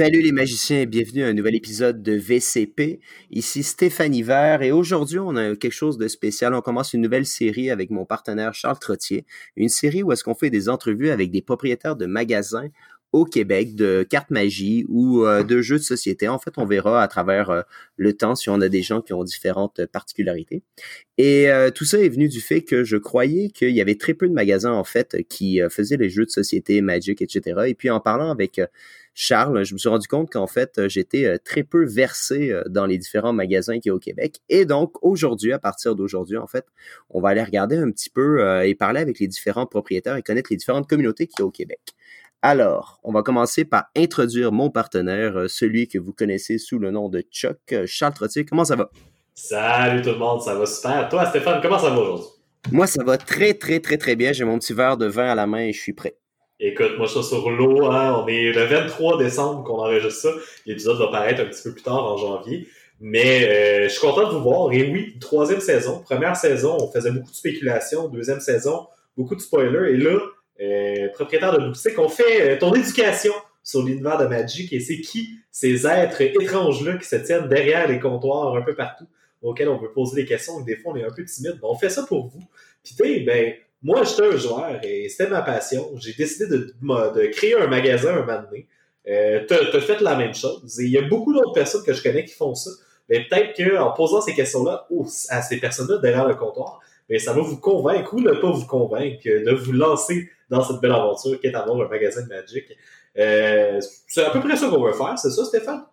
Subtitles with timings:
[0.00, 3.00] Salut les magiciens et bienvenue à un nouvel épisode de VCP.
[3.30, 6.54] Ici Stéphane Hiver et aujourd'hui on a quelque chose de spécial.
[6.54, 9.26] On commence une nouvelle série avec mon partenaire Charles Trottier.
[9.56, 12.70] Une série où est-ce qu'on fait des entrevues avec des propriétaires de magasins
[13.12, 16.28] au Québec de cartes magie ou euh, de jeux de société.
[16.28, 17.62] En fait, on verra à travers euh,
[17.96, 20.62] le temps si on a des gens qui ont différentes particularités.
[21.18, 24.14] Et euh, tout ça est venu du fait que je croyais qu'il y avait très
[24.14, 27.64] peu de magasins en fait qui faisaient les jeux de société, Magic, etc.
[27.66, 28.60] Et puis en parlant avec
[29.22, 33.34] Charles, je me suis rendu compte qu'en fait, j'étais très peu versé dans les différents
[33.34, 34.36] magasins qu'il y a au Québec.
[34.48, 36.64] Et donc, aujourd'hui, à partir d'aujourd'hui, en fait,
[37.10, 40.48] on va aller regarder un petit peu et parler avec les différents propriétaires et connaître
[40.50, 41.80] les différentes communautés qu'il y a au Québec.
[42.42, 46.90] Alors, on va commencer par introduire mon partenaire, euh, celui que vous connaissez sous le
[46.90, 48.46] nom de Chuck, euh, Charles Trottier.
[48.46, 48.90] Comment ça va?
[49.34, 51.06] Salut tout le monde, ça va super.
[51.10, 52.28] Toi, Stéphane, comment ça va aujourd'hui?
[52.72, 54.32] Moi, ça va très, très, très, très bien.
[54.32, 56.16] J'ai mon petit verre de vin à la main et je suis prêt.
[56.62, 57.86] Écoute, moi, suis sur l'eau.
[57.86, 58.22] Hein.
[58.22, 60.28] On est le 23 décembre qu'on enregistre ça.
[60.66, 62.68] L'épisode va paraître un petit peu plus tard en janvier.
[63.00, 64.70] Mais euh, je suis content de vous voir.
[64.70, 66.02] Et oui, troisième saison.
[66.02, 68.08] Première saison, on faisait beaucoup de spéculation.
[68.08, 69.94] Deuxième saison, beaucoup de spoilers.
[69.94, 70.18] Et là,
[70.60, 75.00] euh, propriétaire de boutique, on fait euh, ton éducation sur l'univers de Magic et c'est
[75.00, 79.06] qui ces êtres étranges-là qui se tiennent derrière les comptoirs un peu partout
[79.42, 81.58] auxquels on veut poser des questions et des fois on est un peu timide.
[81.62, 82.42] on fait ça pour vous.
[82.84, 85.90] Puis ben, moi j'étais un joueur et c'était ma passion.
[85.96, 88.66] J'ai décidé de, de, créer un magasin un moment donné.
[89.08, 90.78] Euh, t'as as fait la même chose.
[90.80, 92.70] Et il y a beaucoup d'autres personnes que je connais qui font ça.
[93.08, 94.86] Mais peut-être qu'en posant ces questions-là
[95.30, 98.66] à ces personnes-là derrière le comptoir, ben, ça va vous convaincre ou ne pas vous
[98.66, 102.66] convaincre de vous lancer dans cette belle aventure qu'est avoir un magasin de Magic.
[103.18, 105.84] Euh, c'est à peu près ça qu'on veut faire, c'est ça, Stéphane?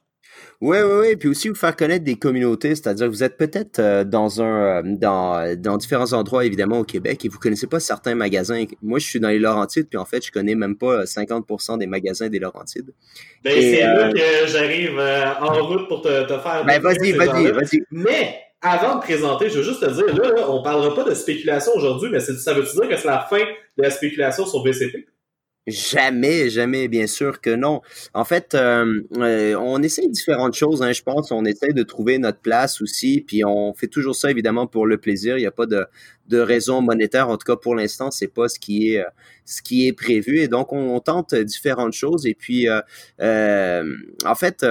[0.60, 1.16] Oui, oui, oui.
[1.16, 4.80] Puis aussi vous faire connaître des communautés, c'est-à-dire que vous êtes peut-être euh, dans un
[4.80, 8.64] euh, dans, dans différents endroits, évidemment, au Québec, et vous connaissez pas certains magasins.
[8.82, 11.86] Moi, je suis dans les Laurentides, puis en fait, je connais même pas 50% des
[11.86, 12.92] magasins des Laurentides.
[13.44, 16.66] Ben, c'est là que j'arrive en route pour te, te faire.
[16.66, 17.84] Ben, vas-y, vas-y, vas-y.
[17.92, 21.14] Mais avant de présenter, je veux juste te dire, là, là on parlera pas de
[21.14, 25.06] spéculation aujourd'hui, mais ça veut dire que c'est la fin de la spéculation sur VCP?
[25.68, 27.82] Jamais, jamais, bien sûr que non.
[28.14, 31.30] En fait, euh, euh, on essaie différentes choses, hein, je pense.
[31.32, 34.98] On essaie de trouver notre place aussi, puis on fait toujours ça évidemment pour le
[34.98, 35.38] plaisir.
[35.38, 35.86] Il n'y a pas de,
[36.30, 39.04] de raison monétaire, en tout cas pour l'instant, c'est pas ce qui est
[39.44, 40.40] ce qui est prévu.
[40.40, 42.26] Et donc, on, tente différentes choses.
[42.26, 42.70] Et puis,
[43.20, 43.84] euh,
[44.26, 44.66] en fait,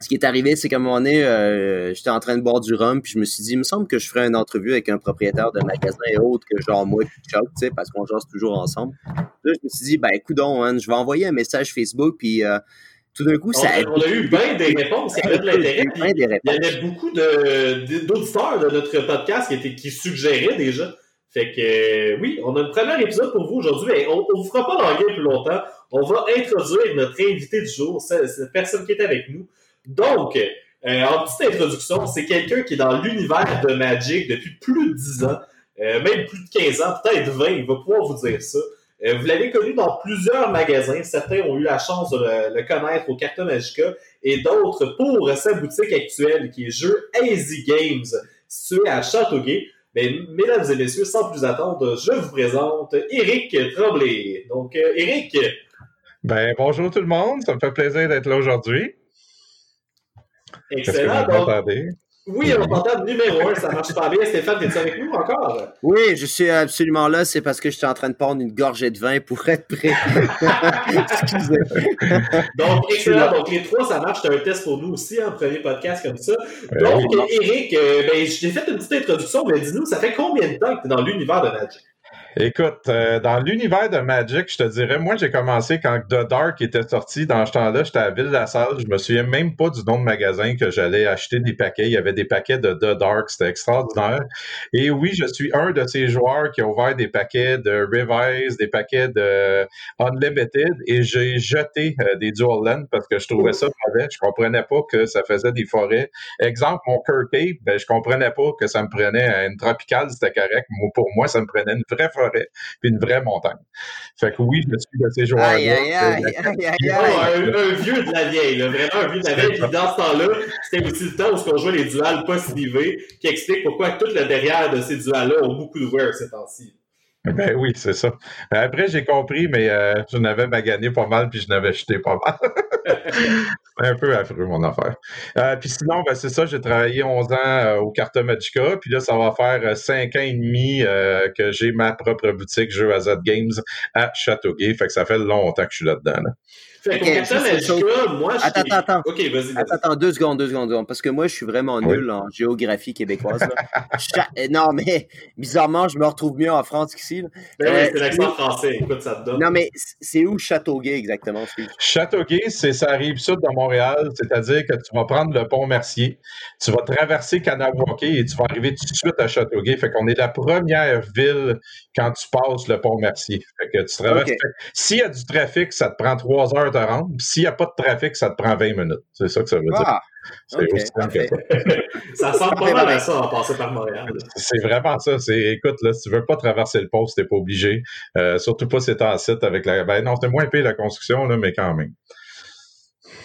[0.00, 2.60] ce qui est arrivé, c'est qu'à un moment donné, euh, j'étais en train de boire
[2.60, 4.72] du rhum, puis je me suis dit, il me semble que je ferais une entrevue
[4.72, 7.90] avec un propriétaire de magasin et autres que genre moi et Chuck, tu sais, parce
[7.90, 8.94] qu'on jase toujours ensemble.
[9.06, 12.44] Là, je me suis dit, ben écoute hein, je vais envoyer un message Facebook, puis
[12.44, 12.58] euh,
[13.12, 13.82] tout d'un coup, ça a...
[13.88, 16.40] On a eu bien des réponses, il y avait de l'intérêt.
[16.44, 20.94] Il y avait beaucoup d'auditeurs de, notre podcast qui, étaient, qui suggéraient déjà.
[21.30, 24.42] Fait que euh, oui, on a un premier épisode pour vous aujourd'hui, mais on ne
[24.42, 25.60] vous fera pas languer plus longtemps.
[25.90, 29.46] On va introduire notre invité du jour, cette personne qui est avec nous.
[29.88, 30.38] Donc,
[30.86, 34.94] euh, en petite introduction, c'est quelqu'un qui est dans l'univers de Magic depuis plus de
[34.94, 35.38] 10 ans,
[35.80, 38.58] euh, même plus de 15 ans, peut-être 20, il va pouvoir vous dire ça.
[39.04, 41.02] Euh, vous l'avez connu dans plusieurs magasins.
[41.04, 45.54] Certains ont eu la chance de le, connaître au Carton Magica et d'autres pour sa
[45.54, 48.04] boutique actuelle qui est jeu Easy Games,
[48.46, 49.68] situé à Châteauguay.
[49.94, 54.46] Mesdames et messieurs, sans plus attendre, je vous présente Eric Tremblay.
[54.48, 55.36] Donc, Eric.
[56.22, 57.42] Ben, bonjour tout le monde.
[57.42, 58.94] Ça me fait plaisir d'être là aujourd'hui.
[60.70, 61.26] Excellent.
[62.26, 64.24] oui, on t'entend numéro un, ça marche pas bien.
[64.24, 65.68] Stéphane, es-tu avec nous encore?
[65.82, 67.24] Oui, je suis absolument là.
[67.24, 69.94] C'est parce que j'étais en train de prendre une gorgée de vin pour être prêt.
[71.12, 71.58] Excusez.
[72.58, 73.32] Donc, excellent.
[73.32, 74.18] Donc, les trois, ça marche.
[74.22, 76.34] C'est un test pour nous aussi, un hein, premier podcast comme ça.
[76.72, 80.12] Ben Donc, Eric, euh, ben, je t'ai fait une petite introduction, mais dis-nous, ça fait
[80.12, 81.82] combien de temps que tu es dans l'univers de Magic?
[82.36, 86.60] Écoute, euh, dans l'univers de Magic, je te dirais, moi, j'ai commencé quand The Dark
[86.60, 87.26] était sorti.
[87.26, 88.78] Dans ce temps-là, j'étais à Ville-la-Salle.
[88.78, 91.86] Je me souviens même pas du nom de magasin que j'allais acheter des paquets.
[91.86, 93.30] Il y avait des paquets de The Dark.
[93.30, 94.20] C'était extraordinaire.
[94.74, 98.58] Et oui, je suis un de ces joueurs qui a ouvert des paquets de Revise,
[98.58, 99.66] des paquets de
[99.98, 104.06] Unlimited et j'ai jeté euh, des Dual Land parce que je trouvais ça mauvais.
[104.12, 106.10] Je comprenais pas que ça faisait des forêts.
[106.40, 107.30] Exemple, mon Kirk
[107.62, 110.68] ben, je comprenais pas que ça me prenait une tropicale, c'était correct.
[110.94, 112.48] Pour moi, ça me prenait une vraie forêt
[112.80, 113.58] puis une vraie montagne.
[114.18, 115.54] Fait que oui, je suis de ces joueurs-là.
[115.54, 116.16] Un,
[117.74, 119.60] vieux de la vieille, vraiment un vieux de la vieille.
[119.60, 120.28] Puis dans ce temps-là,
[120.68, 124.06] c'était aussi le temps où on jouait les duals pas slivés, qui explique pourquoi tout
[124.06, 126.74] le derrière de ces duals-là ont beaucoup de wear ces temps-ci.
[127.24, 128.12] Ben oui, c'est ça.
[128.50, 131.98] Ben, après, j'ai compris, mais euh, je n'avais magané pas mal, puis je n'avais jeté
[131.98, 132.38] pas mal.
[133.78, 134.96] un peu affreux, mon affaire.
[135.36, 138.90] Euh, puis sinon, ben, c'est ça, j'ai travaillé 11 ans euh, au Carta Magica, puis
[138.90, 140.82] là, ça va faire 5 ans et demi
[141.36, 143.52] que j'ai ma propre boutique Jeux à Games
[143.94, 144.74] à Châteauguay.
[144.74, 146.22] Fait que ça fait longtemps que je suis là-dedans.
[146.22, 147.22] Fait okay,
[148.18, 149.02] moi, je Attends, attends, attends.
[149.04, 152.10] OK, vas-y, Attends, attends, deux secondes, deux secondes, parce que moi, je suis vraiment nul
[152.10, 153.40] en géographie québécoise.
[154.38, 157.22] Euh, non, mais bizarrement, je me retrouve mieux en France qu'ici.
[157.58, 159.40] Ben euh, c'est l'accent français, écoute, ça te donne.
[159.40, 159.70] Non, mais
[160.00, 161.44] c'est où Châteauguay exactement?
[161.78, 166.18] Châteauguay, c'est ça arrive sud de Montréal, c'est-à-dire que tu vas prendre le pont Mercier,
[166.60, 169.76] tu vas traverser Kanawake et tu vas arriver tout de suite à Châteauguay.
[169.76, 171.58] Fait qu'on est la première ville
[171.96, 173.40] quand tu passes le pont Mercier.
[173.58, 174.30] Fait que tu traverses.
[174.72, 177.10] S'il y a du trafic, ça te prend trois heures rendre.
[177.18, 179.04] S'il n'y a pas de trafic, ça te prend 20 minutes.
[179.12, 179.82] C'est ça que ça veut dire.
[179.84, 180.00] Ah,
[180.46, 181.36] c'est aussi simple que ça.
[182.14, 184.08] ça sent pas mal à ça en passant par Montréal.
[184.36, 185.16] C'est vraiment ça.
[185.28, 187.82] écoute, là, si tu veux pas traverser le pont, tu n'es pas obligé.
[188.16, 189.84] Euh, surtout pas si tu en site avec la.
[189.84, 191.92] Ben non, c'est moins payé la construction, là, mais quand même.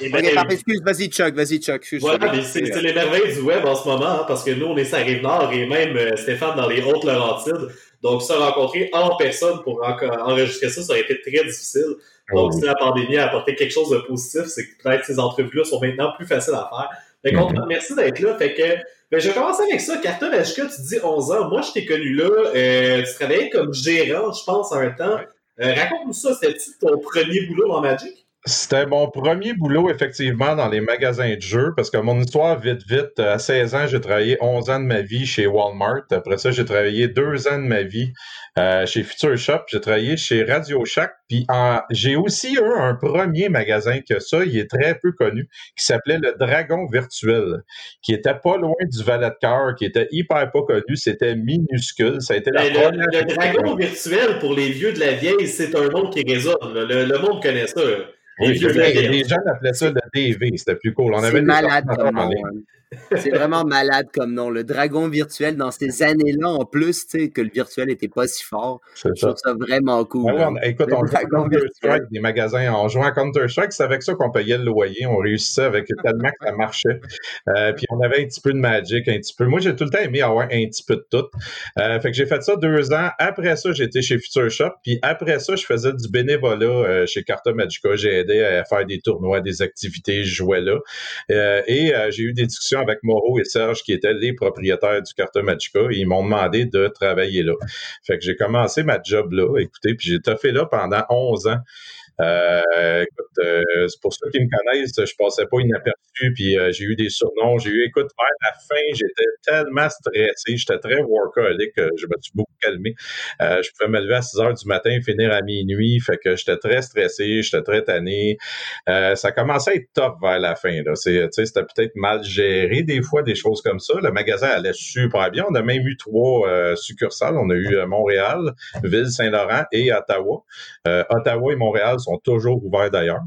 [0.02, 1.84] Ben, excuse, vas-y Chuck, vas-y Chuck.
[1.86, 4.98] c'est les merveilles du web en ce moment, hein, parce que nous, on est sur
[4.98, 7.70] la Rive-Nord et même euh, Stéphane dans les Hautes-Laurentides.
[8.02, 11.96] Donc, se rencontrer en personne pour enregistrer ça, ça aurait été très difficile.
[12.30, 15.20] Ah Donc, si la pandémie a apporté quelque chose de positif, c'est que peut-être ces
[15.20, 16.90] entrevues-là sont maintenant plus faciles à faire.
[17.24, 17.68] Fait mm-hmm.
[17.68, 18.38] merci d'être là.
[18.38, 18.76] Fait que,
[19.12, 19.98] ben, je vais commencer avec ça.
[19.98, 21.50] Carton HK, tu dis 11 ans.
[21.50, 22.30] Moi, je t'ai connu là.
[22.56, 25.20] Euh, tu travaillais comme gérant, je pense, à un temps.
[25.62, 26.34] Euh, raconte-nous ça.
[26.34, 28.23] C'était-tu ton premier boulot dans Magic?
[28.46, 32.82] C'était mon premier boulot, effectivement, dans les magasins de jeux, parce que mon histoire, vite,
[32.90, 36.04] vite, à 16 ans, j'ai travaillé 11 ans de ma vie chez Walmart.
[36.12, 38.12] Après ça, j'ai travaillé deux ans de ma vie
[38.60, 39.62] euh, chez Future Shop.
[39.68, 41.14] J'ai travaillé chez Radio Shack.
[41.30, 41.48] Puis
[41.92, 45.48] j'ai aussi eu un premier magasin que ça, il est très peu connu,
[45.78, 47.64] qui s'appelait le Dragon Virtuel,
[48.02, 50.98] qui était pas loin du Valet de Cœur, qui était hyper pas connu.
[50.98, 52.22] C'était minuscule.
[52.22, 55.48] Ça a été la ben, le, le, Dragon Virtuel, pour les vieux de la vieille,
[55.48, 56.74] c'est un nom qui résonne.
[56.74, 57.80] Le, le monde connaît ça.
[58.46, 61.14] Oui, les, gens appelaient ça le DV, c'était plus cool.
[61.14, 61.86] On avait malade.
[63.16, 64.50] C'est vraiment malade comme nom.
[64.50, 68.28] Le dragon virtuel, dans ces années-là, en plus, tu sais, que le virtuel n'était pas
[68.28, 68.82] si fort.
[68.96, 70.32] Je trouve ça vraiment cool.
[70.64, 74.32] écoute, on jouait à Counter-Strike, des magasins, on jouait à Counter-Strike, c'est avec ça qu'on
[74.32, 75.06] payait le loyer.
[75.06, 77.02] On réussissait avec tellement que ça marchait.
[77.50, 79.46] Euh, puis on avait un petit peu de Magic, un petit peu.
[79.46, 81.26] Moi, j'ai tout le temps aimé avoir un petit peu de tout.
[81.80, 83.10] Euh, fait que j'ai fait ça deux ans.
[83.20, 84.72] Après ça, j'étais chez Future Shop.
[84.84, 87.96] Puis après ça, je faisais du bénévolat euh, chez Carta Magica.
[87.96, 90.80] J'ai aidé à faire des tournois, des activités, je jouais là.
[91.30, 95.42] et j'ai eu des discussions avec Moreau et Serge, qui étaient les propriétaires du Carta
[95.42, 97.54] Magica, et ils m'ont demandé de travailler là.
[98.04, 101.60] Fait que j'ai commencé ma job là, écoutez, puis j'ai fait là pendant 11 ans.
[102.22, 103.06] Euh,
[103.40, 106.96] euh, c'est pour ceux qui me connaissent, je passais pas inaperçu, puis euh, j'ai eu
[106.96, 107.58] des surnoms.
[107.58, 112.32] J'ai eu, écoute, vers la fin, j'étais tellement stressé, j'étais très workaholic, je me suis
[112.36, 112.94] beaucoup calmé.
[113.40, 116.58] je pouvais me lever à 6 heures du matin, finir à minuit, fait que j'étais
[116.58, 118.38] très stressé, j'étais très tanné.
[118.88, 120.82] ça commençait à être top vers la fin.
[120.96, 123.96] C'était peut-être mal géré des fois, des choses comme ça.
[124.02, 125.46] Le magasin allait super bien.
[125.50, 127.38] On a même eu trois succursales.
[127.38, 130.44] On a eu Montréal, Ville-Saint-Laurent et Ottawa.
[130.86, 133.22] Ottawa et Montréal sont toujours ouverts d'ailleurs.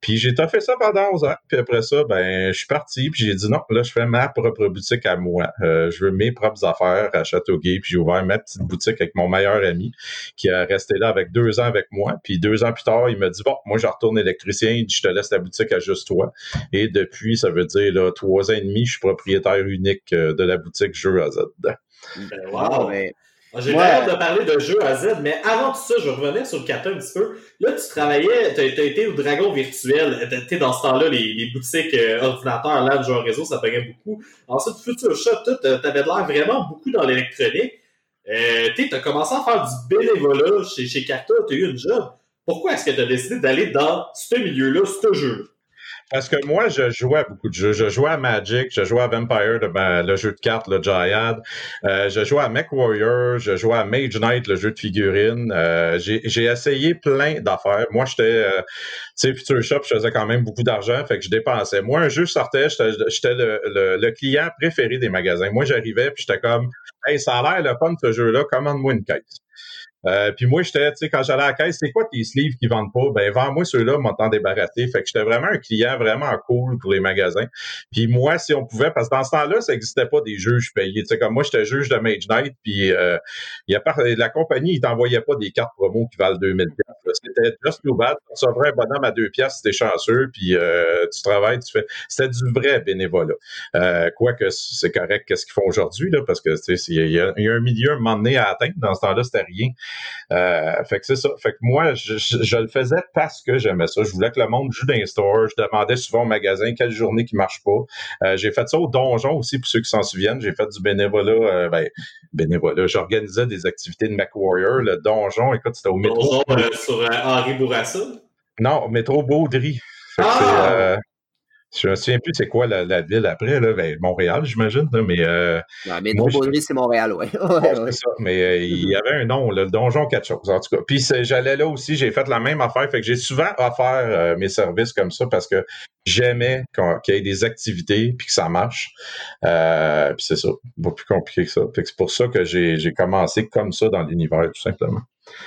[0.00, 1.34] Puis j'ai fait ça pendant 11 ans.
[1.48, 3.10] Puis après ça, ben, je suis parti.
[3.10, 5.50] Puis j'ai dit non, là, je fais ma propre boutique à moi.
[5.62, 7.80] Euh, je veux mes propres affaires à Châteauguay.
[7.80, 9.92] Puis j'ai ouvert ma petite boutique avec mon meilleur ami
[10.36, 12.16] qui a resté là avec deux ans avec moi.
[12.22, 14.70] Puis deux ans plus tard, il m'a dit bon, moi, je retourne électricien.
[14.70, 16.32] Il dit, je te laisse la boutique à juste toi.
[16.72, 20.34] Et depuis, ça veut dire là, trois ans et demi, je suis propriétaire unique euh,
[20.34, 21.38] de la boutique Jeux à Z.
[21.58, 21.76] Ben,
[22.52, 22.90] wow!
[23.56, 26.44] Ah, j'ai hâte de parler de jeu à Z, mais avant tout ça, je revenais
[26.44, 27.38] sur le carton un petit peu.
[27.60, 30.28] Là, tu travaillais, tu as, été au Dragon Virtuel.
[30.46, 34.22] Tu dans ce temps-là, les, boutiques euh, ordinateurs, là, de jeux réseau, ça payait beaucoup.
[34.46, 37.72] Ensuite, Future Shop, tu avais l'air vraiment beaucoup dans l'électronique.
[38.28, 41.78] Euh, tu as commencé à faire du bénévolat chez, chez Carta, tu as eu une
[41.78, 42.10] job.
[42.44, 45.55] Pourquoi est-ce que tu as décidé d'aller dans ce milieu-là, ce jeu?
[46.10, 47.72] Parce que moi, je jouais à beaucoup de jeux.
[47.72, 51.38] Je jouais à Magic, je jouais à Vampire, le jeu de cartes, le Giant.
[51.84, 55.50] Euh, je jouais à Mech Warrior, je jouais à Mage Knight, le jeu de figurines.
[55.52, 57.86] Euh, j'ai essayé plein d'affaires.
[57.90, 58.64] Moi, j'étais, euh, tu
[59.16, 61.82] sais, Future Shop, je faisais quand même beaucoup d'argent, fait que je dépensais.
[61.82, 65.50] Moi, un jeu sortait, j'étais le, le, le, client préféré des magasins.
[65.50, 66.70] Moi, j'arrivais, puis j'étais comme,
[67.08, 69.04] hey, ça a l'air le fun ce jeu-là, commande-moi une.
[70.06, 72.56] Euh, puis moi, j'étais, tu sais, quand j'allais à la caisse, c'est quoi tes sleeves
[72.56, 73.10] qui vendent pas?
[73.14, 74.86] Ben, vends-moi ceux-là, m'en t'en débarrasser.
[74.88, 77.46] Fait que j'étais vraiment un client vraiment cool pour les magasins.
[77.92, 80.72] Puis moi, si on pouvait, parce que dans ce temps-là, ça n'existait pas des juges
[80.74, 81.02] payés.
[81.02, 83.18] Tu sais, comme moi, j'étais juge de Mage Night, puis euh,
[83.68, 83.82] y a
[84.16, 86.66] la compagnie, ils t'envoyaient pas des cartes promo qui valent 2000
[87.12, 88.16] C'était just too bad.
[88.28, 91.86] Tu sauverais un bonhomme à deux si t'es chanceux, puis euh, tu travailles, tu fais...
[92.08, 93.34] C'était du vrai bénévolat.
[93.74, 97.20] Euh, Quoique c'est correct qu'est-ce qu'ils font aujourd'hui, là, parce que, tu sais, il y,
[97.20, 98.74] a un milieu à m'emmener à atteindre.
[98.76, 99.68] Dans ce temps-là, c'était rien.
[100.32, 101.30] Euh, fait que c'est ça.
[101.40, 104.02] Fait que moi, je, le faisais parce que j'aimais ça.
[104.02, 105.48] Je voulais que le monde joue dans les stores.
[105.48, 107.78] Je demandais souvent au magasin quelle journée qui marche pas.
[108.24, 110.40] Euh, j'ai fait ça au donjon aussi, pour ceux qui s'en souviennent.
[110.40, 111.32] J'ai fait du bénévolat.
[111.32, 111.88] Euh, ben,
[112.32, 112.86] bénévolat.
[112.86, 114.80] J'organisais des activités de MacWarrior.
[114.80, 116.42] Le donjon, écoute, c'était au métro.
[116.46, 118.00] Donjon sur Henri Bourassa?
[118.58, 119.80] Non, métro Baudry.
[120.18, 120.96] Ah!
[121.74, 123.72] Je me souviens plus c'est quoi la, ville après, là.
[123.72, 125.20] Ben, Montréal, j'imagine, mais.
[125.20, 126.12] Euh, non, mais
[126.60, 127.26] c'est Montréal, oui.
[127.26, 127.32] ouais,
[127.92, 128.08] ça.
[128.18, 130.82] Mais euh, il y avait un nom, le donjon quelque chose, en tout cas.
[130.86, 132.90] Puis j'allais là aussi, j'ai fait la même affaire.
[132.90, 135.66] Fait que j'ai souvent offert euh, mes services comme ça parce que
[136.04, 136.64] j'aimais
[137.04, 138.92] qu'il y ait des activités puis que ça marche.
[139.44, 140.48] Euh, puis c'est ça,
[140.82, 141.62] pas plus compliqué que ça.
[141.74, 145.02] Fait que c'est pour ça que j'ai commencé comme ça dans l'univers, tout simplement.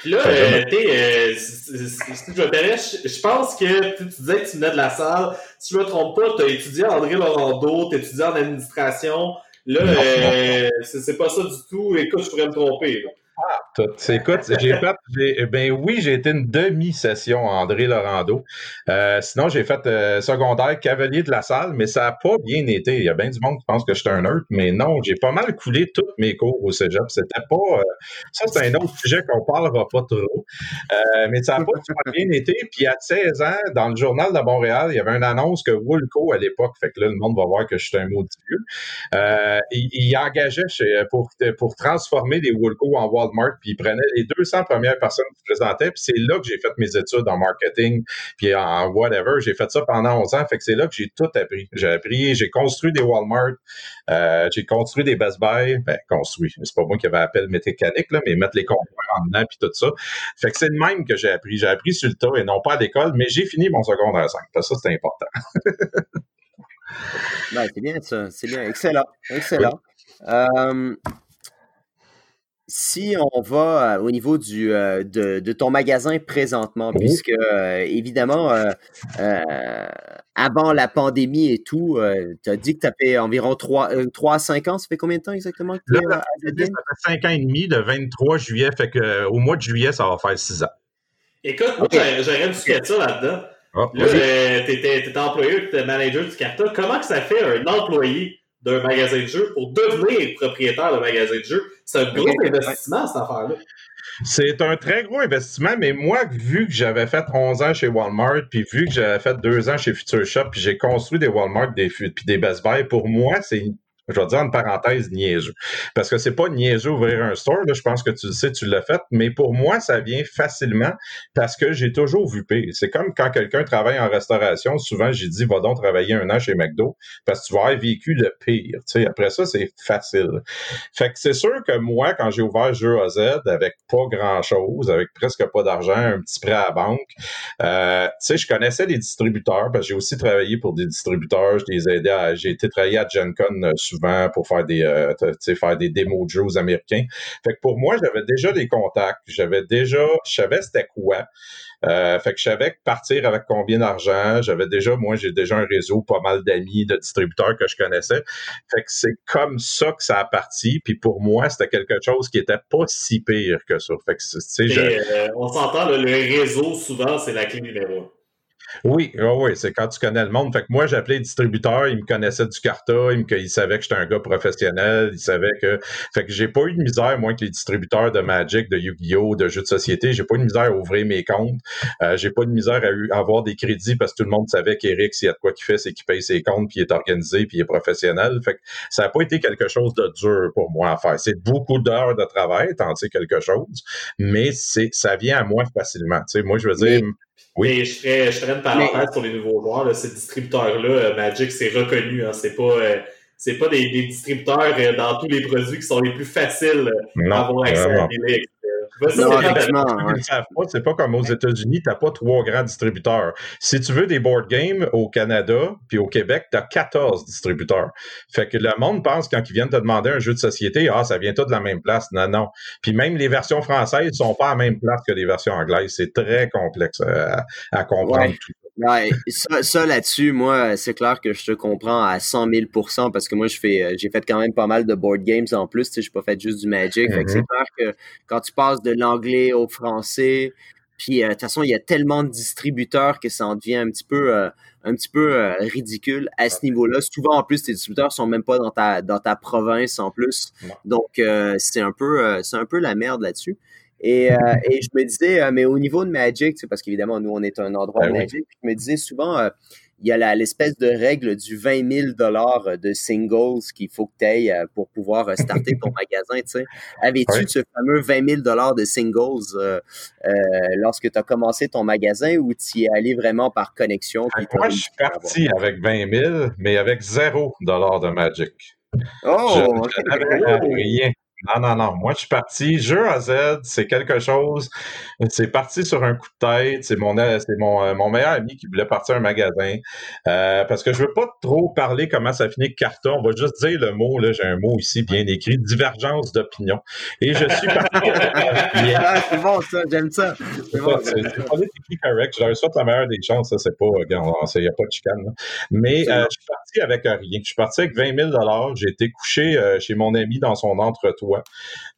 [0.05, 5.35] Là, euh, euh, je, pense que tu disais que tu venais de la salle.
[5.57, 9.35] Si je me trompe pas, tu as étudié André Laurando, tu as étudié en administration.
[9.65, 11.95] Là, euh, c'est pas ça du tout.
[11.97, 13.01] Écoute, je pourrais me tromper.
[13.03, 13.09] Là.
[13.47, 14.95] Ah, écoute, j'ai fait,
[15.37, 18.43] eh ben oui, j'ai été une demi-session André Laurando.
[18.89, 22.65] Euh, sinon, j'ai fait euh, secondaire cavalier de la salle, mais ça n'a pas bien
[22.67, 22.97] été.
[22.97, 25.01] Il y a bien du monde qui pense que je suis un nerd, mais non,
[25.03, 27.03] j'ai pas mal coulé tous mes cours au cégep.
[27.07, 27.55] C'était pas.
[27.55, 27.83] Euh,
[28.33, 30.45] ça, c'est un autre sujet qu'on parlera pas trop.
[31.29, 32.53] mais ça n'a pas bien été.
[32.71, 35.71] Puis à 16 ans, dans le journal de Montréal, il y avait une annonce que
[35.71, 38.37] Woolco à l'époque, fait que là, le monde va voir que je suis un maudit
[38.49, 38.59] vieux.
[39.71, 40.63] il, il, engageait
[41.09, 43.28] pour, pour transformer les Woolco en Wall
[43.61, 46.59] puis il prenait les 200 premières personnes qui se présentaient, puis c'est là que j'ai
[46.59, 48.03] fait mes études en marketing,
[48.37, 49.39] puis en whatever.
[49.39, 51.69] J'ai fait ça pendant 11 ans, fait que c'est là que j'ai tout appris.
[51.73, 53.53] J'ai appris, j'ai construit des Walmart,
[54.09, 58.11] euh, j'ai construit des Best Buy, ben construit, c'est pas moi qui avais appel mécanique,
[58.11, 58.85] là, mais mettre les compteurs
[59.17, 59.87] en dedans, puis tout ça.
[60.37, 61.57] Fait que c'est le même que j'ai appris.
[61.57, 64.29] J'ai appris sur le tas et non pas à l'école, mais j'ai fini mon secondaire
[64.29, 65.25] 5, ça, c'est important.
[67.53, 68.63] ben, c'est bien ça, c'est bien.
[68.63, 69.79] Excellent, excellent.
[70.27, 70.95] Euh,
[72.69, 78.53] si on va euh, au niveau du, euh, de, ton magasin présentement, puisque euh, évidemment,
[80.35, 81.99] avant la pandémie et tout,
[82.43, 84.77] tu as dit que tu as fait environ 3, 3 à 5 ans.
[84.77, 87.81] Ça fait combien de temps exactement que Là, ça fait 5 ans et demi, le
[87.81, 88.69] 23 juillet.
[88.77, 90.69] Fait que, au mois de juillet, ça va faire 6 ans.
[91.43, 93.43] Écoute, moi, j'aurais une question là-dedans.
[93.73, 94.05] Ah, là,
[94.65, 96.65] tu étais, employé, tu étais manager du Carta.
[96.75, 101.37] Comment que ça fait un employé d'un magasin de jeux pour devenir propriétaire d'un magasin
[101.37, 101.63] de jeux.
[101.85, 103.55] C'est un gros investissement, cette affaire-là.
[104.25, 108.49] C'est un très gros investissement, mais moi, vu que j'avais fait 11 ans chez Walmart,
[108.49, 111.73] puis vu que j'avais fait 2 ans chez Future Shop, puis j'ai construit des Walmart
[111.73, 113.63] des, puis des Best Buy, pour moi, c'est
[114.09, 115.53] je vais dire en parenthèse niaiseux.
[115.95, 118.51] Parce que c'est pas niaiseux ouvrir un store, là, je pense que tu le sais,
[118.51, 120.91] tu l'as fait, mais pour moi, ça vient facilement
[121.33, 122.69] parce que j'ai toujours vu pire.
[122.73, 126.39] C'est comme quand quelqu'un travaille en restauration, souvent j'ai dit va donc travailler un an
[126.39, 128.79] chez McDo parce que tu vas avoir vécu le pire.
[128.79, 130.41] Tu sais, après ça, c'est facile.
[130.93, 134.41] Fait que c'est sûr que moi, quand j'ai ouvert Jeu à Z avec pas grand
[134.41, 136.99] chose, avec presque pas d'argent, un petit prêt à la banque,
[137.61, 141.59] euh, tu sais, je connaissais les distributeurs parce que j'ai aussi travaillé pour des distributeurs,
[141.59, 145.13] je les ai à, j'ai été travailler à GenCon euh, souvent pour faire des, euh,
[145.55, 147.05] faire des démos de jeux aux Américains.
[147.43, 151.25] Fait que pour moi, j'avais déjà des contacts, j'avais déjà, je savais c'était quoi.
[151.85, 154.41] Euh, fait que je savais partir avec combien d'argent.
[154.41, 158.21] J'avais déjà, moi, j'ai déjà un réseau, pas mal d'amis, de distributeurs que je connaissais.
[158.69, 160.81] Fait que c'est comme ça que ça a parti.
[160.83, 163.93] Puis pour moi, c'était quelque chose qui était pas si pire que ça.
[164.05, 168.11] Fait que, euh, on s'entend, le réseau, souvent, c'est la clé numéro
[168.83, 170.53] oui, oh oui, c'est quand tu connais le monde.
[170.53, 173.83] Fait que moi, j'appelais les distributeurs, ils me connaissaient du carta, ils, me, savaient que
[173.83, 175.79] j'étais un gars professionnel, ils savaient que.
[176.13, 179.35] Fait que j'ai pas eu de misère, moi, que les distributeurs de Magic, de Yu-Gi-Oh!,
[179.35, 181.59] de jeux de société, j'ai pas eu de misère à ouvrir mes comptes.
[182.01, 184.49] Euh, j'ai pas eu de misère à, avoir des crédits parce que tout le monde
[184.49, 186.79] savait qu'Eric, s'il y a de quoi qu'il fait, c'est qu'il paye ses comptes, puis
[186.79, 188.39] il est organisé, puis il est professionnel.
[188.43, 188.59] Fait que
[188.89, 191.19] ça a pas été quelque chose de dur pour moi à faire.
[191.19, 193.83] C'est beaucoup d'heures de travail, tenter quelque chose,
[194.17, 196.19] mais c'est ça vient à moi facilement.
[196.19, 197.01] Tu sais, moi, je veux dire.
[197.55, 197.83] Oui.
[197.85, 199.85] je ferais, je ferais une parenthèse pour les nouveaux joueurs.
[199.85, 199.93] Là.
[199.93, 202.25] Ces distributeurs-là, euh, Magic, c'est reconnu.
[202.25, 202.33] Hein.
[202.33, 202.97] C'est pas, euh,
[203.37, 206.89] c'est pas des, des, distributeurs euh, dans tous les produits qui sont les plus faciles
[207.31, 208.45] à avoir accès à des
[210.67, 213.33] c'est pas comme aux États-Unis, tu n'as pas trois grands distributeurs.
[213.59, 217.91] Si tu veux des board games au Canada puis au Québec, tu as 14 distributeurs.
[218.33, 221.03] Fait que le monde pense quand ils viennent te demander un jeu de société, ah,
[221.03, 222.11] ça vient tout de la même place.
[222.11, 222.49] Non, non.
[222.81, 225.93] Puis même les versions françaises sont pas à la même place que les versions anglaises.
[225.95, 227.35] C'est très complexe euh,
[227.71, 228.53] à, comprendre tout.
[228.77, 233.27] Ouais, ça, ça là-dessus, moi, c'est clair que je te comprends à 100 000% parce
[233.27, 235.67] que moi, je fais, euh, j'ai fait quand même pas mal de board games en
[235.67, 235.91] plus.
[235.99, 237.11] Je pas fait juste du Magic.
[237.11, 237.45] Fait que c'est mm-hmm.
[237.45, 240.53] clair que quand tu passes de l'anglais au français,
[240.97, 243.77] puis euh, de toute façon, il y a tellement de distributeurs que ça en devient
[243.77, 244.49] un petit peu, euh,
[244.83, 246.99] un petit peu ridicule à ce niveau-là.
[247.01, 250.53] Souvent, en plus, tes distributeurs sont même pas dans ta, dans ta province en plus.
[250.85, 251.21] Donc,
[251.57, 253.57] c'est un peu, c'est un peu la merde là-dessus.
[254.01, 254.35] Et, euh,
[254.71, 257.59] et, je me disais, euh, mais au niveau de Magic, parce qu'évidemment, nous, on est
[257.59, 259.49] un endroit ben Magic, je me disais souvent, euh,
[260.01, 264.13] il y a l'espèce de règle du 20 000 dollars de singles qu'il faut que
[264.19, 266.41] tu aies euh, pour pouvoir starter ton magasin.
[266.41, 266.65] Tu sais.
[267.01, 269.79] Avais-tu ce fameux 20 000 dollars de singles euh,
[270.25, 270.31] euh,
[270.77, 274.27] lorsque tu as commencé ton magasin ou tu y es allé vraiment par connexion?
[274.53, 278.77] Moi, je suis parti avec 20 000, mais avec zéro dollar de Magic.
[279.23, 281.11] Oh, je, rien.
[281.47, 281.95] Non, non, non.
[281.95, 282.79] Moi, je suis parti.
[282.79, 284.69] Jeu à Z, c'est quelque chose.
[285.29, 286.83] C'est parti sur un coup de tête.
[286.83, 289.75] C'est mon, c'est mon, euh, mon meilleur ami qui voulait partir un magasin.
[290.27, 293.19] Euh, parce que je veux pas trop parler comment ça finit carton.
[293.19, 294.19] On va juste dire le mot.
[294.19, 295.57] Là, j'ai un mot ici bien écrit.
[295.57, 296.79] Divergence d'opinion.
[297.21, 298.09] Et je suis parti.
[298.95, 299.83] ah, c'est bon, ça.
[299.89, 300.35] J'aime ça.
[300.71, 301.21] C'est bon, c'est
[302.01, 302.35] correct.
[302.37, 303.49] Je leur souhaite la meilleure des chances.
[303.49, 303.85] Ça, c'est pas.
[303.85, 305.33] Il n'y a pas de chicane.
[305.71, 307.39] Mais euh, je suis parti avec rien.
[307.39, 310.75] Je suis parti avec 20 000 J'ai été couché euh, chez mon ami dans son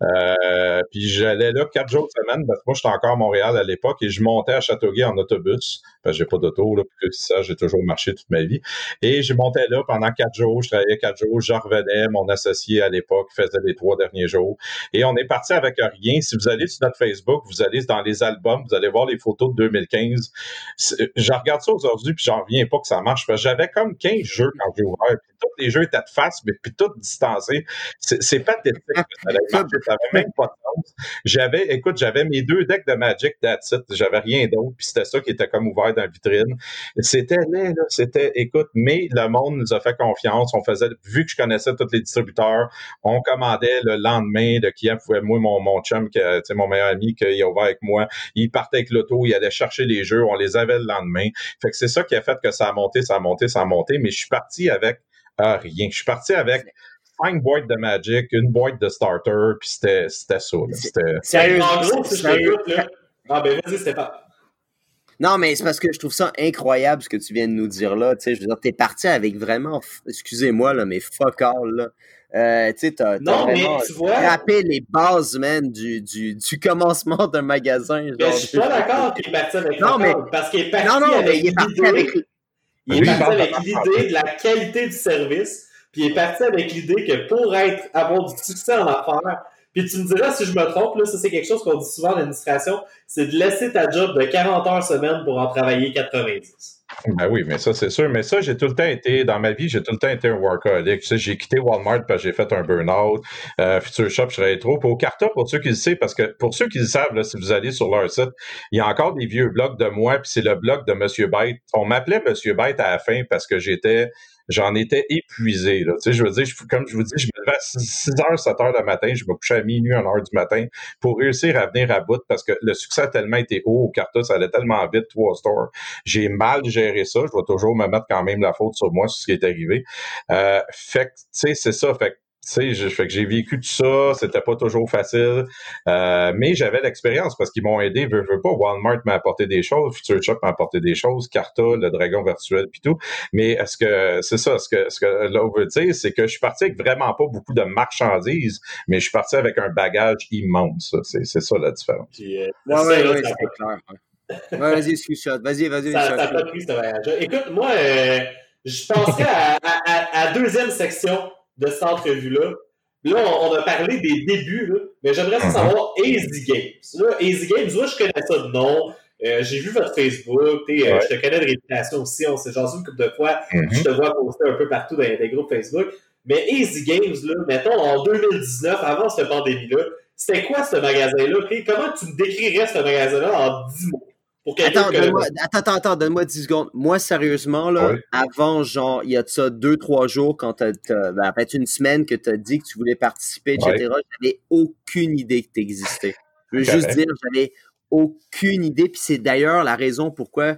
[0.01, 3.57] euh, puis j'allais là quatre jours de semaine, parce que moi, j'étais encore à Montréal
[3.57, 6.83] à l'époque et je montais à Châteauguay en autobus, parce que j'ai pas d'auto, là,
[7.01, 8.61] que ça, j'ai toujours marché toute ma vie.
[9.01, 12.81] Et je montais là pendant quatre jours, je travaillais quatre jours, je revenais, mon associé
[12.81, 14.57] à l'époque faisait les trois derniers jours.
[14.93, 16.21] Et on est parti avec rien.
[16.21, 19.17] Si vous allez sur notre Facebook, vous allez dans les albums, vous allez voir les
[19.17, 20.31] photos de 2015.
[20.77, 23.97] Je regarde ça aujourd'hui, puis j'en reviens pas que ça marche, parce que j'avais comme
[23.97, 27.65] 15 jeux quand j'ai ouvert, tous les jeux étaient de face, mais puis tout distancé.
[27.99, 28.81] C'est pathétique.
[29.23, 30.95] Ça n'avait même pas de sens.
[31.25, 33.81] J'avais, écoute, j'avais mes deux decks de Magic, that's it.
[33.91, 34.75] J'avais rien d'autre.
[34.77, 36.57] Puis c'était ça qui était comme ouvert dans la vitrine.
[36.97, 40.53] C'était là, C'était, écoute, mais le monde nous a fait confiance.
[40.53, 42.69] On faisait, vu que je connaissais tous les distributeurs,
[43.03, 46.19] on commandait le lendemain de qui pouvait, moi, mon, mon chum, qui,
[46.55, 48.07] mon meilleur ami, qui est ouvert avec moi.
[48.35, 51.27] Il partait avec l'auto, il allait chercher les jeux, on les avait le lendemain.
[51.61, 53.61] Fait que c'est ça qui a fait que ça a monté, ça a monté, ça
[53.61, 53.99] a monté.
[53.99, 55.01] Mais je suis parti avec
[55.39, 55.87] euh, rien.
[55.89, 56.65] Je suis parti avec
[57.23, 60.57] cinq boîtes de Magic, une boîte de starter, puis c'était, c'était ça.
[60.71, 61.17] C'était...
[61.21, 61.81] Sérieusement,
[62.67, 62.87] là.
[63.29, 64.25] Ah ben vas-y, c'était pas.
[65.19, 67.67] Non, mais c'est parce que je trouve ça incroyable ce que tu viens de nous
[67.67, 68.15] dire là.
[68.15, 71.87] Tu sais, je veux dire, t'es parti avec vraiment, excusez-moi là, mais fuck all là.
[72.33, 78.07] Euh, tu sais, t'as, frappé les bases, man, du, du, du commencement d'un magasin.
[78.07, 80.69] Genre, mais je suis pas d'accord qu'il est parti avec non, mais, parce qu'il est
[80.71, 82.09] parti non, non, avec il est parti avec...
[82.87, 86.71] Il est parti avec l'idée de la qualité du service puis il est parti avec
[86.71, 90.51] l'idée que pour être avoir du succès en affaires, puis tu me diras si je
[90.51, 93.71] me trompe, là, ça c'est quelque chose qu'on dit souvent en administration, c'est de laisser
[93.71, 96.81] ta job de 40 heures semaine pour en travailler 90.
[97.07, 98.09] Ben oui, mais ça, c'est sûr.
[98.09, 100.27] Mais ça, j'ai tout le temps été, dans ma vie, j'ai tout le temps été
[100.27, 101.01] un workaholic.
[101.01, 103.23] Tu sais, j'ai quitté Walmart parce que j'ai fait un burn-out.
[103.59, 104.77] Euh, Future Shop, je serais trop.
[104.77, 107.23] Pour Carta, pour ceux qui le savent, parce que pour ceux qui le savent, là,
[107.23, 108.29] si vous allez sur leur site,
[108.71, 111.27] il y a encore des vieux blogs de moi, puis c'est le blog de Monsieur
[111.27, 111.61] Byte.
[111.73, 114.09] On m'appelait Monsieur Byte à la fin parce que j'étais
[114.49, 115.83] j'en étais épuisé.
[115.83, 115.93] Là.
[115.93, 118.37] Tu sais, je veux dire, comme je vous dis, je me levais à 6 h,
[118.37, 120.65] 7 h le matin, je me couchais à minuit, 1 h du matin
[120.99, 123.89] pour réussir à venir à bout parce que le succès a tellement été haut au
[123.89, 125.71] Carta, ça allait tellement vite, trois stores.
[126.05, 127.21] J'ai mal géré ça.
[127.21, 129.43] Je vais toujours me mettre quand même la faute sur moi, sur ce qui est
[129.43, 129.83] arrivé.
[130.31, 131.93] Euh, fait que, tu sais, c'est ça.
[131.95, 135.45] Fait que sais, fait que j'ai vécu tout ça, c'était pas toujours facile,
[135.87, 139.61] euh, mais j'avais l'expérience parce qu'ils m'ont aidé, veux, veux pas, Walmart m'a apporté des
[139.61, 142.97] choses, Future Shop m'a apporté des choses, Carta, le dragon virtuel puis tout,
[143.31, 146.23] mais est-ce que, c'est ça, ce que, ce que là, on veut dire, c'est que
[146.23, 149.69] je suis parti avec vraiment pas beaucoup de marchandises, mais je suis parti avec un
[149.69, 152.07] bagage immense, c'est, c'est ça la différence.
[152.11, 153.77] Puis, euh, ouais, ouais, ouais, c'est clair.
[154.51, 155.91] Ouais, vas-y, excuse Vas-y, vas-y.
[155.91, 157.05] Ça n'a pas pris ce voyage.
[157.19, 158.19] Écoute, moi, euh,
[158.65, 162.53] je penserais à, à, à, deuxième section de cette entrevue-là.
[163.03, 165.51] Là, on, a parlé des débuts, là, mais j'aimerais mhm.
[165.51, 166.71] savoir Easy Games.
[166.99, 168.91] Là, Easy Games, moi, je connais ça de nom.
[169.23, 172.77] Euh, j'ai vu votre Facebook, euh, je te connais de réputation aussi, on s'est jasé
[172.77, 173.69] une couple de fois, mhm.
[173.71, 175.87] je te vois poster un peu partout dans les groupes Facebook.
[176.25, 179.83] Mais Easy Games, là, mettons en 2019, avant cette pandémie-là,
[180.15, 181.37] c'était quoi ce magasin-là?
[181.65, 184.10] Comment tu me décrirais ce magasin-là en 10 mots?
[184.47, 186.69] Attends, donne-moi, attends, attends, donne-moi 10 secondes.
[186.73, 190.71] Moi, sérieusement, là, avant, genre, il y a de ça deux, trois jours, quand t'as,
[190.89, 194.39] as, ben, fait une semaine que tu as dit que tu voulais participer, etc., j'avais
[194.49, 196.15] aucune idée que tu existais.
[196.51, 197.53] Je veux juste dire, j'avais
[197.91, 198.89] aucune idée.
[198.89, 200.57] Puis c'est d'ailleurs la raison pourquoi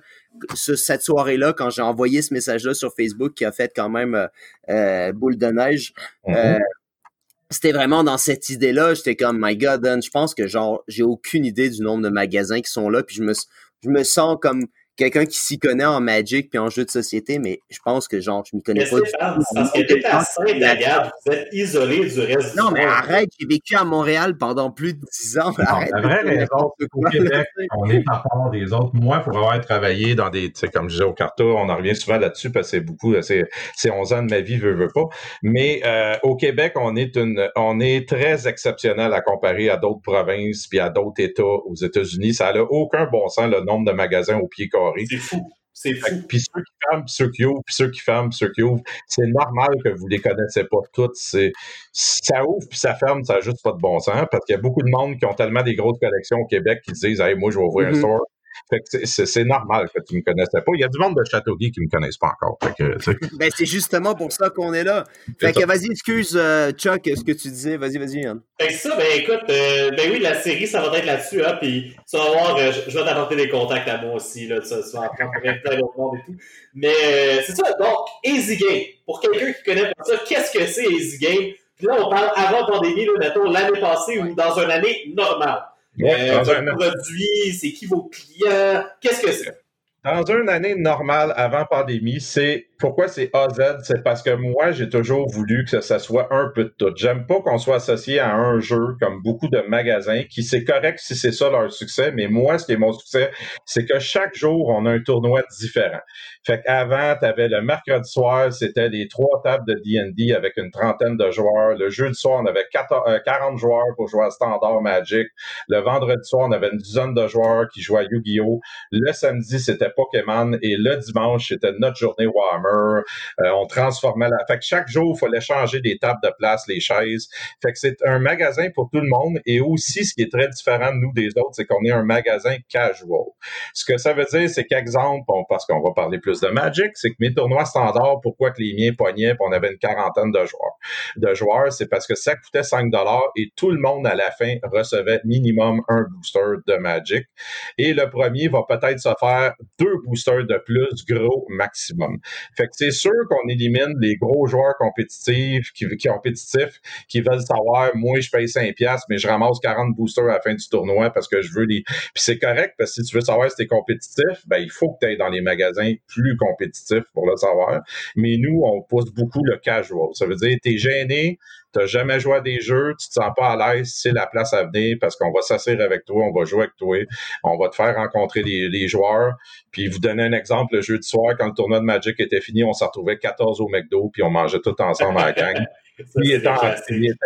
[0.56, 4.28] cette soirée-là, quand j'ai envoyé ce message-là sur Facebook qui a fait quand même euh,
[4.70, 5.94] euh boule de neige,
[6.26, 6.56] mm-hmm.
[6.56, 6.60] euh,
[7.50, 8.94] c'était vraiment dans cette idée-là.
[8.94, 12.62] J'étais comme, my God, je pense que genre, j'ai aucune idée du nombre de magasins
[12.62, 13.04] qui sont là.
[13.04, 13.34] Puis je me,
[13.84, 14.66] je me sens comme
[14.96, 18.20] quelqu'un qui s'y connaît en Magic puis en jeu de société, mais je pense que
[18.20, 19.18] genre, je m'y connais pas du tout.
[19.56, 23.76] Parce que t'es à Sainte-Agathe, vous êtes isolé du reste Non, mais arrête, j'ai vécu
[23.76, 25.54] à Montréal pendant plus de dix ans.
[25.58, 28.92] arrête, la vraie raison, c'est qu'au Québec, on est à part des autres.
[28.94, 31.78] Moi, pour avoir travaillé dans des, tu sais, comme je disais au Carta, on en
[31.78, 34.74] revient souvent là-dessus parce que c'est beaucoup, c'est, c'est 11 ans de ma vie, veux,
[34.74, 35.06] veux pas.
[35.42, 40.02] Mais euh, au Québec, on est une, on est très exceptionnel à comparer à d'autres
[40.02, 42.36] provinces puis à d'autres États aux États-Unis.
[42.36, 44.83] Ça n'a aucun bon sens le nombre de magasins au pied carré.
[45.10, 45.52] C'est fou.
[45.74, 46.22] C'est fou.
[46.28, 48.62] Puis ceux qui ferment, puis ceux qui ouvrent, puis ceux qui ferment, puis ceux qui
[48.62, 51.16] ouvrent, c'est normal que vous les connaissez pas toutes.
[51.16, 51.52] C'est,
[51.92, 54.58] ça ouvre puis ça ferme, ça n'a juste pas de bon sens parce qu'il y
[54.58, 57.36] a beaucoup de monde qui ont tellement des grosses collections au Québec qui disent Hey,
[57.36, 58.00] moi, je vais ouvrir un mm-hmm.
[58.00, 58.22] store.
[58.70, 60.72] Fait que c'est normal que tu ne me connaissais pas.
[60.76, 62.58] Il y a du monde de Châteauguay qui ne me connaissent pas encore.
[63.40, 65.04] ben, c'est justement pour ça qu'on est là.
[65.40, 67.78] Fait que vas-y, excuse euh, Chuck, ce que tu disais.
[67.78, 68.42] Vas-y, vas-y, Yann.
[68.60, 71.58] Fait que ça, ben écoute, euh, ben oui, la série, ça va être là-dessus, hein,
[71.60, 75.32] puis tu vas voir, euh, je, vais t'apporter des contacts à moi aussi, là, apprendre
[75.42, 76.38] plein d'autres monde et tout.
[76.74, 78.84] Mais c'est ça, donc, Easy Game.
[79.06, 81.54] Pour quelqu'un qui connaît pas ça, qu'est-ce que c'est Easy Game?
[81.78, 85.64] Puis là, on parle avant pandémie, là, mettons, l'année passée ou dans une année normale.
[86.02, 88.86] Euh, votre produit, c'est qui vos clients?
[89.02, 89.64] Qu'est-ce que c'est?
[90.04, 93.78] Dans une année normale avant pandémie, c'est pourquoi c'est AZ?
[93.84, 96.92] C'est parce que moi, j'ai toujours voulu que ça soit un peu de tout.
[96.98, 101.00] J'aime pas qu'on soit associé à un jeu comme beaucoup de magasins, qui c'est correct
[101.02, 103.32] si c'est ça leur succès, mais moi, ce qui est mon succès,
[103.64, 106.02] c'est que chaque jour, on a un tournoi différent.
[106.46, 110.70] Fait qu'avant, tu avais le mercredi soir, c'était les trois tables de D&D avec une
[110.70, 111.78] trentaine de joueurs.
[111.78, 115.28] Le jeudi soir, on avait 40 euh, joueurs pour jouer à Standard Magic.
[115.70, 118.60] Le vendredi soir, on avait une dizaine de joueurs qui jouaient à Yu-Gi-Oh!
[118.92, 124.38] Le samedi, c'était Pokémon et le dimanche, c'était notre journée Warhammer euh, on transformait la.
[124.48, 127.28] Fait que chaque jour, il fallait changer des tables de place, les chaises.
[127.62, 129.40] Fait que c'est un magasin pour tout le monde.
[129.46, 132.04] Et aussi, ce qui est très différent de nous des autres, c'est qu'on est un
[132.04, 133.26] magasin casual.
[133.74, 137.10] Ce que ça veut dire, c'est qu'exemple, parce qu'on va parler plus de Magic, c'est
[137.10, 140.78] que mes tournois standards, pourquoi que les miens pognaient, on avait une quarantaine de joueurs.
[141.18, 144.32] De joueurs, c'est parce que ça coûtait 5 dollars et tout le monde à la
[144.32, 147.26] fin recevait minimum un booster de Magic.
[147.78, 152.18] Et le premier va peut-être se faire deux boosters de plus, gros maximum.
[152.56, 157.42] Fait que c'est sûr qu'on élimine les gros joueurs compétitifs qui, qui, compétitifs qui veulent
[157.42, 160.68] savoir, moi, je paye 5 piastres, mais je ramasse 40 boosters à la fin du
[160.70, 161.84] tournoi parce que je veux les...
[161.84, 164.92] Puis c'est correct, parce que si tu veux savoir si t'es compétitif, ben, il faut
[164.94, 167.82] que tu ailles dans les magasins plus compétitifs pour le savoir.
[168.16, 170.10] Mais nous, on pousse beaucoup le casual.
[170.14, 171.38] Ça veut dire, t'es gêné,
[171.74, 174.54] t'as jamais joué à des jeux, tu te sens pas à l'aise, c'est la place
[174.54, 176.98] à venir parce qu'on va s'asseoir avec toi, on va jouer avec toi,
[177.44, 179.34] on va te faire rencontrer les, joueurs.
[179.72, 182.42] Puis vous donner un exemple, le jeu de soir, quand le tournoi de Magic était
[182.42, 185.66] fini, on s'en retrouvait 14 au McDo, puis on mangeait tout ensemble à la gang.
[186.00, 186.50] il, était,
[186.90, 187.18] il était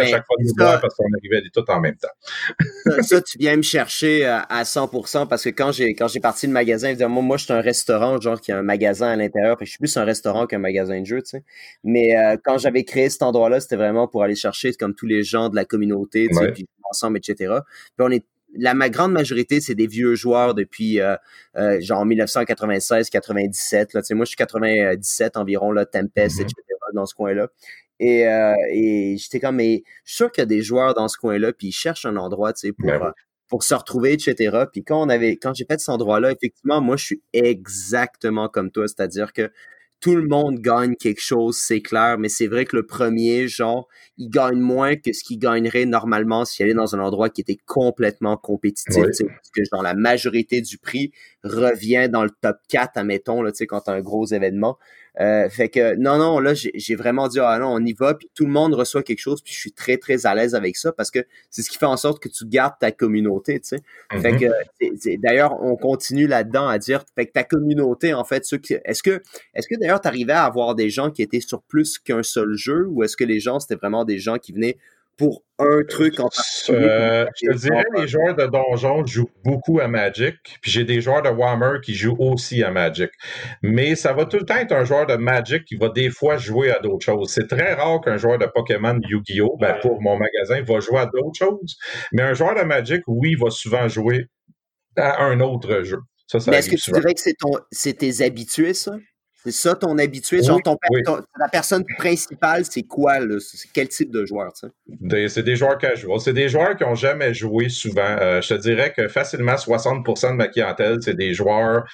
[0.00, 3.02] à chaque fois de boire parce qu'on arrivait tout en même temps.
[3.02, 6.52] ça, tu viens me chercher à, 100% parce que quand j'ai quand j'ai parti le
[6.52, 9.66] magasin, moi, moi je suis un restaurant, genre qui a un magasin à l'intérieur, je
[9.66, 11.44] suis plus un restaurant qu'un magasin de jeux, tu sais.
[11.84, 15.22] Mais euh, quand j'avais créé cet endroit-là, c'était vraiment pour aller chercher comme tous les
[15.22, 17.54] gens de la communauté, tu sais, puis ensemble, etc.
[17.96, 21.16] Puis on est la ma grande majorité, c'est des vieux joueurs depuis euh,
[21.56, 23.94] euh genre 1996-97.
[23.94, 26.42] Là, moi, je suis 97 environ, là, Tempest, mm-hmm.
[26.42, 26.71] etc.
[26.94, 27.48] dans ce coin-là.
[28.00, 31.08] Et, euh, et j'étais comme, mais je suis sûr qu'il y a des joueurs dans
[31.08, 33.10] ce coin-là, puis ils cherchent un endroit, tu sais, pour, ben euh,
[33.48, 34.64] pour se retrouver, etc.
[34.72, 38.70] Puis quand on avait, quand j'ai fait cet endroit-là, effectivement, moi, je suis exactement comme
[38.70, 39.50] toi, c'est-à-dire que
[40.02, 43.86] tout le monde gagne quelque chose, c'est clair, mais c'est vrai que le premier, genre,
[44.18, 47.58] il gagne moins que ce qu'il gagnerait normalement s'il allait dans un endroit qui était
[47.66, 51.12] complètement compétitif, parce que genre la majorité du prix
[51.44, 54.76] revient dans le top 4, admettons, là, quand tu as un gros événement.
[55.20, 58.30] Euh, fait que non, non, là, j'ai vraiment dit ah non, on y va, puis
[58.34, 60.90] tout le monde reçoit quelque chose, puis je suis très, très à l'aise avec ça
[60.92, 61.20] parce que
[61.50, 63.82] c'est ce qui fait en sorte que tu gardes ta communauté, tu sais.
[64.10, 64.38] Fait mm-hmm.
[64.80, 68.42] que d'ailleurs, on continue là-dedans à dire fait que ta communauté, en fait,
[68.84, 69.22] est-ce que
[69.54, 72.54] est-ce que d'ailleurs tu arrivais à avoir des gens qui étaient sur plus qu'un seul
[72.54, 74.78] jeu ou est-ce que les gens, c'était vraiment des gens qui venaient
[75.16, 76.78] pour un truc en particulier?
[76.78, 81.00] Euh, je te dirais, les joueurs de Donjon jouent beaucoup à Magic, puis j'ai des
[81.00, 83.10] joueurs de Warhammer qui jouent aussi à Magic.
[83.62, 86.36] Mais ça va tout le temps être un joueur de Magic qui va des fois
[86.36, 87.30] jouer à d'autres choses.
[87.32, 89.56] C'est très rare qu'un joueur de Pokémon Yu-Gi-Oh!
[89.60, 91.76] Ben, pour mon magasin, va jouer à d'autres choses.
[92.12, 94.26] Mais un joueur de Magic, oui, va souvent jouer
[94.96, 95.98] à un autre jeu.
[96.26, 98.92] Ça, ça Mais est-ce que tu dirais que c'est, ton, c'est tes habitués, ça?
[99.44, 100.42] C'est ça ton habitué?
[100.42, 100.78] Genre, ton,
[101.38, 103.18] la personne principale, c'est quoi?
[103.18, 103.38] Là?
[103.40, 104.52] C'est quel type de joueur?
[104.54, 106.20] c'est des joueurs casual.
[106.20, 108.02] C'est des joueurs qui n'ont jamais joué souvent.
[108.20, 111.84] Euh, je te dirais que facilement 60% de ma clientèle, c'est des joueurs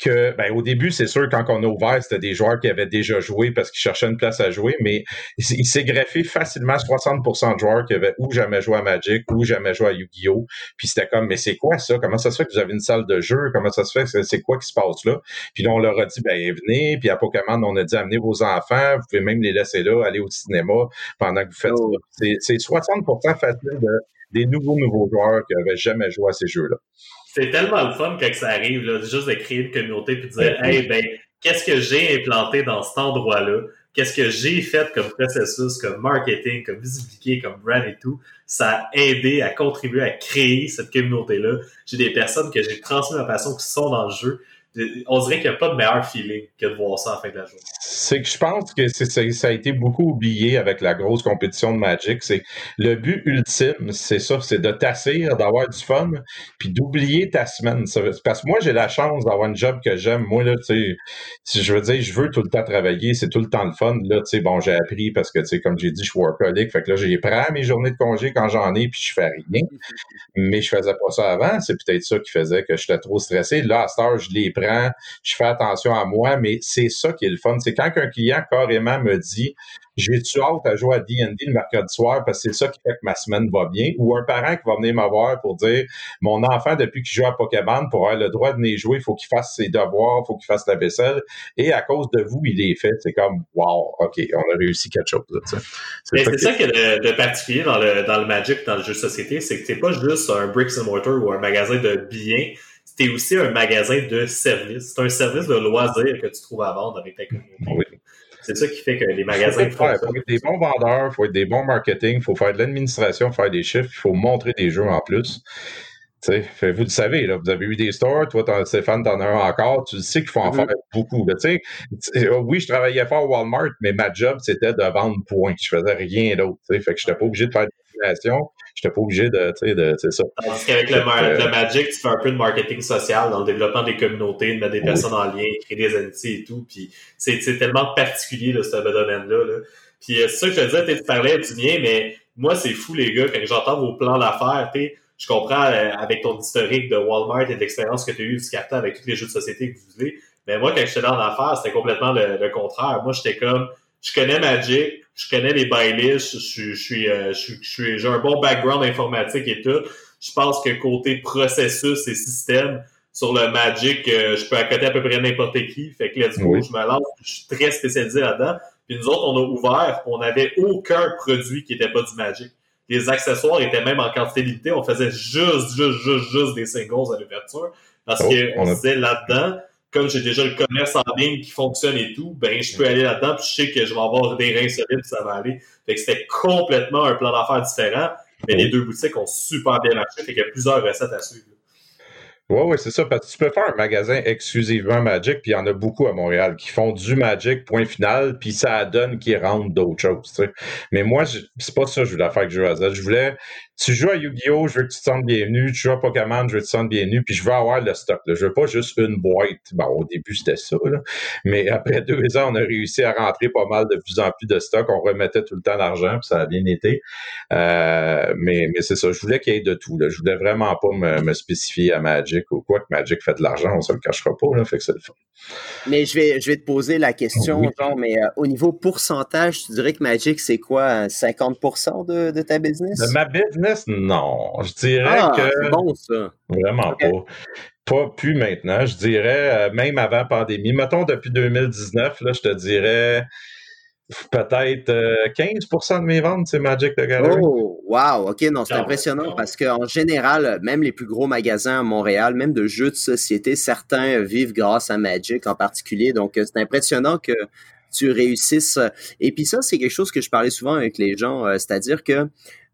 [0.00, 2.86] que, ben, au début, c'est sûr, quand on a ouvert, c'était des joueurs qui avaient
[2.86, 5.04] déjà joué parce qu'ils cherchaient une place à jouer, mais
[5.38, 9.44] il s'est greffé facilement 60% de joueurs qui avaient ou jamais joué à Magic ou
[9.44, 10.46] jamais joué à Yu-Gi-Oh!
[10.76, 11.98] Puis c'était comme, mais c'est quoi ça?
[11.98, 13.50] Comment ça se fait que vous avez une salle de jeu?
[13.52, 14.06] Comment ça se fait?
[14.22, 15.20] C'est quoi qui se passe là?
[15.54, 16.98] Puis là, on leur a dit, ben, venez.
[16.98, 18.96] Puis à Pokémon, on a dit, amenez vos enfants.
[18.96, 21.92] Vous pouvez même les laisser là, aller au cinéma pendant que vous faites oh.
[22.10, 22.26] ça.
[22.40, 23.88] C'est 60% facile de,
[24.32, 26.76] des nouveaux, nouveaux joueurs qui n'avaient jamais joué à ces jeux-là.
[27.32, 30.26] C'est tellement le fun quand ça arrive, là, juste de créer une communauté et de
[30.26, 31.04] dire Hey, ben,
[31.40, 33.62] qu'est-ce que j'ai implanté dans cet endroit-là?
[33.92, 38.20] Qu'est-ce que j'ai fait comme processus, comme marketing, comme visibilité, comme brand et tout?
[38.46, 41.58] Ça a aidé à contribuer à créer cette communauté-là.
[41.86, 44.42] J'ai des personnes que j'ai transmis ma passion qui sont dans le jeu.
[45.08, 47.28] On dirait qu'il n'y a pas de meilleur feeling que de voir ça en fin
[47.30, 47.60] de la journée.
[47.80, 48.88] C'est que je pense que
[49.32, 52.22] ça a été beaucoup oublié avec la grosse compétition de Magic.
[52.22, 52.42] C'est
[52.78, 56.10] le but ultime, c'est ça, c'est de t'assir, d'avoir du fun,
[56.58, 57.84] puis d'oublier ta semaine.
[58.24, 60.24] Parce que moi, j'ai la chance d'avoir un job que j'aime.
[60.28, 60.96] Moi, là, tu
[61.44, 63.72] sais, je veux dire, je veux tout le temps travailler, c'est tout le temps le
[63.72, 63.96] fun.
[64.04, 66.18] Là, tu sais, bon, j'ai appris parce que, tu sais, comme j'ai dit, je suis
[66.18, 69.12] workaholic, fait que là, j'ai pris mes journées de congé quand j'en ai, puis je
[69.12, 69.62] fais rien.
[70.36, 71.60] Mais je faisais pas ça avant.
[71.60, 73.62] C'est peut-être ça qui faisait que j'étais trop stressé.
[73.62, 74.30] Là, à cette heure, je
[75.22, 77.58] je fais attention à moi, mais c'est ça qui est le fun.
[77.60, 79.54] C'est quand un client carrément me dit
[80.00, 82.94] j'ai-tu hâte à jouer à D&D le mercredi soir parce que c'est ça qui fait
[82.94, 85.84] que ma semaine va bien, ou un parent qui va venir me voir pour dire
[86.20, 89.02] mon enfant, depuis qu'il joue à Pokémon, pour avoir le droit de venir jouer, il
[89.02, 91.20] faut qu'il fasse ses devoirs, il faut qu'il fasse la vaisselle,
[91.56, 92.92] et à cause de vous, il est fait.
[93.00, 95.22] C'est comme wow, OK, on a réussi quelque chose.
[96.04, 98.92] C'est ça, ça qui est de, particulier dans le, dans le Magic, dans le jeu
[98.92, 101.96] de société, c'est que c'est pas juste un bricks and mortar ou un magasin de
[102.10, 102.56] billets
[103.00, 104.92] c'est aussi un magasin de services.
[104.94, 108.00] C'est un service de loisirs que tu trouves à vendre avec ta communauté.
[108.42, 111.24] C'est ça qui fait que les magasins Il faut, être des bons vendeurs, il faut
[111.24, 114.52] être des bons marketing, il faut faire de l'administration, faire des chiffres, il faut montrer
[114.56, 115.42] des jeux en plus.
[116.26, 116.32] vous
[116.62, 120.00] le savez, là, vous avez eu des stores, toi, Stéphane, t'en as un encore, tu
[120.00, 120.66] sais qu'il faut en mm-hmm.
[120.66, 121.26] faire beaucoup.
[121.38, 121.60] sais,
[122.42, 125.54] oui, je travaillais fort au Walmart, mais ma job, c'était de vendre points.
[125.60, 126.58] Je faisais rien d'autre.
[126.68, 127.66] Fait que je n'étais pas obligé de faire
[128.02, 130.24] je J'étais pas obligé de, tu sais, de, c'est ça.
[130.44, 133.82] Tandis qu'avec le, le, Magic, tu fais un peu de marketing social dans le développement
[133.82, 136.64] des communautés, de mettre des personnes en lien, créer des amitiés et tout.
[136.68, 139.44] Puis c'est, tellement particulier, là, ce domaine-là.
[139.44, 139.58] Là.
[140.00, 142.72] Puis euh, c'est ça que je te disais, tu parlais du mien, mais moi, c'est
[142.72, 146.88] fou, les gars, quand j'entends vos plans d'affaires, tu je comprends euh, avec ton historique
[146.88, 149.26] de Walmart et de l'expérience que tu as eue du carton avec tous les jeux
[149.26, 150.14] de société que vous avez.
[150.46, 153.02] Mais moi, quand j'étais dans l'affaire, c'était complètement le, le, contraire.
[153.04, 153.68] Moi, j'étais comme,
[154.00, 155.68] je connais Magic, je connais les
[156.18, 159.80] je, suis, euh, je, suis, j'ai un bon background informatique et tout.
[160.20, 162.82] Je pense que côté processus et système,
[163.12, 165.90] sur le Magic, euh, je peux accoter à peu près n'importe qui.
[165.90, 168.56] Fait que let's go, je me lance, je suis très spécialisé là-dedans.
[168.88, 172.52] Puis nous autres, on a ouvert, on n'avait aucun produit qui n'était pas du Magic.
[172.88, 174.72] Les accessoires étaient même en quantité limitée.
[174.72, 177.72] On faisait juste, juste, juste, juste des singles à l'ouverture.
[178.04, 179.58] Parce oh, qu'on se disait là-dedans,
[179.92, 183.02] comme j'ai déjà le commerce en ligne qui fonctionne et tout, ben je peux aller
[183.02, 185.60] là-dedans puis je sais que je vais avoir des reins solides ça va aller.
[185.86, 188.10] Fait que c'était complètement un plan d'affaires différent,
[188.46, 191.20] mais les deux boutiques ont super bien marché, fait qu'il y a plusieurs recettes à
[191.20, 191.46] suivre.
[192.50, 193.04] Oui, oui, c'est ça.
[193.04, 196.08] Parce que tu peux faire un magasin exclusivement Magic, puis il y en a beaucoup
[196.08, 200.44] à Montréal qui font du Magic, point final, puis ça donne qu'ils rendent d'autres choses.
[200.90, 202.92] Mais moi, c'est pas ça que je voulais faire avec Jeu à Z.
[202.92, 203.36] Je voulais
[203.80, 205.72] tu joues à Yu-Gi-Oh, je veux que tu te sentes bienvenu.
[205.72, 207.22] Tu joues à Pokémon, je veux que tu te sentes bienvenu.
[207.22, 208.20] Puis je veux avoir le stock.
[208.26, 208.34] Là.
[208.34, 209.72] Je veux pas juste une boîte.
[209.72, 210.76] Bon, au début, c'était ça.
[210.84, 210.98] Là.
[211.46, 214.46] Mais après deux ans, on a réussi à rentrer pas mal de plus en plus
[214.46, 214.86] de stock.
[214.90, 217.00] On remettait tout le temps l'argent, puis ça a bien été.
[217.54, 219.12] Euh, mais c'est ça.
[219.12, 219.98] Je voulais qu'il y ait de tout.
[219.98, 220.10] Là.
[220.10, 223.70] Je voulais vraiment pas me, spécifier à Magic ou quoi que Magic fait de l'argent.
[223.76, 224.56] On se le cachera pas.
[224.56, 224.64] Là.
[224.64, 225.14] Fait que c'est le fun.
[225.86, 229.64] Mais je vais, je vais te poser la question, genre, mais euh, au niveau pourcentage,
[229.64, 232.98] tu dirais que Magic, c'est quoi, 50% de, de ta business?
[232.98, 233.84] De ma business?
[233.86, 234.52] non.
[234.62, 235.70] Je dirais ah, que.
[235.70, 236.32] bon, ça.
[236.48, 237.24] Vraiment pas.
[237.86, 238.86] Pas plus maintenant.
[238.86, 240.72] Je dirais, euh, même avant pandémie.
[240.72, 243.26] Mettons, depuis 2019, là, je te dirais
[244.30, 247.40] peut-être 15% euh, de mes ventes, c'est Magic the Gathering.
[247.42, 251.82] Oh, wow, OK, non, c'est impressionnant parce qu'en général, même les plus gros magasins à
[251.82, 256.12] Montréal, même de jeux de société, certains vivent grâce à Magic en particulier.
[256.12, 257.32] Donc, euh, c'est impressionnant que
[257.92, 258.78] tu réussisses.
[259.18, 262.28] Et puis ça, c'est quelque chose que je parlais souvent avec les gens, c'est-à-dire que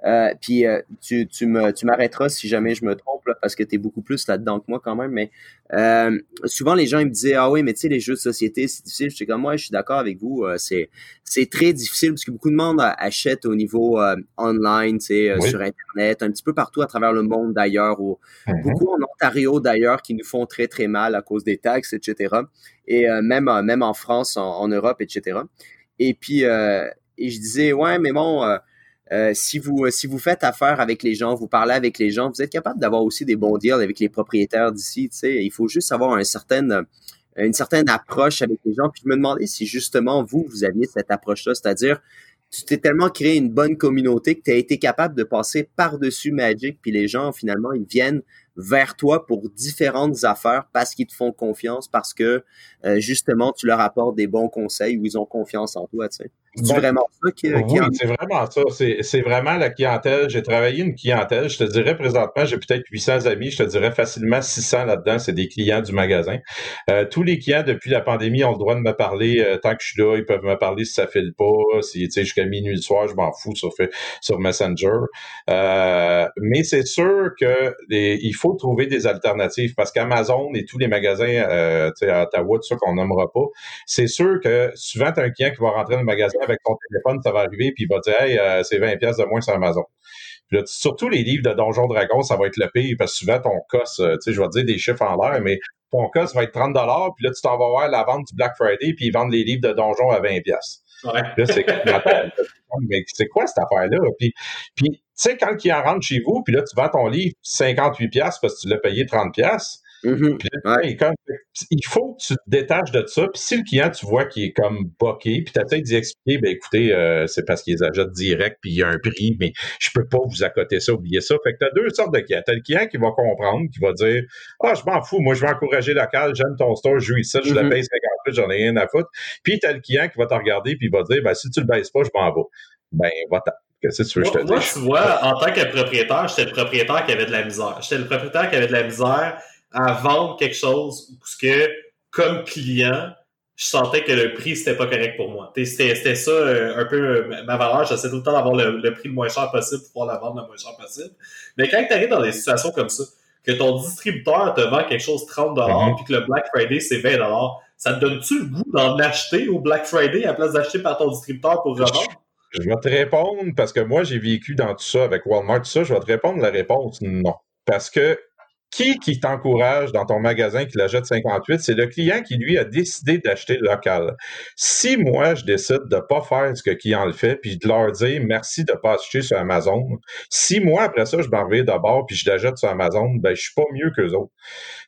[0.04, 3.62] euh, puis euh, tu, tu, me, tu m'arrêteras si jamais je me trompe, parce que
[3.62, 5.10] tu es beaucoup plus là-dedans que moi quand même.
[5.10, 5.30] Mais
[5.72, 8.18] euh, souvent, les gens ils me disaient Ah oui, mais tu sais, les jeux de
[8.18, 9.10] société, c'est difficile.
[9.10, 10.44] Je suis comme moi, je suis d'accord avec vous.
[10.58, 10.90] c'est,
[11.24, 13.98] c'est très difficile parce que beaucoup de monde achète au niveau
[14.36, 18.00] online, tu sais, sur Internet, un petit peu partout à travers le monde d'ailleurs.
[18.00, 18.62] Ou, mm-hmm.
[18.62, 22.36] Beaucoup en Ontario d'ailleurs qui nous font très très mal à cause des taxes, etc.
[22.86, 25.40] Et même, même en France, en, en, Europe, etc.
[25.98, 28.44] Et puis, et je disais, ouais, mais bon,
[29.12, 32.10] euh, si vous euh, si vous faites affaire avec les gens, vous parlez avec les
[32.10, 35.08] gens, vous êtes capable d'avoir aussi des bons deals avec les propriétaires d'ici.
[35.08, 36.86] Tu sais, il faut juste avoir une certaine
[37.36, 38.88] une certaine approche avec les gens.
[38.90, 42.00] Puis je me demandais si justement vous vous aviez cette approche-là, c'est-à-dire
[42.50, 46.32] tu t'es tellement créé une bonne communauté que tu as été capable de passer par-dessus
[46.32, 48.22] Magic, puis les gens finalement ils viennent
[48.56, 52.44] vers toi pour différentes affaires parce qu'ils te font confiance, parce que
[52.84, 56.08] euh, justement tu leur apportes des bons conseils ou ils ont confiance en toi.
[56.08, 56.30] Tu sais.
[56.56, 58.62] C'est ben, vraiment ça qui, oui, c'est vraiment ça.
[59.02, 60.30] C'est vraiment la clientèle.
[60.30, 61.50] J'ai travaillé une clientèle.
[61.50, 63.50] Je te dirais présentement, j'ai peut-être 800 amis.
[63.50, 65.18] Je te dirais facilement 600 là-dedans.
[65.18, 66.38] C'est des clients du magasin.
[66.90, 69.74] Euh, tous les clients depuis la pandémie ont le droit de me parler euh, tant
[69.74, 70.16] que je suis là.
[70.16, 73.06] Ils peuvent me parler si ça file pas, si tu sais jusqu'à minuit le soir,
[73.06, 73.72] je m'en fous sur
[74.22, 74.88] sur Messenger.
[75.50, 80.88] Euh, mais c'est sûr que il faut trouver des alternatives parce qu'Amazon et tous les
[80.88, 83.46] magasins à Ottawa, tout ça qu'on nommera pas,
[83.84, 86.60] c'est sûr que souvent, tu as un client qui va rentrer dans le magasin avec
[86.64, 89.40] ton téléphone, ça va arriver, puis il va dire Hey, euh, c'est 20$ de moins
[89.40, 89.84] sur Amazon.
[90.48, 93.18] Puis là, surtout les livres de Donjon Dragon, ça va être le pire parce que
[93.18, 95.58] souvent ton cost, euh, tu sais, je vais te dire des chiffres en l'air, mais
[95.90, 96.72] ton cost va être 30
[97.16, 99.44] puis là, tu t'en vas voir la vente du Black Friday, puis ils vendent les
[99.44, 100.38] livres de Donjon à 20
[101.04, 101.22] Ouais.
[101.36, 101.66] Là, c'est
[102.88, 103.98] mais c'est quoi cette affaire-là?
[104.18, 104.32] Puis,
[104.74, 107.34] puis tu sais, quand il en rentre chez vous, puis là, tu vends ton livre
[107.42, 109.34] 58 parce que tu l'as payé 30
[110.04, 111.12] Mm-hmm.
[111.70, 113.22] il faut que tu te détaches de ça.
[113.32, 116.38] Puis si le client, tu vois qu'il est comme boqué, puis tu essaies d'y expliquer,
[116.38, 119.52] ben écoutez, euh, c'est parce qu'ils achètent direct, puis il y a un prix, mais
[119.80, 121.34] je peux pas vous accoter ça, oubliez ça.
[121.44, 122.42] Fait que tu as deux sortes de clients.
[122.44, 124.22] Tu as le client qui va comprendre, qui va dire
[124.62, 127.38] Ah, je m'en fous, moi je vais encourager local, j'aime ton store, je joue ici,
[127.44, 127.68] je le mm-hmm.
[127.68, 129.08] paye 50 j'en ai rien à foutre.
[129.42, 131.50] Puis tu as le client qui va te regarder, puis il va dire ben, si
[131.50, 132.42] tu le baisses pas, je m'en vais.
[132.92, 133.52] Ben, va-t'en.
[133.82, 136.52] Qu'est-ce que tu veux je te Moi, tu vois, en tant que propriétaire, j'étais le
[136.52, 137.78] propriétaire qui avait de la misère.
[137.82, 139.38] J'étais le propriétaire qui avait de la misère
[139.72, 141.70] à vendre quelque chose parce que,
[142.10, 143.12] comme client,
[143.56, 145.52] je sentais que le prix, c'était pas correct pour moi.
[145.56, 147.84] C'était ça euh, un peu euh, ma valeur.
[147.86, 150.42] J'essaie tout le temps d'avoir le, prix le moins cher possible pour pouvoir la vendre
[150.42, 151.14] le moins cher possible.
[151.56, 153.04] Mais quand tu arrives dans des situations comme ça,
[153.42, 156.98] que ton distributeur te vend quelque chose 30 mm puis que le Black Friday, c'est
[156.98, 157.16] 20
[157.76, 160.98] ça te donne-tu le goût d'en acheter au Black Friday à la place d'acheter par
[160.98, 162.08] ton distributeur pour revendre?
[162.50, 165.70] Je vais te répondre, parce que moi, j'ai vécu dans tout ça avec Walmart, tout
[165.70, 167.34] ça, je vais te répondre la réponse non.
[167.66, 168.18] Parce que
[168.70, 171.60] qui qui t'encourage dans ton magasin qui l'achète 58?
[171.60, 174.16] C'est le client qui, lui, a décidé d'acheter local.
[174.56, 177.56] Si moi, je décide de ne pas faire ce que le client le fait, puis
[177.56, 179.98] de leur dire merci de ne pas acheter sur Amazon,
[180.30, 183.42] si moi, après ça, je m'en vais d'abord puis je l'achète sur Amazon, ben, je
[183.42, 184.32] suis pas mieux qu'eux autres.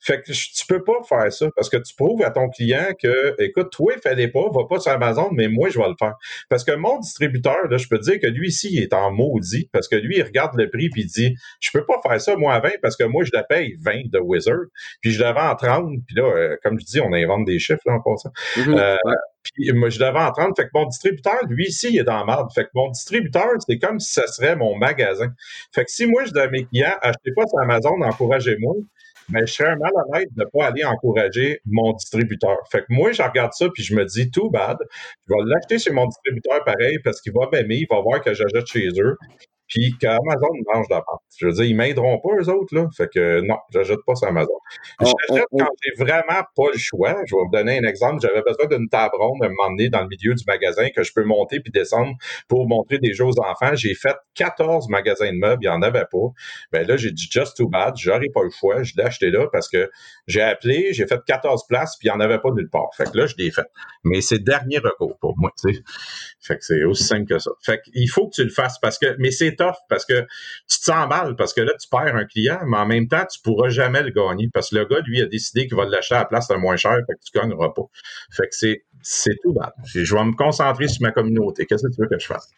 [0.00, 3.34] Fait que tu peux pas faire ça parce que tu prouves à ton client que,
[3.42, 6.14] écoute, toi, fais-les pas, va pas sur Amazon, mais moi, je vais le faire.
[6.48, 9.68] Parce que mon distributeur, là, je peux dire que lui ici, il est en maudit
[9.72, 12.36] parce que lui, il regarde le prix puis il dit, je peux pas faire ça,
[12.36, 14.66] moi, à 20 parce que moi, je la paye 20 de Wizard,
[15.00, 17.82] puis je l'avais en 30, puis là, euh, comme je dis, on invente des chiffres
[17.86, 18.30] là, en passant.
[18.56, 18.78] Mm-hmm.
[18.78, 18.96] Euh,
[19.42, 22.18] puis moi, je l'avais en 30, fait que mon distributeur, lui, ici, il est dans
[22.18, 22.48] la merde.
[22.54, 25.32] Fait que mon distributeur, c'est comme si ce serait mon magasin.
[25.74, 28.74] Fait que si moi, je dis à mes clients, achetez pas sur Amazon, encouragez-moi,
[29.30, 32.56] mais je serais mal honnête de ne pas aller encourager mon distributeur.
[32.70, 34.78] Fait que moi, je regarde ça puis je me dis, tout bad,
[35.28, 38.32] je vais l'acheter chez mon distributeur pareil parce qu'il va m'aimer, il va voir que
[38.32, 39.16] j'achète chez eux
[39.68, 41.04] puis qu'Amazon mange de la.
[41.36, 42.86] Je veux dire, ils m'aideront pas, eux autres, là.
[42.96, 44.58] Fait que non, j'achète pas sur Amazon.
[45.00, 47.16] J'achète quand j'ai vraiment pas le choix.
[47.26, 48.20] Je vais vous donner un exemple.
[48.22, 51.02] J'avais besoin d'une table ronde à un moment donné dans le milieu du magasin que
[51.02, 52.14] je peux monter puis descendre
[52.48, 53.74] pour montrer des choses aux enfants.
[53.74, 56.28] J'ai fait 14 magasins de meubles, il n'y en avait pas.
[56.72, 58.82] Ben là, j'ai dit just too bad, j'aurais pas le choix.
[58.82, 59.90] Je l'ai acheté là parce que
[60.26, 62.88] j'ai appelé, j'ai fait 14 places, puis il n'y en avait pas nulle part.
[62.96, 63.66] Fait que là, je l'ai fait.
[64.04, 65.82] Mais c'est dernier recours pour moi, tu sais.
[66.40, 67.50] Fait que c'est aussi simple que ça.
[67.62, 70.20] Fait qu'il faut que tu le fasses parce que, mais c'est tough parce que
[70.68, 73.24] tu te sens mal parce que là, tu perds un client, mais en même temps,
[73.30, 76.14] tu pourras jamais le gagner parce que le gars, lui, a décidé qu'il va l'acheter
[76.14, 77.82] à la place le moins cher, fait que tu gagneras pas.
[78.30, 79.72] Fait que c'est, c'est tout bad.
[79.84, 81.66] Je vais me concentrer sur ma communauté.
[81.66, 82.50] Qu'est-ce que tu veux que je fasse?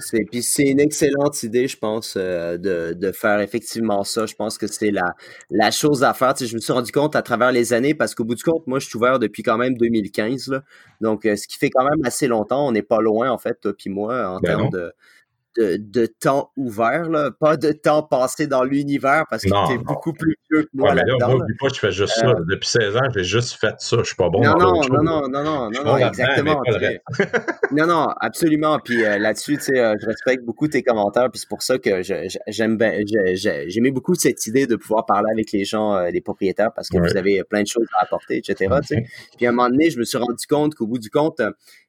[0.00, 4.26] C'est, puis c'est une excellente idée, je pense, euh, de, de, faire effectivement ça.
[4.26, 5.14] Je pense que c'est la,
[5.50, 6.34] la chose à faire.
[6.34, 8.42] Tu sais, je me suis rendu compte à travers les années, parce qu'au bout du
[8.42, 10.48] compte, moi, je suis ouvert depuis quand même 2015.
[10.48, 10.62] Là.
[11.00, 12.66] Donc, euh, ce qui fait quand même assez longtemps.
[12.66, 14.92] On n'est pas loin, en fait, toi puis moi, en ben termes de,
[15.56, 17.30] de, temps ouvert, là.
[17.38, 20.90] pas de temps passé dans l'univers parce que tu es beaucoup plus vieux que moi.
[20.90, 22.40] Ouais, mais là, moi, je fais juste euh, ça.
[22.48, 23.96] Depuis 16 ans, j'ai juste fait ça.
[23.98, 24.42] Je suis pas bon.
[24.42, 26.62] Non, non, non, non, non, non, non, non, exactement.
[27.72, 28.78] non, non, absolument.
[28.78, 31.30] Puis euh, là-dessus, euh, je respecte beaucoup tes commentaires.
[31.30, 32.02] Puis c'est pour ça que
[32.46, 33.00] j'aime bien,
[33.34, 37.16] j'aimais beaucoup cette idée de pouvoir parler avec les gens, les propriétaires, parce que vous
[37.16, 38.74] avez plein de choses à apporter, etc.
[39.36, 41.40] Puis à un moment donné, je me suis rendu compte qu'au bout du compte,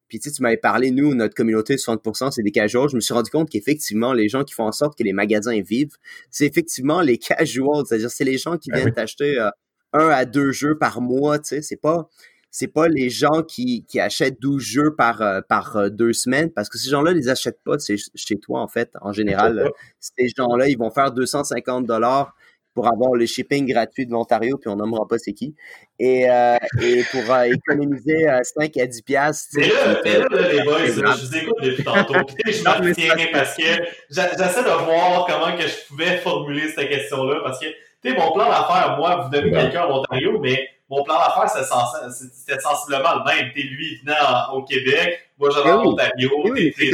[0.10, 2.90] puis tu, sais, tu m'avais parlé, nous, notre communauté, 60%, c'est des casuals.
[2.90, 5.62] Je me suis rendu compte qu'effectivement, les gens qui font en sorte que les magasins
[5.62, 5.96] vivent,
[6.32, 7.86] c'est effectivement les casuals.
[7.86, 9.50] C'est-à-dire, c'est les gens qui ben viennent t'acheter euh,
[9.94, 11.38] un à deux jeux par mois.
[11.38, 12.10] Tu sais, c'est pas
[12.52, 16.50] c'est pas les gens qui, qui achètent 12 jeux par, euh, par euh, deux semaines,
[16.52, 17.76] parce que ces gens-là les achètent pas
[18.16, 19.70] chez toi, en fait, en général.
[20.00, 22.36] Ces gens-là, ils vont faire 250 dollars
[22.80, 25.54] pour avoir le shipping gratuit de l'Ontario, puis on nommera pas c'est qui.
[26.00, 29.50] Et, euh, et pour euh, économiser 5 euh, à 10 piastres.
[29.56, 32.14] Mais là, mais là, les boys, je vous écoute depuis tantôt.
[32.46, 33.64] je m'abstiens parce que
[34.10, 37.42] j'essaie de voir comment que je pouvais formuler cette question-là.
[37.44, 41.04] Parce que, tu sais, mon plan d'affaires, moi, vous donnez quelqu'un en Ontario, mais mon
[41.04, 43.52] plan d'affaires, c'était sensiblement le même.
[43.54, 44.18] T'es lui, il venait
[44.54, 46.92] au Québec, moi, j'en ai en Ontario, t'es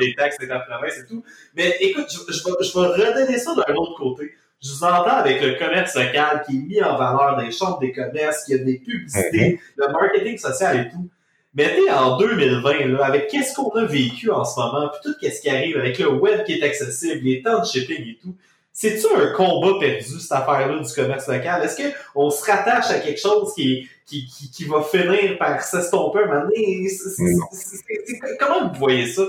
[0.00, 1.22] les taxes, c'est ta province et tout.
[1.54, 4.32] Mais écoute, je, je, vais, je vais redonner ça d'un autre côté.
[4.60, 7.78] Je vous entends avec le commerce local qui est mis en valeur dans les chambres
[7.78, 9.58] des commerces, qui a des publicités, mhm.
[9.76, 11.08] le marketing social et tout.
[11.54, 15.18] Mais tu en 2020, là, avec qu'est-ce qu'on a vécu en ce moment, puis tout
[15.20, 18.34] ce qui arrive avec le web qui est accessible, les temps de shipping et tout,
[18.72, 21.64] c'est-tu un combat perdu, cette affaire-là du commerce local?
[21.64, 21.82] Est-ce
[22.14, 26.42] qu'on se rattache à quelque chose qui, qui, qui, va finir par s'estomper un moment
[26.42, 26.86] donné?
[28.38, 29.22] comment vous voyez ça?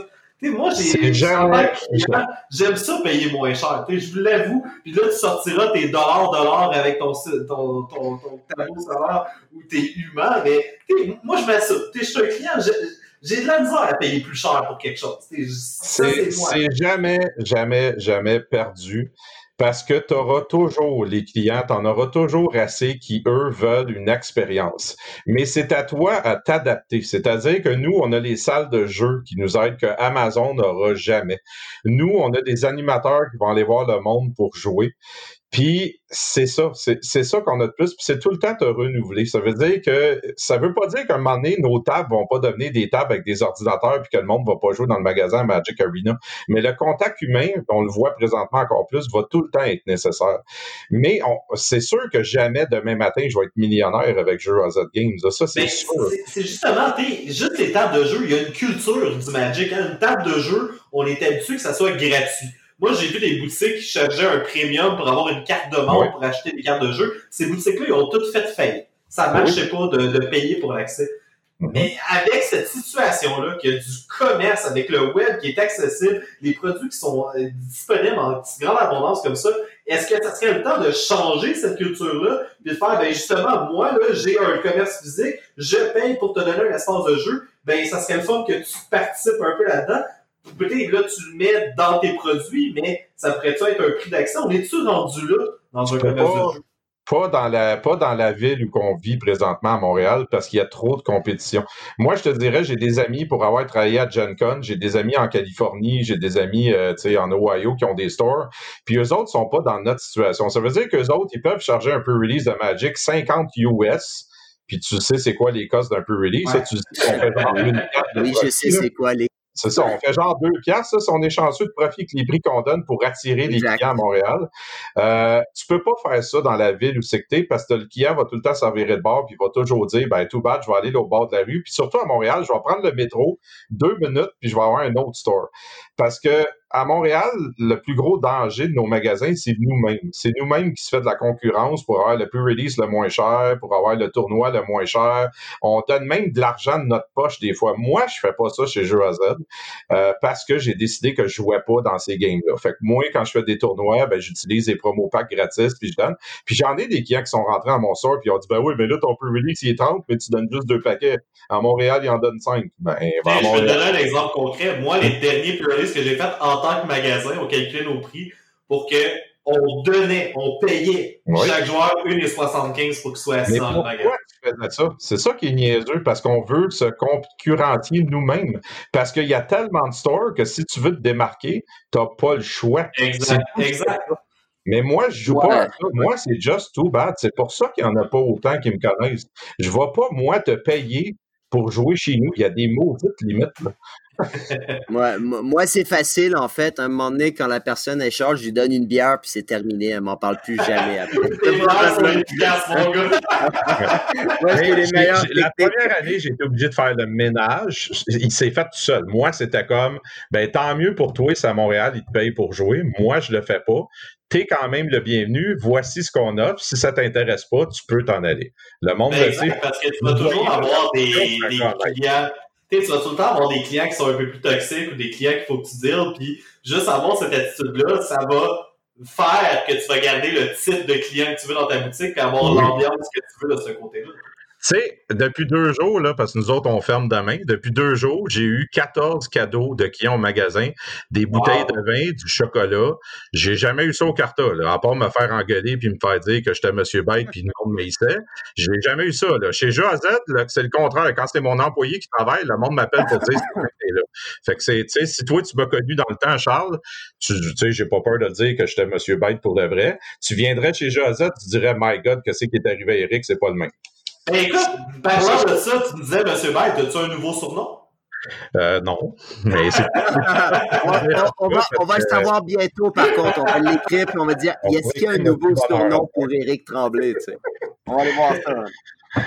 [0.43, 3.85] Moi, j'ai j'aime ça payer moins cher.
[3.89, 4.65] je vous l'avoue.
[4.83, 7.11] Puis là, tu sortiras tes dollars dollars avec ton
[7.47, 10.41] ton ton, ton tableau salaire ou tes humains.
[10.45, 10.79] Mais
[11.23, 11.73] moi, je mets ça.
[11.93, 12.73] je suis un client.
[13.21, 15.17] J'ai de la misère à payer plus cher pour quelque chose.
[15.29, 19.11] C'est jamais, jamais, jamais perdu
[19.59, 23.91] parce que tu auras toujours les clients, tu en auras toujours assez qui, eux, veulent
[23.95, 24.95] une expérience.
[25.27, 27.01] Mais c'est à toi à t'adapter.
[27.01, 30.95] C'est-à-dire que nous, on a les salles de jeu qui nous aident que Amazon n'aura
[30.95, 31.39] jamais.
[31.83, 34.93] Nous, on a des animateurs qui vont aller voir le monde pour jouer.
[35.51, 38.65] Puis c'est ça, c'est ça qu'on a de plus, puis c'est tout le temps te
[38.65, 39.25] renouveler.
[39.25, 42.27] Ça veut dire que ça veut pas dire qu'à un moment donné, nos tables vont
[42.27, 44.97] pas devenir des tables avec des ordinateurs puis que le monde va pas jouer dans
[44.97, 46.17] le magasin Magic Arena.
[46.47, 49.85] Mais le contact humain, on le voit présentement encore plus, va tout le temps être
[49.87, 50.39] nécessaire.
[50.91, 51.19] Mais
[51.55, 55.17] c'est sûr que jamais demain matin, je vais être millionnaire avec Jeux AZ Games.
[55.31, 56.11] Ça, c'est sûr.
[56.27, 56.93] C'est justement,
[57.25, 59.73] juste les tables de jeu, il y a une culture du Magic.
[59.73, 59.89] Hein.
[59.91, 62.47] Une table de jeu, on est habitué que ça soit gratuit.
[62.79, 66.11] Moi, j'ai vu des boutiques qui chargeaient un premium pour avoir une carte de membre
[66.11, 67.23] pour acheter des cartes de jeu.
[67.29, 68.87] Ces boutiques-là, ils ont toutes fait faillite.
[69.09, 71.09] Ça ne marchait pas de, payer pour l'accès.
[71.59, 71.71] Mhm.
[71.73, 76.23] Mais avec cette situation-là, qu'il y a du commerce avec le web qui est accessible,
[76.41, 79.49] les produits qui sont euh, disponibles en grande abondance comme ça,
[79.85, 83.69] est-ce que ça serait le temps de changer cette culture-là, puis de faire, ben justement,
[83.73, 87.47] moi, là, j'ai un commerce physique, je paye pour te donner un espace de jeu,
[87.65, 90.03] ben ça serait le fun que tu participes un peu là-dedans,
[90.57, 94.37] peut-être là, tu le mets dans tes produits, mais ça pourrait-tu être un prix d'accès?
[94.39, 96.61] On est-tu rendu là dans un commerce de
[97.09, 100.57] pas dans la pas dans la ville où on vit présentement à Montréal parce qu'il
[100.57, 101.63] y a trop de compétition.
[101.97, 104.95] Moi, je te dirais, j'ai des amis pour avoir travaillé à Gen Con, j'ai des
[104.95, 108.49] amis en Californie, j'ai des amis euh, en Ohio qui ont des stores,
[108.85, 110.49] puis eux autres sont pas dans notre situation.
[110.49, 114.25] Ça veut dire qu'eux autres, ils peuvent charger un peu release de Magic 50 US.
[114.67, 116.75] Puis tu sais c'est quoi les costs d'un peu release, ça, tu
[118.21, 119.27] Oui, je sais c'est quoi les
[119.61, 122.25] c'est ça, on fait genre deux piastres, ça, on est chanceux de profit avec les
[122.25, 124.49] prix qu'on donne pour attirer les clients à Montréal.
[124.97, 127.73] Euh, tu peux pas faire ça dans la ville où c'est que t'es parce que
[127.73, 130.25] le client va tout le temps s'envirer de bord puis il va toujours dire, ben,
[130.27, 131.61] tout bad, je vais aller au bord de la rue.
[131.63, 133.37] Puis surtout à Montréal, je vais prendre le métro
[133.69, 135.49] deux minutes puis je vais avoir un autre store.
[135.97, 140.09] Parce que à Montréal, le plus gros danger de nos magasins, c'est nous-mêmes.
[140.11, 143.09] C'est nous-mêmes qui se fait de la concurrence pour avoir le plus release le moins
[143.09, 145.29] cher, pour avoir le tournoi le moins cher.
[145.63, 147.73] On donne même de l'argent de notre poche des fois.
[147.77, 149.17] Moi, je fais pas ça chez Jeux AZ
[149.91, 152.55] euh, parce que j'ai décidé que je jouais pas dans ces games-là.
[152.57, 155.91] Fait que moi, quand je fais des tournois, ben, j'utilise des promo packs gratis puis
[155.91, 156.15] je donne.
[156.45, 158.47] Puis j'en ai des clients qui sont rentrés à mon sort puis ils ont dit,
[158.47, 160.81] ben oui, mais là, ton plus release, il est 30, mais tu donnes juste deux
[160.81, 161.17] paquets.
[161.49, 162.65] À Montréal, il en donne 5.
[162.77, 162.95] Ben,
[163.25, 164.79] ben je vais te donner un exemple concret.
[164.81, 168.01] Moi, les derniers plus release que j'ai fait en tant que magasin, on calculait nos
[168.01, 168.31] prix
[168.67, 168.95] pour que
[169.45, 174.09] on donnait, on payait chaque joueur 1,75 pour qu'il soit assis dans le magasin.
[174.43, 174.89] Tu faisais ça?
[174.99, 178.59] C'est ça qui est niaiseux parce qu'on veut se concurrentier nous-mêmes.
[178.91, 182.05] Parce qu'il y a tellement de stores que si tu veux te démarquer, tu n'as
[182.17, 182.89] pas le choix.
[182.97, 183.41] Exact.
[183.57, 184.11] exact.
[184.65, 185.87] Mais moi, je joue pas à ça.
[185.93, 187.15] Moi, c'est just too bad.
[187.17, 189.25] C'est pour ça qu'il n'y en a pas autant qui me connaissent.
[189.57, 191.15] Je ne vais pas, moi, te payer
[191.49, 192.31] pour jouer chez nous.
[192.35, 193.59] Il y a des maudites limites.
[193.63, 193.71] Là
[194.89, 196.79] moi, moi c'est facile, en fait.
[196.79, 199.29] À un moment donné, quand la personne est charge, je lui donne une bière, puis
[199.29, 199.89] c'est terminé.
[199.89, 201.17] Elle m'en parle plus jamais après.
[205.33, 207.91] la première année, j'ai été obligé de faire le ménage.
[208.07, 209.05] Il s'est fait tout seul.
[209.07, 209.99] Moi, c'était comme,
[210.31, 212.83] ben, tant mieux pour toi, c'est à Montréal, il te paye pour jouer.
[212.99, 213.83] Moi, je le fais pas
[214.29, 216.63] t'es quand même le bienvenu, voici ce qu'on offre.
[216.63, 218.53] Si ça t'intéresse pas, tu peux t'en aller.
[218.81, 219.57] Le monde ben, le sait.
[219.59, 222.29] Parce que tu vas toujours avoir des, des clients
[222.69, 224.95] tu vas tout le temps avoir des clients qui sont un peu plus toxiques ou
[224.95, 228.69] des clients qu'il faut que tu deals, puis juste avoir cette attitude-là, ça va
[229.05, 232.17] faire que tu vas garder le type de client que tu veux dans ta boutique
[232.17, 234.11] et avoir l'ambiance que tu veux de ce côté-là.
[234.61, 237.95] Tu sais, depuis deux jours, là, parce que nous autres, on ferme demain, depuis deux
[237.95, 240.69] jours, j'ai eu 14 cadeaux de clients au magasin,
[241.11, 242.91] des bouteilles de vin, du chocolat.
[243.31, 246.19] J'ai jamais eu ça au carton, là, à part me faire engueuler puis me faire
[246.19, 248.17] dire que j'étais Monsieur Bête puis le monde m'haïssait.
[248.55, 249.27] J'ai jamais eu ça.
[249.41, 249.53] Là.
[249.53, 249.85] Chez Jeux
[250.47, 251.13] c'est le contraire.
[251.15, 253.59] Quand c'est mon employé qui travaille, le monde m'appelle pour dire que
[253.93, 254.01] là.
[254.45, 256.79] Fait que c'est, tu sais, si toi, tu m'as connu dans le temps, Charles,
[257.21, 259.99] tu sais, j'ai pas peur de dire que j'étais Monsieur Bête pour de vrai.
[260.21, 263.39] Tu viendrais chez Jeux tu dirais, My God, qu'est-ce qui est arrivé à Eric, c'est
[263.39, 263.71] pas le même.
[264.31, 264.69] Ben écoute,
[265.03, 266.25] parlant de ça, tu disais, M.
[266.25, 267.79] Bête, as-tu un nouveau surnom?
[268.57, 269.15] Euh, non.
[269.45, 269.83] Mais c'est...
[270.85, 273.39] on, va, on va le savoir bientôt, par contre.
[273.39, 276.27] On va l'écrire et on va dire est-ce qu'il y a un nouveau surnom pour
[276.29, 277.13] Éric Tremblay?
[277.13, 277.37] Tu sais?
[277.87, 279.21] On va aller voir ça.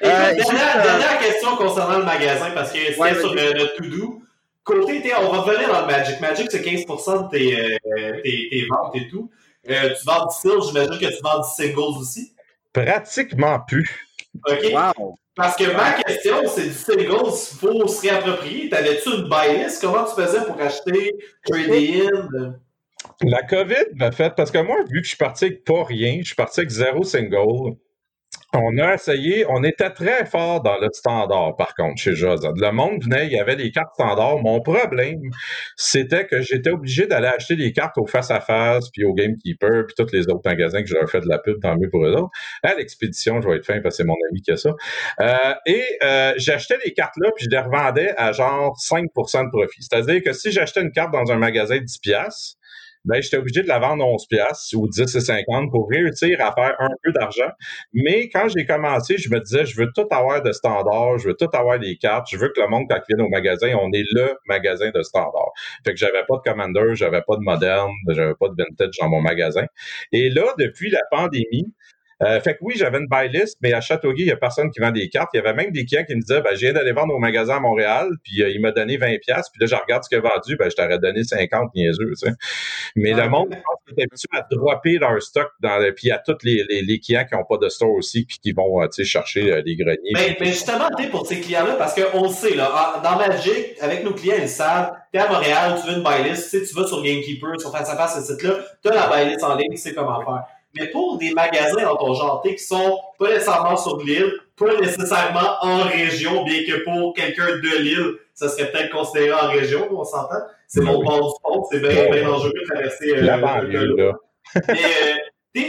[0.00, 4.20] Et euh, dernière, dernière, question concernant le magasin, parce que c'est sur le, le to-do.
[4.64, 6.20] côté, on va revenir dans le Magic.
[6.20, 7.78] Magic, c'est 15% de tes,
[8.22, 9.30] tes, tes, ventes et tout.
[9.66, 9.74] tu
[10.04, 12.32] vends du style, j'imagine que tu vends du singles aussi?
[12.72, 14.05] Pratiquement plus.
[14.46, 14.72] OK.
[15.34, 18.70] Parce que ma question, c'est du singles, il faut se réapproprier.
[18.70, 19.82] T'avais-tu une buy list?
[19.82, 21.12] Comment tu faisais pour acheter,
[21.44, 22.54] trader in?
[23.20, 26.18] La COVID m'a fait, parce que moi, vu que je suis parti avec pas rien,
[26.20, 27.76] je suis parti avec zéro single,
[28.58, 32.52] on a essayé, on était très fort dans le standard, par contre, chez Joseph.
[32.56, 34.38] Le monde venait, il y avait des cartes standards.
[34.38, 35.20] Mon problème,
[35.76, 40.12] c'était que j'étais obligé d'aller acheter des cartes au face-à-face, puis au Gamekeeper, puis tous
[40.12, 42.30] les autres magasins que je fais de la pub, tant mieux pour eux autres.
[42.62, 44.70] À l'expédition, je vais être fin parce que c'est mon ami qui a ça.
[45.20, 49.82] Euh, et euh, j'achetais les cartes-là, puis je les revendais à genre 5% de profit.
[49.82, 52.56] C'est-à-dire que si j'achetais une carte dans un magasin de 10$,
[53.06, 56.52] ben, j'étais obligé de la vendre 11 pièces ou 10 et 50 pour réussir à
[56.52, 57.50] faire un peu d'argent.
[57.92, 61.34] Mais quand j'ai commencé, je me disais, je veux tout avoir de standard, je veux
[61.34, 63.90] tout avoir des cartes, je veux que le monde, quand il vient au magasin, on
[63.92, 65.50] est le magasin de standard.
[65.84, 69.08] Fait que j'avais pas de Commander, j'avais pas de Modern, j'avais pas de Vintage dans
[69.08, 69.66] mon magasin.
[70.12, 71.72] Et là, depuis la pandémie,
[72.22, 74.70] euh, fait que oui, j'avais une buy list, mais à Châteauguay, il n'y a personne
[74.70, 75.28] qui vend des cartes.
[75.34, 77.18] Il y avait même des clients qui me disaient, ben, je viens d'aller vendre au
[77.18, 80.08] magasin à Montréal, puis euh, il m'a donné 20 pièces puis là, je regarde ce
[80.08, 82.32] qu'il a vendu, ben, je t'aurais donné 50 niaiseux, tu sais.
[82.96, 86.18] Mais le monde, je pense, est habitué à dropper leur stock dans le, puis à
[86.18, 88.86] tous les, les, les clients qui n'ont pas de store aussi, puis qui vont, euh,
[88.86, 90.12] tu sais, chercher des greniers.
[90.14, 94.04] Mais, mais justement, tu pour ces clients-là, parce qu'on le sait, là, dans Magic, avec
[94.04, 96.74] nos clients, ils savent, t'es à Montréal, tu veux une buy list, tu sais, tu
[96.74, 99.54] vas sur Gamekeeper, sur Face à Face, ce site-là, tu as la buy list en
[99.54, 100.44] ligne, tu sais comment faire.
[100.78, 105.56] Mais pour des magasins dans ton genre, qui sont pas nécessairement sur l'île, pas nécessairement
[105.60, 110.04] en région, bien que pour quelqu'un de l'île, ça serait peut-être considéré en région, on
[110.04, 110.40] s'entend.
[110.68, 114.12] C'est mon bord du pont, c'est bien, bien dangereux de traverser euh, la banlieue, là.
[114.68, 114.74] Mais,
[115.56, 115.60] euh,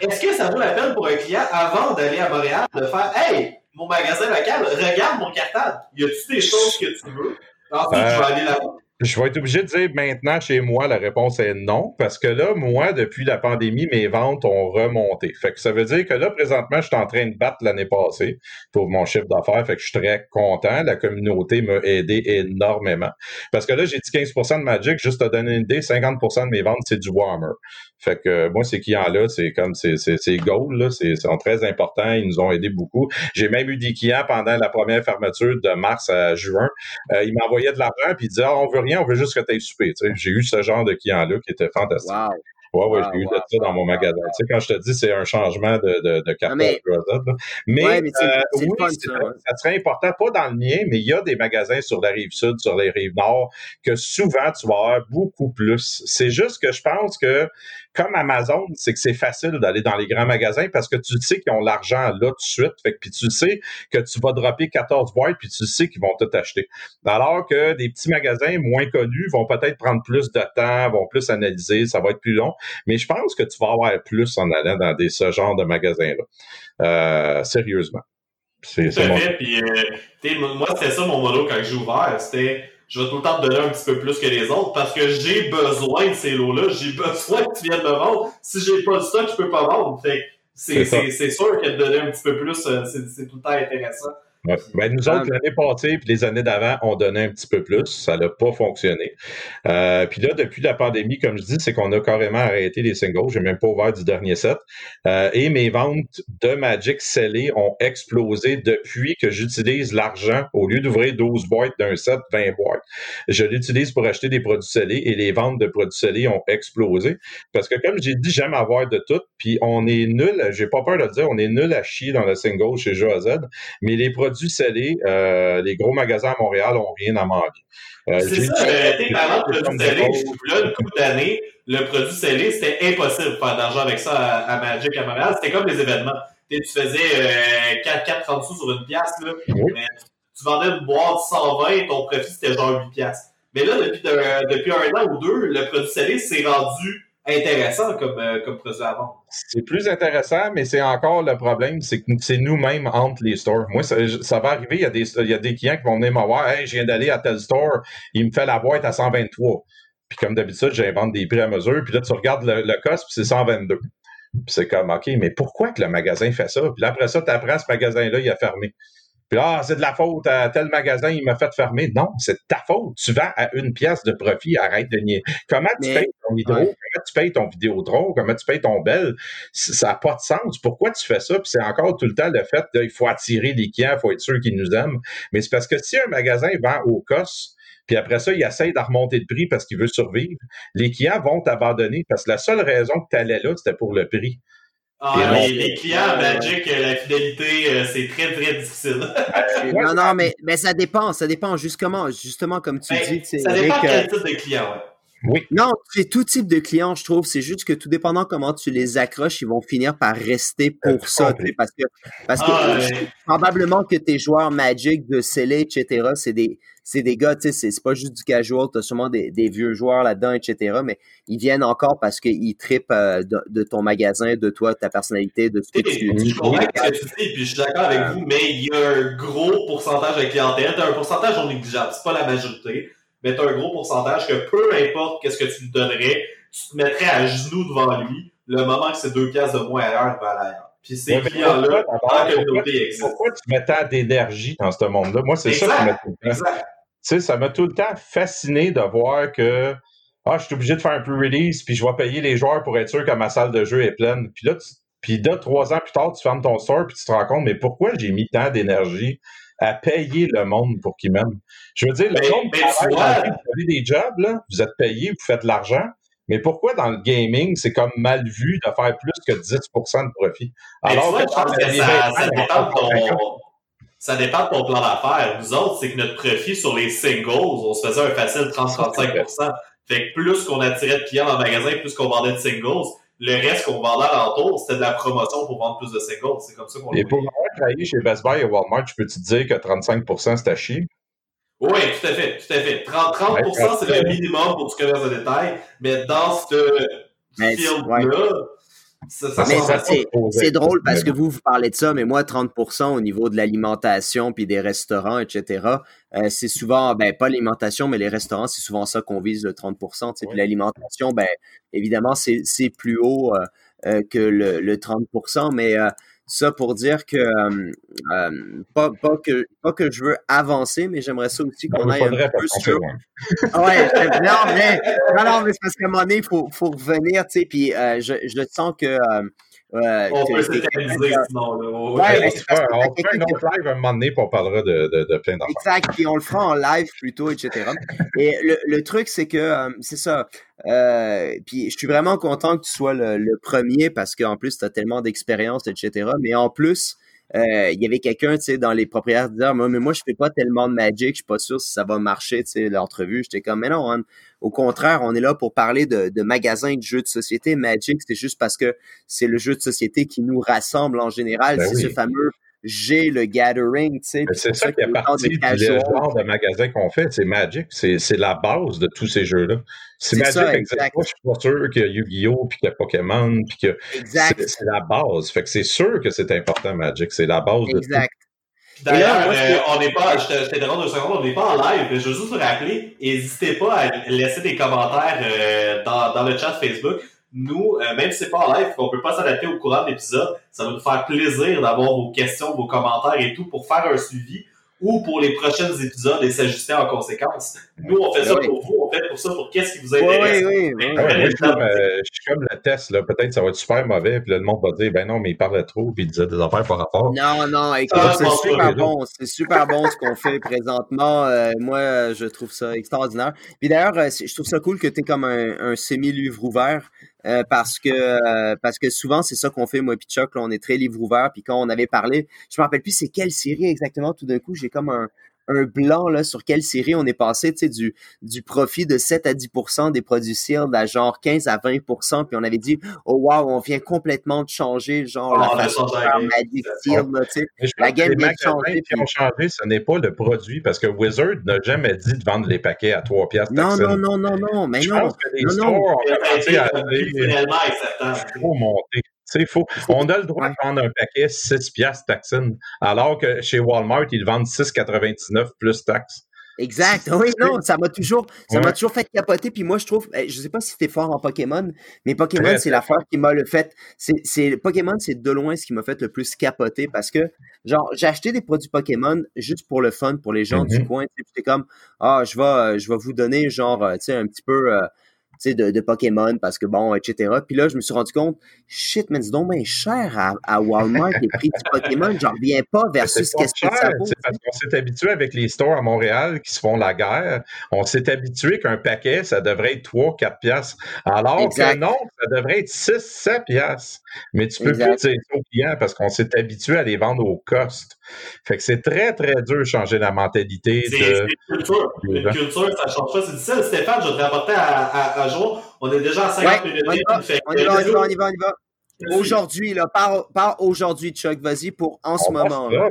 [0.00, 3.12] est-ce que ça vaut la peine pour un client, avant d'aller à Montréal, de faire
[3.16, 5.80] Hey, mon magasin local, regarde mon cartable.
[5.96, 7.36] Y a-tu des choses que tu veux?
[7.70, 8.73] Ensuite, je vais euh, aller là-bas.
[9.04, 12.26] Je vais être obligé de dire maintenant chez moi, la réponse est non, parce que
[12.26, 15.34] là, moi, depuis la pandémie, mes ventes ont remonté.
[15.34, 17.84] Fait que ça veut dire que là, présentement, je suis en train de battre l'année
[17.84, 18.38] passée
[18.72, 19.66] pour mon chiffre d'affaires.
[19.66, 20.82] Fait que je suis très content.
[20.82, 23.10] La communauté m'a aidé énormément.
[23.52, 26.48] Parce que là, j'ai dit 15% de Magic, juste à donner une idée, 50% de
[26.48, 27.52] mes ventes, c'est du Warmer.
[27.98, 32.12] Fait que moi, ces clients-là, c'est comme c'est gold, là, c'est sont très importants.
[32.12, 33.08] Ils nous ont aidé beaucoup.
[33.34, 36.68] J'ai même eu des clients pendant la première fermeture de mars à juin.
[37.12, 39.34] Euh, ils m'envoyaient de l'argent puis ils disaient ah, on veut rien, on veut juste
[39.34, 39.92] que tu aies souper.
[40.14, 42.10] J'ai eu ce genre de clients-là qui était fantastique.
[42.10, 42.30] Wow.
[42.74, 44.16] Ouais, ouais, j'ai eu de ça dans mon magasin.
[44.16, 46.80] Tu sais, quand je te dis, c'est un changement de, de, de carte mais,
[47.68, 48.00] mais, euh,
[48.56, 52.00] oui, ça, serait important, pas dans le mien, mais il y a des magasins sur
[52.00, 53.50] la rive sud, sur les rives nord,
[53.84, 56.02] que souvent tu vas avoir beaucoup plus.
[56.04, 57.48] C'est juste que je pense que
[57.94, 61.40] comme Amazon, c'est que c'est facile d'aller dans les grands magasins parce que tu sais
[61.40, 62.72] qu'ils ont l'argent là tout de suite.
[62.82, 66.00] Fait que, puis tu sais que tu vas dropper 14 boîtes puis tu sais qu'ils
[66.00, 66.68] vont tout acheter.
[67.06, 71.30] Alors que des petits magasins moins connus vont peut-être prendre plus de temps, vont plus
[71.30, 72.52] analyser, ça va être plus long.
[72.86, 75.64] Mais je pense que tu vas avoir plus en allant dans des, ce genre de
[75.64, 76.24] magasins-là.
[76.82, 78.00] Euh, sérieusement.
[78.62, 79.06] C'est ça.
[79.06, 79.16] Mon...
[79.38, 82.16] Puis, euh, moi, c'était ça mon modo quand j'ai ouvert.
[82.18, 84.72] C'était je vais tout le temps te donner un petit peu plus que les autres
[84.72, 86.68] parce que j'ai besoin de ces lots-là.
[86.68, 88.32] J'ai besoin que tu viennes me vendre.
[88.42, 90.02] Si j'ai pas de stock, je peux pas vendre.
[90.54, 90.84] c'est
[91.30, 94.10] sûr que de donner un petit peu plus, euh, c'est tout le temps intéressant.
[94.44, 97.86] Ben, nous autres, l'année passée puis les années d'avant, on donnait un petit peu plus.
[97.86, 99.14] Ça n'a pas fonctionné.
[99.66, 102.94] Euh, puis là, depuis la pandémie, comme je dis, c'est qu'on a carrément arrêté les
[102.94, 103.30] singles.
[103.30, 104.58] J'ai même pas ouvert du dernier set.
[105.06, 110.80] Euh, et mes ventes de Magic scellé ont explosé depuis que j'utilise l'argent au lieu
[110.80, 112.82] d'ouvrir 12 boîtes d'un set, 20 boîtes.
[113.28, 117.16] Je l'utilise pour acheter des produits scellés et les ventes de produits scellés ont explosé.
[117.52, 119.20] Parce que comme j'ai dit, j'aime avoir de tout.
[119.38, 122.12] Puis on est nul, j'ai pas peur de le dire, on est nul à chier
[122.12, 123.08] dans le single chez Jeux
[123.80, 127.62] Mais les produits produits scellés, euh, les gros magasins à Montréal ont rien à manquer.
[128.08, 130.08] Euh, c'est ça, été parlant de produits scellés,
[130.48, 134.60] là, une couple d'années, le produit scellé, c'était impossible de faire d'argent avec ça à,
[134.60, 135.36] Magic à Montréal.
[135.40, 136.12] C'était comme les événements.
[136.50, 139.86] tu faisais 4, 4 30 sous sur une pièce, là, mais
[140.36, 143.30] tu vendais une boîte 120, ton profit c'était genre 8 pièces.
[143.54, 148.18] Mais là, depuis, depuis un an ou deux, le produit scellé s'est rendu intéressant comme,
[148.18, 148.58] euh, comme.
[149.28, 153.66] C'est plus intéressant, mais c'est encore le problème, c'est que c'est nous-mêmes entre les stores.
[153.70, 155.96] Moi, ça, va arriver, il y, a des, il y a des clients qui vont
[155.96, 158.84] venir me voir, hey, je viens d'aller à tel store, il me fait la boîte
[158.84, 159.64] à 123.
[160.08, 163.04] Puis comme d'habitude, j'invente des prix à mesure, puis là, tu regardes le, le cost,
[163.04, 163.78] puis c'est 122.
[163.78, 166.60] Puis c'est comme, OK, mais pourquoi que le magasin fait ça?
[166.76, 168.74] Puis après ça, tu apprends ce magasin-là, il a fermé.
[169.38, 171.90] Ah, c'est de la faute à tel magasin, il m'a fait fermer.
[171.94, 172.96] Non, c'est ta faute.
[172.96, 175.22] Tu vends à une pièce de profit, arrête de nier.
[175.48, 176.54] Comment tu payes ton hydro?
[176.54, 178.12] Comment tu payes ton vidéotron?
[178.14, 179.14] Comment tu payes ton bel?
[179.52, 180.58] Ça n'a pas de sens.
[180.58, 181.34] Pourquoi tu fais ça?
[181.34, 184.12] Puis c'est encore tout le temps le fait qu'il faut attirer les clients, il faut
[184.12, 184.98] être sûr qu'ils nous aiment.
[185.32, 187.56] Mais c'est parce que si un magasin vend au cost,
[187.86, 190.38] puis après ça, il essaye de remonter le prix parce qu'il veut survivre.
[190.74, 193.92] Les clients vont t'abandonner parce que la seule raison que tu allais là, c'était pour
[193.92, 194.40] le prix.
[195.00, 199.06] Ah, les, clients Magic, euh, la fidélité, euh, c'est très, très difficile.
[199.74, 201.12] non, non, mais, mais ça dépend.
[201.12, 203.38] Ça dépend justement, justement comme tu ben, dis.
[203.40, 204.93] Ça dépend de quel type de client, ouais.
[205.26, 205.40] Oui.
[205.50, 207.24] Non, c'est tout type de clients, je trouve.
[207.26, 211.08] C'est juste que tout dépendant comment tu les accroches, ils vont finir par rester pour
[211.08, 211.34] ça.
[211.56, 211.84] Parce que,
[212.26, 212.78] parce que ah,
[213.26, 217.70] probablement que tes joueurs Magic, de Célé, etc., c'est des, c'est des gars, tu sais,
[217.70, 220.98] c'est pas juste du casual, tu as sûrement des, des vieux joueurs là-dedans, etc., mais
[221.26, 225.48] ils viennent encore parce qu'ils tripent euh, de, ton magasin, de toi, de ta personnalité,
[225.48, 226.28] de ce que tu dis.
[226.28, 228.76] Je comprends ce que tu dis, puis je suis d'accord avec vous, mais il y
[228.76, 232.90] a un gros pourcentage de clientèle, t'as un pourcentage non négligeable, c'est pas la majorité,
[233.24, 236.22] mais t'as un gros pourcentage que peu importe qu'est-ce que tu lui donnerais,
[236.52, 239.82] tu te mettrais à genoux devant lui, le moment que c'est deux pièces de moins
[239.82, 240.70] à l'heure, il va à l'heure.
[240.82, 243.08] Puis ces clients-là, en communauté existent.
[243.08, 245.22] Pourquoi tu mets tant d'énergie dans ce monde-là?
[245.24, 246.64] Moi, c'est ça qui m'a Exact
[247.04, 249.74] sais, ça m'a tout le temps fasciné de voir que
[250.24, 252.78] ah, je suis obligé de faire un pre-release, puis je vais payer les joueurs pour
[252.78, 254.32] être sûr que ma salle de jeu est pleine.
[254.32, 254.54] Puis là,
[255.02, 257.44] puis là, trois ans plus tard, tu fermes ton store, puis tu te rends compte,
[257.44, 259.20] mais pourquoi j'ai mis tant d'énergie
[259.64, 261.40] à payer le monde pour qu'il m'aime?
[261.74, 265.42] Je veux dire, le monde, vous avez des jobs, là, vous êtes payé, vous faites
[265.42, 265.84] de l'argent,
[266.28, 270.12] mais pourquoi dans le gaming, c'est comme mal vu de faire plus que 10 de
[270.14, 270.52] profit?
[270.82, 273.38] Alors que, ça, dépend de ton
[273.98, 275.38] ça dépend de ton plan d'affaires.
[275.40, 279.52] Nous autres, c'est que notre profit sur les singles, on se faisait un facile 30-35%
[279.86, 282.84] Fait que plus qu'on attirait de clients dans le magasin, plus qu'on vendait de singles,
[283.18, 286.38] le reste qu'on vendait à l'entour, c'était de la promotion pour vendre plus de singles.
[286.40, 289.46] C'est comme ça qu'on avoir travaillé chez Best Buy et Walmart, je peux te dire
[289.46, 290.86] que 35% c'est à chier?
[291.60, 292.82] Oui, tout à fait, tout à fait.
[292.84, 293.38] 30, 30
[293.80, 296.86] c'est le minimum pour du commerce de détail, mais dans ce
[297.36, 298.28] field-là,
[299.08, 303.36] c'est drôle parce que vous, vous parlez de ça, mais moi, 30% au niveau de
[303.36, 305.66] l'alimentation puis des restaurants, etc.,
[306.14, 309.52] euh, c'est souvent, ben, pas l'alimentation, mais les restaurants, c'est souvent ça qu'on vise, le
[309.52, 310.14] 30%.
[310.28, 311.26] Puis l'alimentation, ben,
[311.72, 313.44] évidemment, c'est plus haut euh,
[313.86, 315.74] euh, que le, le 30%, mais
[316.26, 317.18] ça pour dire que
[318.74, 322.28] pas, pas, que pas que je veux avancer, mais j'aimerais ça aussi qu'on aille un
[322.28, 322.80] peu sur.
[322.80, 323.88] ouais,
[324.22, 324.80] non, mais,
[325.16, 327.46] non, non, mais c'est parce qu'à un moment donné, il faut, faut revenir, tu sais,
[327.46, 328.98] puis je, je sens que
[329.74, 331.58] Ouais, on peut s'éterniser sinon.
[331.60, 335.48] on fait un autre live un moment donné pour parler de, de, de plein d'affaires.
[335.58, 337.72] Exact, puis on le fera en live plutôt, etc.
[338.18, 340.28] Et le, le truc, c'est que euh, c'est ça.
[340.66, 344.58] Euh, puis je suis vraiment content que tu sois le, le premier parce qu'en plus,
[344.58, 346.08] tu as tellement d'expérience, etc.
[346.20, 346.96] Mais en plus,
[347.34, 349.92] euh, il y avait quelqu'un, tu sais, dans les propriétaires qui disait, ah, mais moi,
[349.92, 352.50] je fais pas tellement de Magic, je suis pas sûr si ça va marcher, tu
[352.50, 353.24] sais, l'entrevue.
[353.24, 354.04] J'étais comme, mais non,
[354.40, 357.56] au contraire, on est là pour parler de, de magasins de jeux de société.
[357.56, 361.56] Magic, c'est juste parce que c'est le jeu de société qui nous rassemble en général.
[361.56, 362.30] Ben c'est ce fameux
[362.64, 364.24] j'ai le gathering, tu sais.
[364.32, 368.34] C'est ça, qui est partie du genre de magasin qu'on fait, c'est Magic, c'est la
[368.34, 369.56] base de tous ces jeux-là.
[369.98, 371.02] C'est Magic, ça, exactement.
[371.02, 372.46] Je suis pas sûr qu'il y a Yu-Gi-Oh!
[372.46, 375.30] puis qu'il y a Pokémon, puis que c'est la base.
[375.30, 378.10] Fait que c'est sûr que c'est important, Magic, c'est la base de exact.
[378.82, 381.86] D'ailleurs, euh, on n'est pas, je te deux secondes, on n'est pas en live.
[381.90, 386.36] Je veux juste vous rappeler, n'hésitez pas à laisser des commentaires euh, dans, dans le
[386.36, 387.00] chat Facebook
[387.34, 389.90] nous, euh, même si c'est pas en live, qu'on peut pas s'adapter au courant de
[389.90, 393.86] l'épisode, ça va nous faire plaisir d'avoir vos questions, vos commentaires et tout pour faire
[393.92, 394.44] un suivi
[394.80, 397.56] ou pour les prochains épisodes et s'ajuster en conséquence.
[397.78, 400.44] Nous, on fait ça pour vous, on fait pour ça pour qu'est-ce qui vous intéresse.
[400.44, 400.94] Oui, oui, oui.
[400.96, 403.02] je, suis comme, euh, je, suis comme, le test, là.
[403.02, 405.20] Peut-être que ça va être super mauvais, puis là, le monde va dire, ben non,
[405.20, 407.12] mais il parlait trop, puis il disait des affaires par rapport.
[407.14, 409.04] Non, non, écoute, c'est super bon.
[409.06, 411.26] C'est super bon ce qu'on fait présentement.
[411.26, 413.32] Euh, moi, je trouve ça extraordinaire.
[413.60, 416.90] Puis d'ailleurs, je trouve ça cool que tu es comme un, un semi-livre ouvert.
[417.26, 420.42] Euh, parce que euh, parce que souvent c'est ça qu'on fait moi et Chuck, là,
[420.42, 423.08] on est très livre ouvert puis quand on avait parlé je me rappelle plus c'est
[423.08, 425.08] quelle série exactement tout d'un coup j'ai comme un,
[425.48, 429.34] un blanc là, sur quelle série on est passé du, du profit de 7 à
[429.34, 433.48] 10% des produits Sealed à genre 15 à 20% puis on avait dit oh wow
[433.48, 436.18] on vient complètement de changer genre la façon de faire
[437.78, 440.86] la game vient de changer qui ont changé ce n'est pas le produit parce que
[440.86, 444.36] Wizard n'a jamais dit de vendre les paquets à 3 pièces non non non non
[444.36, 445.00] non mais non.
[445.00, 446.68] pense que les stores ont commencé à
[448.34, 449.00] trop monter
[449.46, 453.60] faut, on a le droit de vendre un paquet 6 piastres taxine, alors que chez
[453.60, 456.26] Walmart, ils vendent 6,99 plus taxes.
[456.58, 457.10] Exact.
[457.12, 459.50] Oui, non, ça m'a toujours, ça m'a toujours fait capoter.
[459.50, 461.72] Puis moi, je trouve, eh, je sais pas si t'es fort en Pokémon,
[462.06, 463.74] mais Pokémon, c'est l'affaire qui m'a le fait.
[463.98, 467.30] C'est, Pokémon, c'est de loin ce qui m'a fait le plus capoter parce que,
[467.64, 470.86] genre, j'ai acheté des produits Pokémon juste pour le fun, pour les gens du mm-hmm.
[470.86, 471.04] coin.
[471.16, 471.64] Puis comme,
[472.00, 474.80] ah, je vais, je vais vous donner, genre, euh, tu sais, un petit peu, euh,
[475.52, 477.30] de, de Pokémon parce que bon, etc.
[477.46, 480.62] Puis là, je me suis rendu compte, shit, mais c'est donc bien cher à, à
[480.62, 482.16] Walmart les prix du Pokémon.
[482.18, 484.06] J'en reviens pas versus qu'est-ce que ça vaut.
[484.22, 487.42] Parce qu'on s'est habitué avec les stores à Montréal qui se font la guerre.
[487.70, 490.76] On s'est habitué qu'un paquet, ça devrait être 3, 4 piastres.
[491.04, 494.00] Alors que non, ça devrait être 6, 7 piastres.
[494.32, 497.24] Mais tu peux plus dire ça aux clients parce qu'on s'est habitué à les vendre
[497.24, 497.98] au cost.
[498.44, 500.84] Fait que c'est très, très dur de changer la mentalité.
[500.88, 501.92] C'est une culture.
[502.02, 503.22] Une culture, ça change pas.
[503.22, 505.76] C'est ça, Stéphane, je vais te rapporter à, à, à jour.
[505.80, 506.82] On est déjà à 50 minutes.
[506.86, 508.54] On y va, on y va, on y va, on y va, on y va.
[509.16, 512.68] Aujourd'hui, là, par, aujourd'hui, Chuck, vas-y pour en ce moment.
[512.68, 512.88] Là,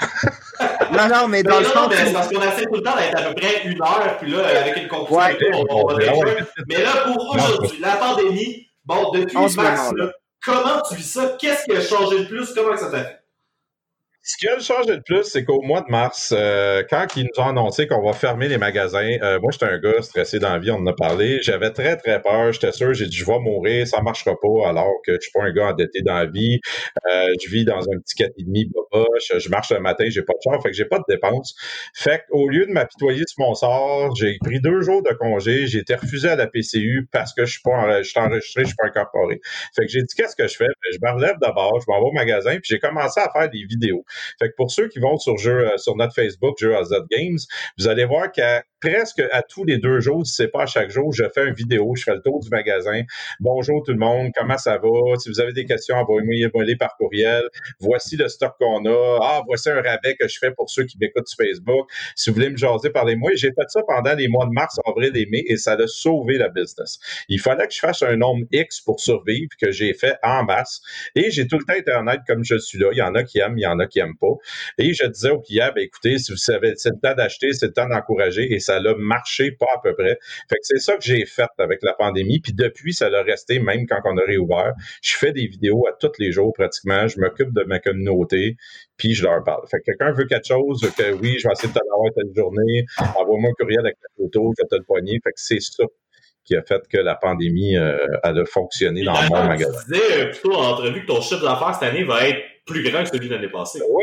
[0.92, 1.88] non, non, mais dans le fond.
[1.90, 4.46] C'est parce qu'on essaie tout le temps d'être à peu près une heure, puis là,
[4.46, 5.96] avec une conclusion, ouais, on, on, va
[6.68, 10.12] Mais là, pour aujourd'hui, la pandémie, bon, depuis mars, là,
[10.44, 11.36] comment tu vis ça?
[11.40, 12.54] Qu'est-ce qui a changé de plus?
[12.54, 13.18] Comment ça t'a fait?
[14.22, 17.42] Ce qui a changé de plus, c'est qu'au mois de mars, euh, quand ils nous
[17.42, 20.58] ont annoncé qu'on va fermer les magasins, euh, moi, j'étais un gars stressé dans la
[20.58, 21.38] vie, on en a parlé.
[21.40, 22.52] J'avais très, très peur.
[22.52, 25.44] J'étais sûr, j'ai dit, je vais mourir, ça marchera pas, alors que je suis pas
[25.44, 26.60] un gars endetté dans la vie.
[27.10, 29.32] Euh, je vis dans un petit 4,5 boboche.
[29.38, 31.54] Je marche le matin, j'ai pas de char, fait que j'ai pas de dépenses.
[31.94, 35.66] Fait qu'au lieu de m'apitoyer sur mon sort, j'ai pris deux jours de congé.
[35.66, 38.68] J'ai été refusé à la PCU parce que je suis pas je suis enregistré, je
[38.68, 39.40] suis pas incorporé.
[39.74, 40.66] Fait que j'ai dit, qu'est-ce que je fais?
[40.66, 43.48] Ben, je me relève d'abord, je m'en vais au magasin, puis j'ai commencé à faire
[43.48, 44.04] des vidéos.
[44.38, 47.38] Fait que pour ceux qui vont sur, jeu, euh, sur notre Facebook, Jeux AZ Games,
[47.78, 50.90] vous allez voir qu'à presque à tous les deux jours, si c'est pas à chaque
[50.90, 53.02] jour, je fais une vidéo, je fais le tour du magasin.
[53.40, 55.16] Bonjour tout le monde, comment ça va?
[55.18, 57.42] Si vous avez des questions, envoyez-moi les par courriel.
[57.80, 59.18] Voici le stock qu'on a.
[59.22, 61.88] Ah, voici un rabais que je fais pour ceux qui m'écoutent sur Facebook.
[62.14, 63.32] Si vous voulez me jaser, parlez-moi.
[63.34, 66.38] J'ai fait ça pendant les mois de mars, avril et mai et ça a sauvé
[66.38, 66.98] la business.
[67.28, 70.80] Il fallait que je fasse un nombre X pour survivre que j'ai fait en masse.
[71.14, 72.88] Et j'ai tout le temps Internet comme je suis là.
[72.92, 74.34] Il y en a qui aiment, il y en a qui pas.
[74.78, 77.66] Et je disais aux clients, ben, écoutez, si vous savez, c'est le temps d'acheter, c'est
[77.66, 80.18] le temps d'encourager et ça a marché pas à peu près.
[80.48, 82.40] Fait que c'est ça que j'ai fait avec la pandémie.
[82.40, 84.72] Puis depuis, ça l'a resté même quand on a réouvert.
[85.02, 87.06] Je fais des vidéos à tous les jours pratiquement.
[87.06, 88.56] Je m'occupe de ma communauté
[88.98, 89.62] puis je leur parle.
[89.70, 92.34] Fait que quelqu'un veut quelque chose, que oui, je vais essayer de te l'avoir telle
[92.36, 92.84] journée,
[93.16, 95.18] envoie-moi un courriel avec la photo, je te le poignet.
[95.22, 95.84] Fait que c'est ça
[96.44, 99.78] qui a fait que la pandémie euh, a fonctionné dans mon magasin.
[99.86, 103.02] Tu disais plutôt en entrevue que ton chiffre d'affaires cette année va être plus grand
[103.02, 103.80] que celui de l'année passée.
[103.88, 104.02] Oui,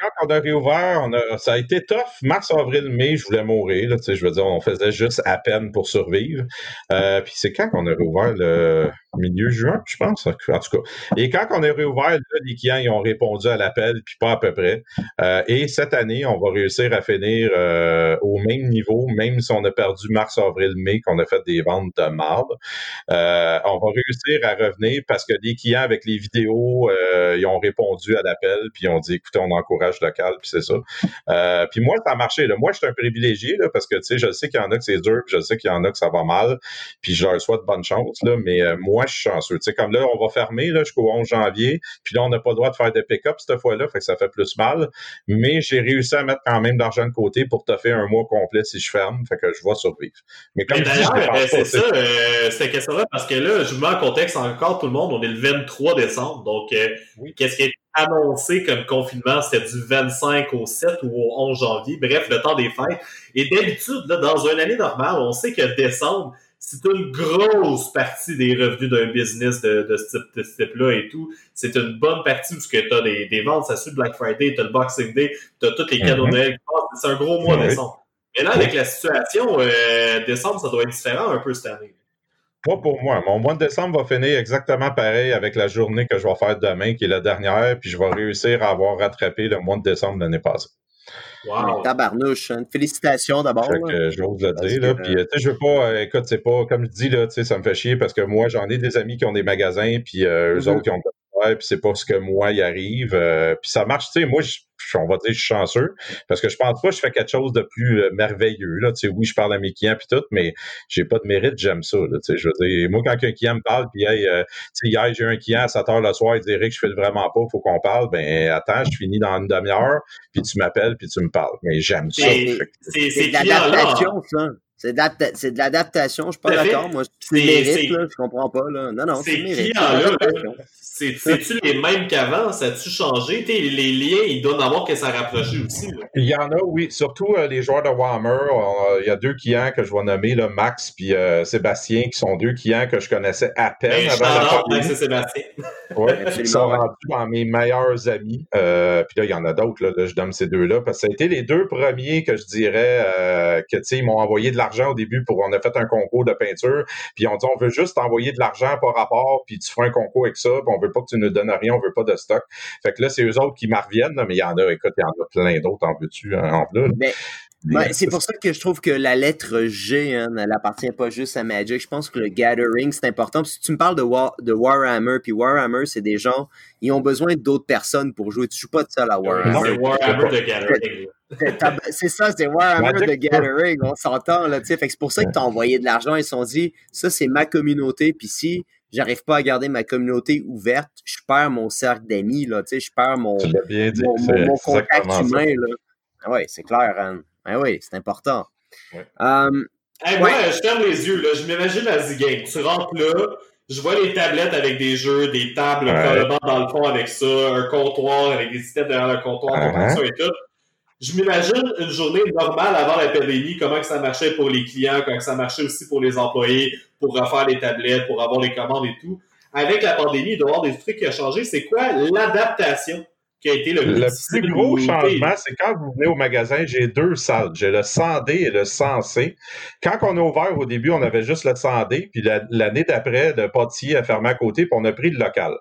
[0.00, 1.98] quand on a réouvert, ça a été tough.
[2.22, 3.90] Mars, avril, mai, je voulais mourir.
[3.90, 6.44] Là, je veux dire, on faisait juste à peine pour survivre.
[6.92, 10.90] Euh, puis c'est quand qu'on a réouvert le milieu juin, je pense, en tout cas.
[11.16, 14.36] Et quand on a réouvert, les clients ils ont répondu à l'appel, puis pas à
[14.36, 14.82] peu près.
[15.20, 19.52] Euh, et cette année, on va réussir à finir euh, au même niveau, même si
[19.52, 22.50] on a perdu mars, avril, mai, qu'on a fait des ventes de marde.
[23.10, 26.90] Euh, on va réussir à revenir parce que les clients avec les vidéos,
[27.36, 30.62] ils ont répondu à l'appel, puis ils ont dit, écoutez, on encourage local, puis c'est
[30.62, 31.66] ça.
[31.70, 32.46] puis moi, ça a marché.
[32.46, 32.56] Là.
[32.58, 34.70] Moi, je suis un privilégié là, parce que, tu sais, je sais qu'il y en
[34.70, 36.58] a que c'est dur, puis je sais qu'il y en a que ça va mal,
[37.00, 39.56] puis je leur souhaite bonne chance, là, mais moi, je suis chanceux.
[39.56, 42.50] Tu sais, comme là, on va fermer jusqu'au 11 janvier, puis là, on n'a pas
[42.50, 44.88] le droit de faire des pick-up cette fois-là, fait que ça fait plus mal.
[45.28, 48.24] Mais j'ai réussi à mettre quand même d'argent de côté pour te faire un mois
[48.28, 50.14] complet si je ferme, fait que je vais survivre.
[50.54, 53.88] Mais comme d'ailleurs, euh, c'est ça, euh, cette question-là, parce que là, je vous mets
[53.88, 56.88] en contexte encore tout le monde, on est le 23 décembre, donc euh,
[57.36, 61.98] qu'est-ce qui est annoncé comme confinement, c'était du 25 au 7 ou au 11 janvier,
[62.00, 63.00] bref, le temps des fêtes.
[63.34, 68.36] Et d'habitude, là, dans une année normale, on sait que décembre, c'est une grosse partie
[68.36, 70.18] des revenus d'un business de, de ce
[70.56, 71.32] type-là et tout.
[71.54, 74.14] C'est une bonne partie parce que tu as des, des, ventes, ça suit le Black
[74.14, 76.34] Friday, tu as le Boxing Day, tu as tous les cadeaux de mm-hmm.
[76.34, 76.58] Noël.
[77.00, 78.06] C'est un gros mois décembre.
[78.36, 81.94] Mais là, avec la situation, euh, décembre, ça doit être différent un peu cette année.
[82.62, 83.22] Pas pour moi.
[83.24, 86.58] Mon mois de décembre va finir exactement pareil avec la journée que je vais faire
[86.58, 89.82] demain, qui est la dernière, puis je vais réussir à avoir rattrapé le mois de
[89.82, 90.70] décembre de l'année passée.
[91.46, 91.82] Wow.
[91.82, 92.50] Tabarnouche.
[92.50, 92.64] Hein.
[92.70, 93.70] Félicitations d'abord.
[94.10, 94.80] J'ose le dire.
[94.80, 94.94] Là.
[94.94, 97.74] Puis, je veux pas, euh, écoute, c'est pas, comme je dis, là, ça me fait
[97.74, 100.58] chier parce que moi, j'en ai des amis qui ont des magasins, puis euh, eux
[100.58, 100.68] mm-hmm.
[100.70, 101.00] autres qui ont
[101.42, 103.14] puis c'est pas ce que moi y arrive.
[103.14, 104.58] Euh, puis ça marche, tu sais, moi, je,
[104.94, 105.94] on va dire, je suis chanceux,
[106.28, 108.78] parce que je pense pas que je fais quelque chose de plus euh, merveilleux.
[108.80, 108.92] Là.
[108.92, 110.54] Tu sais, oui, je parle à mes clients puis tout, mais
[110.88, 111.98] j'ai pas de mérite, j'aime ça.
[111.98, 114.44] Là, tu sais, je veux dire, moi, quand un client me parle, puis hey, euh,
[114.48, 116.78] tu sais, hier, j'ai un client à 7 heures le soir, il dit que je
[116.78, 118.08] fais vraiment pas, faut qu'on parle.
[118.10, 120.00] Ben, attends, je finis dans une demi-heure,
[120.32, 121.56] puis tu m'appelles, puis tu me parles.
[121.62, 122.26] Mais j'aime ça.
[122.26, 124.48] C'est de l'adaptation, ça.
[124.76, 126.88] C'est de l'adaptation, je suis pas d'accord.
[126.90, 128.70] Moi, c'est mérite, là, je comprends pas.
[128.70, 128.92] Là.
[128.92, 129.74] Non, non, c'est mérite.
[130.98, 132.52] C'est-tu les mêmes qu'avant?
[132.52, 133.44] Ça a-tu changé?
[133.46, 135.90] les liens, ils donnent à voir que ça a rapproché aussi.
[136.14, 136.90] Il y en a, oui.
[136.90, 138.28] Surtout euh, les joueurs de Warhammer.
[138.28, 142.04] Euh, il y a deux clients que je vais nommer, là, Max et euh, Sébastien,
[142.04, 145.42] qui sont deux clients que je connaissais à peine ben, avant la Max et Sébastien.
[145.96, 148.46] Oui, ils sont rendus dans mes meilleurs amis.
[148.50, 149.84] puis là, il y en a d'autres.
[149.84, 150.80] Là, je donne ces deux-là.
[150.80, 154.04] Parce que ça a été les deux premiers que je dirais que, tu sais, ils
[154.04, 156.84] m'ont envoyé de la l'argent au début pour, on a fait un concours de peinture,
[157.14, 159.90] puis on dit, on veut juste t'envoyer de l'argent par rapport, puis tu feras un
[159.90, 162.04] concours avec ça, puis on veut pas que tu nous donnes rien, on veut pas
[162.04, 162.42] de stock.
[162.82, 164.92] Fait que là, c'est eux autres qui m'en reviennent, mais il y en a, écoute,
[164.96, 166.90] il y en a plein d'autres, en veux-tu, hein, en plus.
[167.64, 171.10] Mais c'est pour ça que je trouve que la lettre G, hein, elle appartient pas
[171.10, 171.80] juste à Magic.
[171.80, 173.42] Je pense que le Gathering, c'est important.
[173.42, 174.02] Si tu me parles de,
[174.42, 176.48] de Warhammer, puis Warhammer, c'est des gens,
[176.80, 178.46] ils ont besoin d'autres personnes pour jouer.
[178.46, 179.58] Tu joues pas de seul à Warhammer.
[179.64, 181.06] C'est Warhammer de Gathering.
[181.90, 185.40] C'est ça, c'est Warhammer de Gathering, on s'entend, là, tu c'est pour ça qu'ils t'ont
[185.40, 189.36] envoyé de l'argent, ils se sont dit, ça, c'est ma communauté, puis si j'arrive pas
[189.36, 193.18] à garder ma communauté ouverte, je perds mon cercle d'amis, là, tu sais, je perds
[193.18, 195.74] mon, mon, contact humain, là.
[196.22, 197.22] Ah oui, c'est clair, Anne.
[197.44, 198.46] Ben oui, c'est important.
[198.92, 199.06] Ouais.
[199.20, 199.66] Um,
[200.18, 201.22] moi, je ferme les yeux.
[201.22, 201.28] Là.
[201.34, 202.42] Je m'imagine la Z-Game.
[202.42, 203.36] Tu rentres là,
[203.68, 206.28] je vois les tablettes avec des jeux, des tables ouais.
[206.42, 210.04] dans le fond avec ça, un comptoir avec des systèmes derrière le comptoir, uh -huh.
[210.04, 210.32] et tout.
[211.00, 215.02] Je m'imagine une journée normale avant la pandémie, comment que ça marchait pour les clients,
[215.04, 218.54] comment que ça marchait aussi pour les employés, pour refaire les tablettes, pour avoir les
[218.54, 219.20] commandes et tout.
[219.52, 221.44] Avec la pandémie, il doit y avoir des trucs qui ont changé.
[221.44, 223.04] C'est quoi l'adaptation
[223.40, 226.88] qui a été le, le plus gros changement, c'est quand vous venez au magasin, j'ai
[226.88, 227.50] deux salles.
[227.54, 229.36] J'ai le 100D et le 100C.
[229.82, 233.48] Quand on a ouvert au début, on avait juste le 100D, puis l'année d'après, le
[233.48, 235.54] pâtissier a fermé à côté, puis on a pris le local.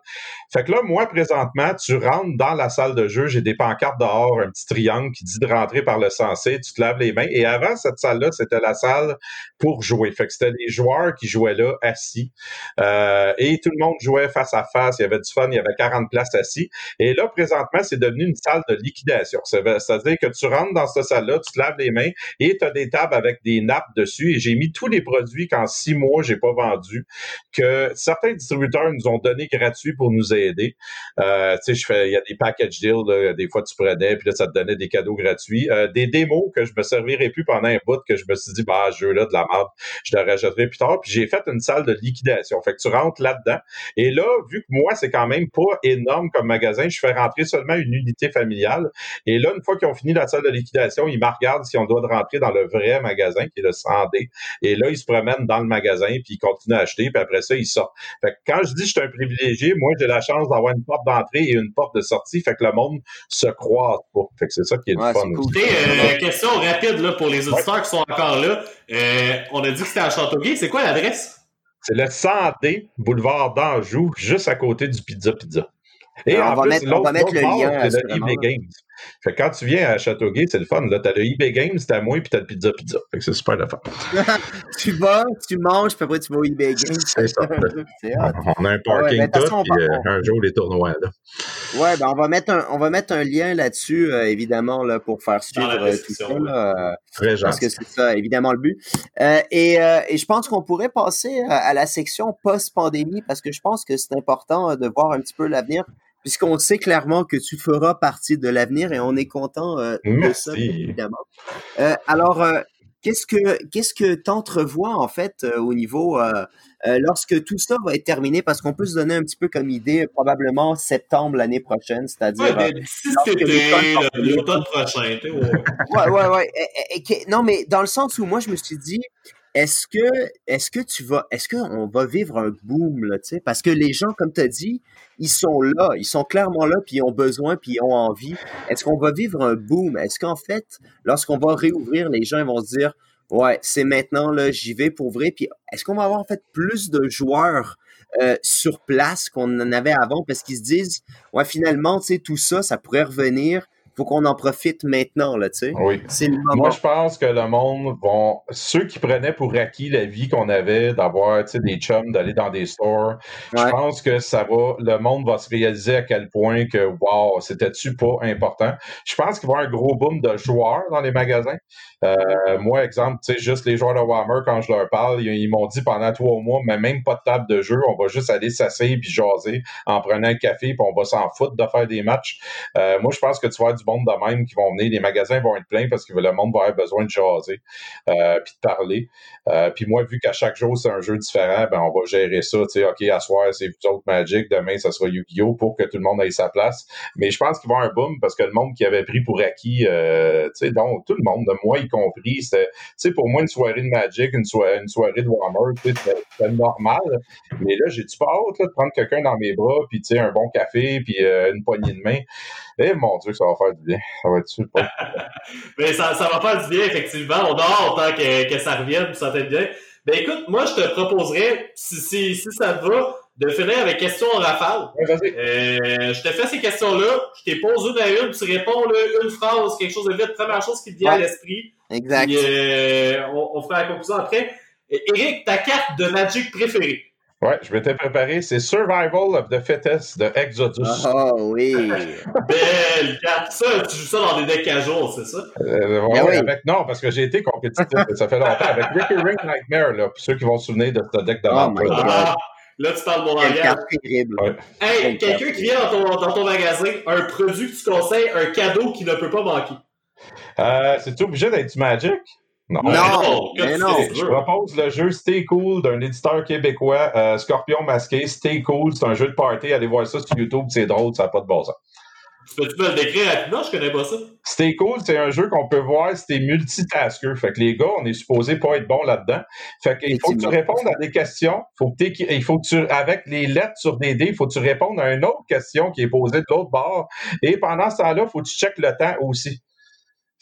[0.54, 4.00] Fait que là, moi, présentement, tu rentres dans la salle de jeu, j'ai des pancartes
[4.00, 7.14] dehors, un petit triangle qui dit de rentrer par le 100C, tu te laves les
[7.14, 7.28] mains.
[7.30, 9.18] Et avant, cette salle-là, c'était la salle
[9.60, 10.12] pour jouer.
[10.12, 12.32] Fait que c'était les joueurs qui jouaient là, assis.
[12.80, 14.98] Euh, et tout le monde jouait face à face.
[15.00, 16.70] Il y avait du fun, il y avait 40 places assis.
[17.00, 19.40] Et là, présentement, c'est devenu une salle de liquidation.
[19.44, 22.72] C'est-à-dire que tu rentres dans cette salle-là, tu te laves les mains et tu as
[22.72, 24.36] des tables avec des nappes dessus.
[24.36, 27.06] Et j'ai mis tous les produits qu'en six mois, j'ai pas vendus,
[27.52, 30.76] que certains distributeurs nous ont donné gratuit pour nous aider.
[31.20, 34.36] Euh, tu sais, il y a des package deals, des fois tu prenais, puis là,
[34.36, 35.70] ça te donnait des cadeaux gratuits.
[35.70, 38.54] Euh, des démos que je me servirais plus pendant un bout, que je me suis
[38.54, 39.68] dit, bah, ce jeu-là, de la merde,
[40.04, 41.00] je le rajouterai plus tard.
[41.02, 42.62] Puis j'ai fait une salle de liquidation.
[42.62, 43.60] Fait que tu rentres là-dedans.
[43.98, 47.46] Et là, vu que moi, c'est quand même pas énorme comme magasin, je fais rentrer
[47.46, 48.90] seulement une unité familiale.
[49.26, 51.78] Et là, une fois qu'ils ont fini la salle de liquidation, ils me regardent si
[51.78, 54.30] on doit rentrer dans le vrai magasin, qui est le 100D.
[54.62, 57.42] Et là, ils se promènent dans le magasin, puis ils continuent à acheter, puis après
[57.42, 57.94] ça, ils sortent.
[58.22, 60.74] Fait que quand je dis que je suis un privilégié, moi, j'ai la chance d'avoir
[60.76, 63.00] une porte d'entrée et une porte de sortie, fait que le monde
[63.30, 64.22] se croise pas.
[64.38, 65.32] Fait que c'est ça qui est le fun.
[65.34, 65.52] Cool.
[65.58, 68.64] Euh, question rapide là, pour les auditeurs qui sont encore là.
[68.92, 70.56] Euh, on a dit que c'était à Châteauguay.
[70.56, 71.40] C'est quoi l'adresse?
[71.82, 75.68] C'est le 100D, boulevard d'Anjou, juste à côté du Pizza Pizza.
[76.26, 77.90] Et on, va plus, mettre, on va mettre le lien.
[77.90, 78.70] C'est le eBay Games.
[79.24, 80.86] Fait que quand tu viens à Châteauguay, c'est le fun.
[80.88, 83.00] Là, t'as le eBay Games, t'as moi, puis t'as le Pizza Pizza.
[83.12, 83.80] Fait que c'est super le fun.
[84.78, 86.98] tu vas, tu manges, puis après tu vas au eBay Games.
[87.06, 87.42] C'est ça.
[88.58, 90.96] on a un parking ouais, tout, puis euh, un jour les tournois.
[91.02, 91.10] Là.
[91.78, 95.00] Ouais, ben on va mettre un, on va mettre un lien là-dessus, euh, évidemment, là,
[95.00, 96.28] pour faire suivre euh, tout ça.
[96.40, 98.78] Là, Très Parce que c'est ça, évidemment, le but.
[99.20, 103.62] Euh, et, et je pense qu'on pourrait passer à la section post-pandémie, parce que je
[103.62, 105.84] pense que c'est important de voir un petit peu l'avenir
[106.26, 110.34] puisqu'on sait clairement que tu feras partie de l'avenir et on est content euh, de
[110.34, 111.20] ça, évidemment.
[111.80, 112.62] Euh, alors, euh,
[113.04, 116.44] qu'est-ce que qu'est-ce que t'entrevois en fait euh, au niveau euh,
[116.88, 118.42] euh, lorsque tout ça va être terminé?
[118.42, 122.58] Parce qu'on peut se donner un petit peu comme idée probablement septembre l'année prochaine, c'est-à-dire
[122.58, 123.46] ouais, si c'était
[124.16, 125.02] l'automne prochain.
[125.04, 126.52] ouais, ouais, ouais.
[126.90, 129.02] Et, et, non, mais dans le sens où moi je me suis dit,
[129.56, 133.40] est-ce que est-ce que tu vas est-ce qu'on va vivre un boom là, tu sais?
[133.40, 134.82] Parce que les gens comme tu as dit,
[135.18, 138.36] ils sont là, ils sont clairement là puis ils ont besoin puis ils ont envie.
[138.70, 139.98] Est-ce qu'on va vivre un boom?
[139.98, 140.66] Est-ce qu'en fait,
[141.06, 142.94] lorsqu'on va réouvrir, les gens vont se dire
[143.32, 146.44] ouais, c'est maintenant là, j'y vais pour vrai puis est-ce qu'on va avoir en fait
[146.52, 147.78] plus de joueurs
[148.22, 150.26] euh, sur place qu'on en avait avant?
[150.28, 151.02] Parce qu'ils se disent
[151.32, 153.66] ouais finalement tu sais tout ça ça pourrait revenir
[153.96, 155.74] faut qu'on en profite maintenant, là, tu sais.
[155.76, 156.02] Oui.
[156.08, 156.56] C'est le moment.
[156.56, 160.50] Moi, je pense que le monde vont, ceux qui prenaient pour acquis la vie qu'on
[160.50, 163.16] avait d'avoir, tu sais, des chums, d'aller dans des stores,
[163.54, 163.62] ouais.
[163.64, 167.40] je pense que ça va, le monde va se réaliser à quel point que, wow,
[167.40, 168.74] c'était-tu pas important?
[169.06, 171.58] Je pense qu'il va y avoir un gros boom de joueurs dans les magasins.
[172.04, 175.34] Euh, moi, exemple, tu sais, juste les joueurs de Warhammer, quand je leur parle, ils,
[175.34, 178.08] ils m'ont dit pendant trois mois, mais même pas de table de jeu, on va
[178.08, 181.66] juste aller s'asseoir puis jaser en prenant un café puis on va s'en foutre de
[181.68, 182.40] faire des matchs.
[182.78, 184.92] Euh, moi, je pense que tu vas avoir du monde de même qui vont venir.
[184.92, 187.60] Les magasins vont être pleins parce que le monde va avoir besoin de jaser
[188.10, 189.08] euh, puis de parler.
[189.48, 192.42] Euh, puis moi, vu qu'à chaque jour, c'est un jeu différent, ben on va gérer
[192.42, 192.60] ça.
[192.62, 195.54] Tu sais, OK, à soir, c'est vous Magic, demain, ça sera Yu-Gi-Oh!
[195.54, 196.88] pour que tout le monde ait sa place.
[197.16, 199.04] Mais je pense qu'il va y avoir un boom parce que le monde qui avait
[199.04, 202.68] pris pour acquis, euh, tu sais, donc tout le monde, de moi y compris, c'était,
[202.68, 204.82] tu sais, pour moi, une soirée de Magic, une, soirée,
[205.22, 207.00] de Warhammer, c'était normal.
[207.62, 210.32] Mais là, j'ai-tu pas là, de prendre quelqu'un dans mes bras, puis tu sais, un
[210.32, 212.20] bon café, puis euh, une poignée de main.
[212.78, 214.00] Eh mon Dieu, ça va faire du bien.
[214.22, 214.92] Ça va être super.
[215.78, 217.50] Mais ça, ça va faire du bien, effectivement.
[217.50, 219.68] On a hâte que, que ça revienne, ça t'aide bien.
[220.06, 223.98] Ben écoute, moi, je te proposerais, si, si, si ça te va, de finir avec
[223.98, 224.90] questions en rafale.
[225.00, 229.00] euh, je te fais ces questions-là, je t'ai pose une à une, tu réponds là,
[229.24, 231.74] une phrase, quelque chose de vite, première chose qui te vient à l'esprit.
[231.90, 232.28] Exact.
[232.28, 234.54] Puis, euh, on, on fera la conclusion après.
[234.90, 237.05] Eric, ta carte de Magic préférée?
[237.42, 238.42] Ouais, je m'étais préparé.
[238.42, 240.82] C'est Survival of the Fittest de Exodus.
[241.06, 241.74] Oh oui.
[242.48, 243.52] Belle carte.
[243.52, 245.44] Ça, tu joues ça dans des decks à jour, c'est ça?
[245.62, 246.36] Euh, ouais, oui.
[246.38, 248.56] avec, non, parce que j'ai été compétitif, ça fait longtemps.
[248.60, 251.70] Avec Recurring Nightmare, là, pour ceux qui vont se souvenir de ce deck de Oh
[251.70, 251.88] my.
[251.88, 252.04] God.
[252.08, 252.36] Ah,
[252.80, 253.76] là, tu parles mon Quelle langage.
[254.02, 254.36] terrible.
[254.42, 254.56] Ouais.
[254.82, 258.46] Hey, quelqu'un qui vient dans ton, dans ton magasin, un produit que tu conseilles, un
[258.52, 259.76] cadeau qui ne peut pas manquer.
[260.60, 262.14] Euh, C'est-tu obligé d'être du Magic?
[262.68, 262.82] Non.
[262.84, 263.96] Non, non, mais que non.
[264.14, 268.26] Je propose le jeu Stay Cool d'un éditeur québécois, euh, Scorpion Masqué.
[268.26, 269.72] Stay Cool, c'est un jeu de party.
[269.72, 271.76] Allez voir ça sur YouTube, c'est drôle, ça n'a pas de bon sens.
[272.58, 273.64] Peux-tu me le décrire rapidement?
[273.64, 274.16] Je connais pas ça.
[274.44, 277.36] Stay Cool, c'est un jeu qu'on peut voir si t'es multitasker.
[277.36, 279.42] Fait que les gars, on est supposé pas être bon là-dedans.
[279.84, 281.64] Fait qu'il faut que tu répondes à des questions.
[281.78, 284.54] Faut que il faut que tu, avec les lettres sur des dés, il faut que
[284.54, 287.08] tu répondes à une autre question qui est posée de l'autre bord.
[287.44, 289.62] Et pendant ce temps-là, il faut que tu checkes le temps aussi.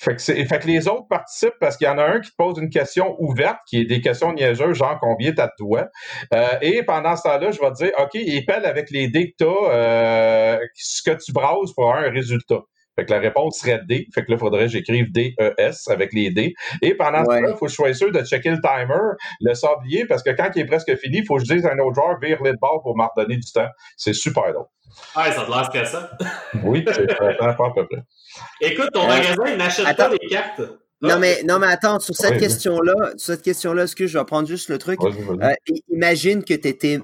[0.03, 2.35] Fait que, fait que les autres participent parce qu'il y en a un qui te
[2.37, 5.87] pose une question ouverte, qui est des questions niaiseuses, genre combien t'as de doigts?
[6.33, 9.45] Euh, et pendant ce temps-là, je vais te dire, OK, épelle avec les dés que
[9.45, 12.59] t'as, euh, ce que tu browses pour avoir un résultat.
[12.95, 14.07] Fait que la réponse serait D.
[14.13, 16.53] Fait que là, il faudrait que j'écrive D-E-S avec les D.
[16.81, 19.53] Et pendant ce temps-là, il faut que je sois sûr de checker le timer, le
[19.55, 21.79] sablier, parce que quand il est presque fini, il faut que je dise à un
[21.79, 23.69] autre joueur, vire les bord pour m'en redonner du temps.
[23.97, 24.65] C'est super drôle.
[25.15, 26.05] Ah, ça a l'air stressant.
[26.63, 28.03] Oui, c'est ça à peu près.
[28.61, 30.61] Écoute, ton Euh, magasin, il n'achète pas des cartes.
[31.03, 32.43] Non, mais, non, mais attends, sur cette Oui, oui.
[32.43, 34.99] question-là, sur cette question-là, est-ce que je vais prendre juste le truc?
[35.03, 35.53] Euh,
[35.91, 36.99] imagine que tu étais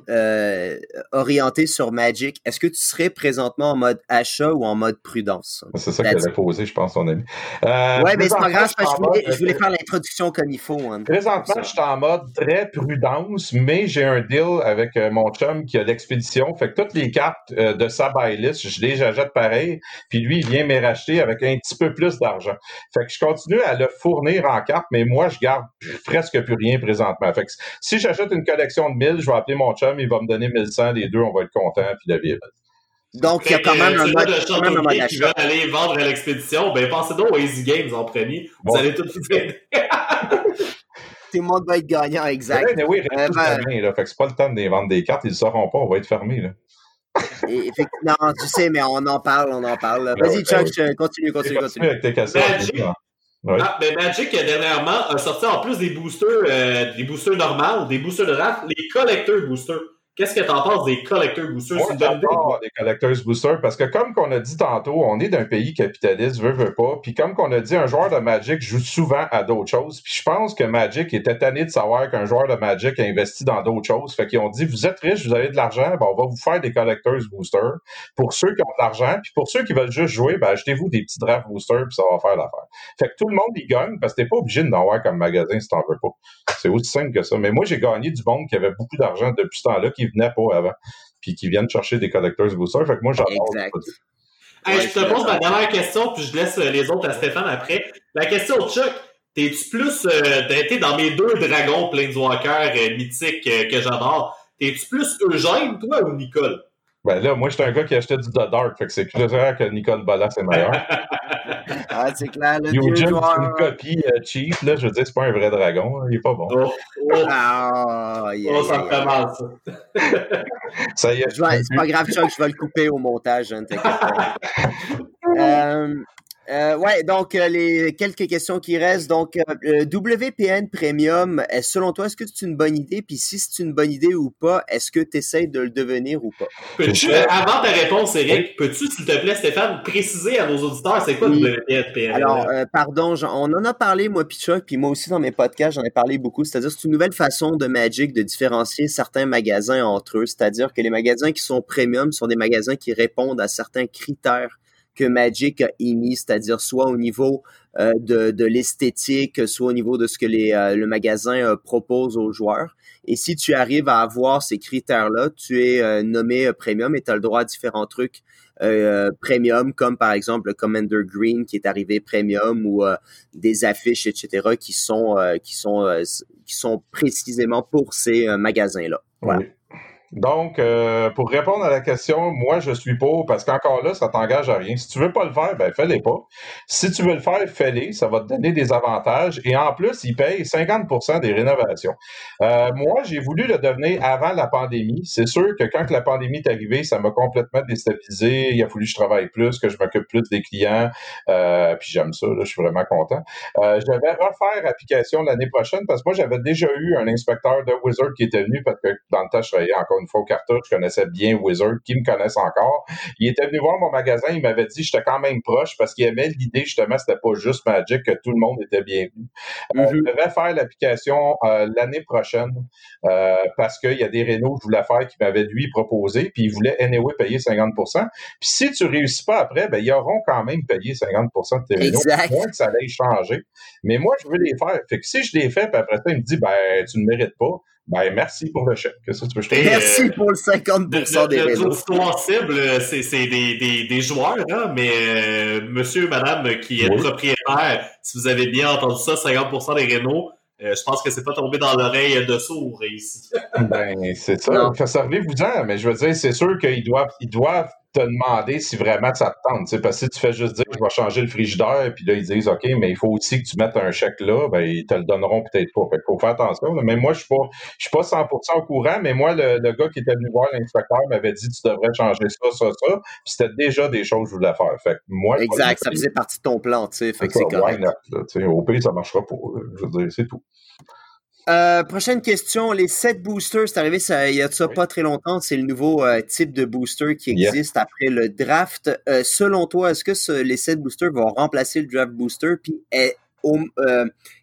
[1.12, 2.40] orienté sur Magic.
[2.46, 5.64] Est-ce que tu serais présentement en mode achat ou en mode prudence?
[5.76, 7.24] c'est ça qu'elle a posé, je pense, ton ami.
[7.66, 10.32] Euh, ouais, mais c'est pas grave, parce que je voulais, je voulais mode- faire l'introduction
[10.32, 10.80] comme il faut.
[10.92, 11.04] hein.
[11.04, 15.66] Présentement, je suis en mode très prudence, mais j'ai un deal avec euh, mon chum
[15.66, 16.56] qui a l'expédition.
[16.56, 19.80] Fait que toutes les cartes euh, de sa buy list, je les achète pareil.
[20.10, 22.56] Puis lui, il vient me racheter avec un petit peu plus d'argent.
[22.94, 25.64] Fait que je continue à le fournir en cartes, mais moi, je garde
[26.06, 27.34] presque plus rien présentement.
[27.34, 30.20] Fait que si j'achète une collection de 1000, je vais appeler mon chum, il va
[30.22, 32.52] me donner 1100, les deux, on va être contents, puis la vie est belle.
[33.22, 36.72] Donc, il y a quand même un mode, de qui veulent aller vendre à l'expédition.
[36.74, 38.52] Ben, pensez donc aux Easy Games en premier.
[38.64, 38.76] Vous Bon.
[38.76, 39.58] allez tout vous aider.
[41.32, 42.66] Tout le monde va être gagnant, exact.
[42.66, 43.94] Ouais, mais oui, il Euh, reste tous ben- là.
[43.94, 45.78] Fait que c'est pas le temps de les vendre des cartes, ils ne sauront pas,
[45.78, 46.50] on va être fermés, là.
[47.48, 50.16] Et effectivement, non, tu sais, mais on en parle, on en parle.
[50.20, 50.96] Ben Vas-y, oui, Chuck, ben oui.
[50.96, 51.88] continue, continue, Continue continue.
[51.90, 52.40] avec tes.
[52.40, 52.84] Magic.
[53.44, 53.58] Ouais.
[53.62, 57.86] Ah, ben Magic, euh, dernièrement, a sorti en plus des boosters, euh, des boosters normaux,
[57.88, 59.80] des boosters de draft, les collector boosters.
[60.16, 61.78] Qu'est-ce que t'en penses des collector boosters?
[61.78, 65.46] Moi, j'adore les collectors boosters parce que comme qu'on a dit tantôt, on est d'un
[65.46, 67.00] pays capitaliste, veut, veut pas.
[67.02, 70.02] Puis comme qu'on a dit, un joueur de Magic joue souvent à d'autres choses.
[70.02, 73.46] Puis je pense que Magic était tanné de savoir qu'un joueur de Magic a investi
[73.46, 74.14] dans d'autres choses.
[74.14, 76.38] Fait qu'ils ont dit, vous êtes riche, vous avez de l'argent, ben, on va vous
[76.38, 77.78] faire des collectors boosters
[78.18, 79.20] pour ceux qui ont de l'argent.
[79.24, 82.04] Puis pour ceux qui veulent juste jouer, ben, achetez-vous des petits draft boosters puis ça
[82.12, 82.68] va faire l'affaire.
[83.00, 85.16] Fait que tout le monde y gagne parce que t'es pas obligé d'en avoir comme
[85.16, 86.10] magasin si t'en veux pas.
[86.58, 87.38] C'est aussi simple que ça.
[87.38, 90.32] Mais moi, j'ai gagné du monde qui avait beaucoup d'argent depuis ce temps-là, qui venait
[90.36, 90.74] pas avant
[91.22, 92.86] puis qui viennent chercher des collectors boosters.
[92.88, 93.50] Fait que moi, j'adore.
[93.72, 93.94] Produit.
[94.66, 97.10] Hey, Ouais, je je te pose ma dernière question, puis je laisse euh, les autres
[97.10, 97.92] à Stéphane après.
[98.14, 98.92] La question de Chuck,
[99.34, 100.06] t'es-tu plus...
[100.06, 104.38] Euh, t'as été dans mes deux dragons Planeswalker euh, mythiques euh, que j'adore.
[104.60, 106.62] T'es-tu plus Eugène, toi, ou Nicole?
[107.06, 109.56] Ben là, moi, j'étais un gars qui achetait du The Dark, fait que c'est clair
[109.58, 110.72] que Nicole Ballas est meilleur.
[111.92, 114.76] Ah, c'est clair, le Eugene, c'est une copie euh, cheap, là.
[114.76, 116.00] Je veux dire, c'est pas un vrai dragon.
[116.00, 116.48] là, Il est pas bon.
[116.52, 116.72] Oh,
[117.12, 119.06] oh, oh, aïe, ça fait aïe.
[119.06, 119.74] mal, ça.
[120.96, 121.36] Ça y est.
[121.36, 124.36] Je vais- C'est pas grave, Chuck, je vais le couper au montage, hein, t'inquiète pas.
[125.38, 125.94] Euh,
[126.50, 129.10] euh, ouais, donc euh, les quelques questions qui restent.
[129.10, 133.02] Donc, euh, euh, WPN Premium, est, selon toi, est-ce que c'est une bonne idée?
[133.02, 136.24] Puis si c'est une bonne idée ou pas, est-ce que tu essaies de le devenir
[136.24, 136.48] ou pas?
[136.78, 141.16] Peux-tu, avant ta réponse, Eric, peux-tu, s'il te plaît, Stéphane, préciser à nos auditeurs c'est
[141.16, 141.44] quoi Oui.
[141.70, 142.12] WPN?
[142.14, 145.20] Alors, euh, pardon, j'en- on en a parlé, moi, puis Chuck, puis moi aussi dans
[145.20, 146.44] mes podcasts, j'en ai parlé beaucoup.
[146.44, 150.26] C'est-à-dire, c'est une nouvelle façon de Magic de différencier certains magasins entre eux.
[150.26, 154.60] C'est-à-dire que les magasins qui sont premium sont des magasins qui répondent à certains critères
[155.00, 157.42] que Magic a émis, c'est-à-dire soit au niveau
[157.80, 162.34] euh, de, l'esthétique, soit au niveau de ce que euh, le magasin euh, propose aux
[162.34, 162.76] joueurs.
[163.06, 167.16] Et si tu arrives à avoir ces critères-là, tu es nommé premium et tu as
[167.16, 168.22] le droit à différents trucs
[169.22, 172.84] premium, comme par exemple le Commander Green qui est arrivé premium ou
[173.34, 175.16] des affiches, etc., qui sont,
[176.92, 179.02] précisément pour ces magasins-là.
[180.12, 184.10] Donc, euh, pour répondre à la question, moi, je suis pour, parce qu'encore là, ça
[184.10, 184.76] t'engage à rien.
[184.76, 186.18] Si tu veux pas le faire, ben, fais-les pas.
[186.68, 187.94] Si tu veux le faire, fais-les.
[187.94, 189.40] Ça va te donner des avantages.
[189.46, 191.94] Et en plus, ils payent 50% des rénovations.
[192.42, 195.02] Euh, moi, j'ai voulu le devenir avant la pandémie.
[195.06, 198.50] C'est sûr que quand la pandémie est arrivée, ça m'a complètement déstabilisé.
[198.54, 200.90] Il a fallu que je travaille plus, que je m'occupe plus des clients.
[201.30, 203.22] Euh, puis j'aime ça, là, je suis vraiment content.
[203.58, 207.74] Je vais refaire application l'année prochaine parce que moi, j'avais déjà eu un inspecteur de
[207.84, 210.26] Wizard qui était venu parce que dans le temps, je travaillais encore une fois au
[210.26, 212.86] carton, je connaissais bien Wizard, qui me connaissent encore.
[213.20, 216.06] Il était venu voir mon magasin, il m'avait dit j'étais quand même proche parce qu'il
[216.06, 219.28] aimait l'idée, justement, c'était pas juste Magic, que tout le monde était bienvenu.
[219.76, 220.06] Euh, mm-hmm.
[220.08, 222.52] Je vais faire l'application euh, l'année prochaine
[223.06, 226.32] euh, parce qu'il y a des rénaux que je voulais faire qui m'avaient lui proposé,
[226.32, 228.10] puis il voulait anyway payer 50% Puis
[228.42, 232.00] si tu réussis pas après, ben, ils auront quand même payé 50% de tes rénaux.
[232.32, 233.44] Moins que ça allait changer.
[233.84, 234.80] Mais moi, je veux les faire.
[234.90, 237.06] Fait que si je les fais, puis après ça, il me dit, ben, tu ne
[237.06, 237.62] mérites pas.
[237.90, 238.94] Ben, merci pour le chèque.
[239.04, 241.70] Qu'est-ce que tu veux je Merci euh, pour le 50 des réseaux.
[241.70, 247.90] L'auditoire cible, c'est des, des, des, joueurs, hein, mais euh, monsieur, madame qui est propriétaire,
[248.04, 250.30] si vous avez bien entendu ça, 50% des rénaux,
[250.62, 253.32] euh, je pense que c'est pas tombé dans l'oreille de sourd ici.
[253.60, 254.72] ben, c'est ça.
[254.86, 259.14] Servez-vous-en, mais je veux dire, c'est sûr qu'ils doivent, ils doivent te demander si vraiment
[259.14, 259.82] ça te tente.
[259.82, 262.26] Parce que si tu fais juste dire je vais changer le frigidaire, puis là, ils
[262.26, 264.94] disent OK, mais il faut aussi que tu mettes un chèque là, ben, ils te
[264.94, 265.82] le donneront peut-être pas.
[265.92, 266.72] Fait faut faire attention.
[266.84, 268.28] Mais moi, je suis pas je suis pas 100%
[268.58, 271.94] au courant, mais moi, le, gars qui était venu voir l'inspecteur m'avait dit tu devrais
[271.96, 272.96] changer ça, ça, ça.
[273.26, 274.76] Puis c'était déjà des choses que je voulais faire.
[274.84, 277.14] Fait moi, exact, ça faisait partie de ton plan, tu sais.
[277.14, 277.84] Fait que c'est correct.
[278.48, 279.36] au pire, ça marchera pas.
[279.78, 280.44] Je veux dire, c'est tout.
[281.50, 285.02] Euh, prochaine question, les 7 boosters, c'est arrivé ça, il y a ça pas très
[285.02, 288.92] longtemps, c'est le nouveau euh, type de booster qui existe après le draft.
[289.10, 292.54] Euh, selon toi, est-ce que les 7 boosters vont remplacer le draft booster?
[292.62, 292.84] Puis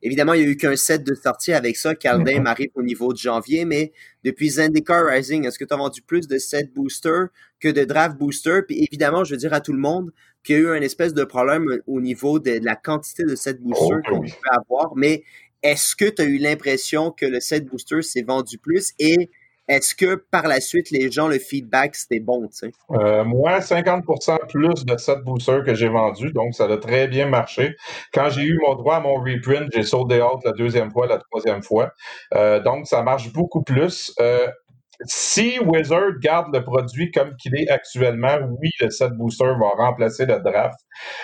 [0.03, 1.95] évidemment, il n'y a eu qu'un set de sortie avec ça.
[1.95, 2.47] Caldame mm-hmm.
[2.49, 3.93] arrive au niveau de janvier, mais
[4.25, 7.29] depuis Zendikar Rising, est-ce que tu as vendu plus de 7 boosters
[7.61, 8.67] que de draft boosters?
[8.67, 10.11] Puis évidemment, je veux dire à tout le monde
[10.43, 13.61] qu'il y a eu un espèce de problème au niveau de, la quantité de 7
[13.61, 15.25] boosters oh, qu'on peut avoir, mais
[15.67, 19.31] est-ce que tu as eu l'impression que le set booster s'est vendu plus et
[19.69, 22.49] est-ce que par la suite, les gens, le feedback, c'était bon?
[22.93, 27.27] Euh, moi, 50% plus de set boosters que j'ai vendus, donc ça a très bien
[27.27, 27.75] marché.
[28.15, 31.19] Quand j'ai eu mon droit à mon reprint, j'ai sauté out la deuxième fois, la
[31.19, 31.91] troisième fois.
[32.35, 34.15] Euh, donc, ça marche beaucoup plus.
[34.21, 34.47] Euh,
[35.05, 40.27] si Wizard garde le produit comme qu'il est actuellement, oui, le set booster va remplacer
[40.27, 40.79] le draft.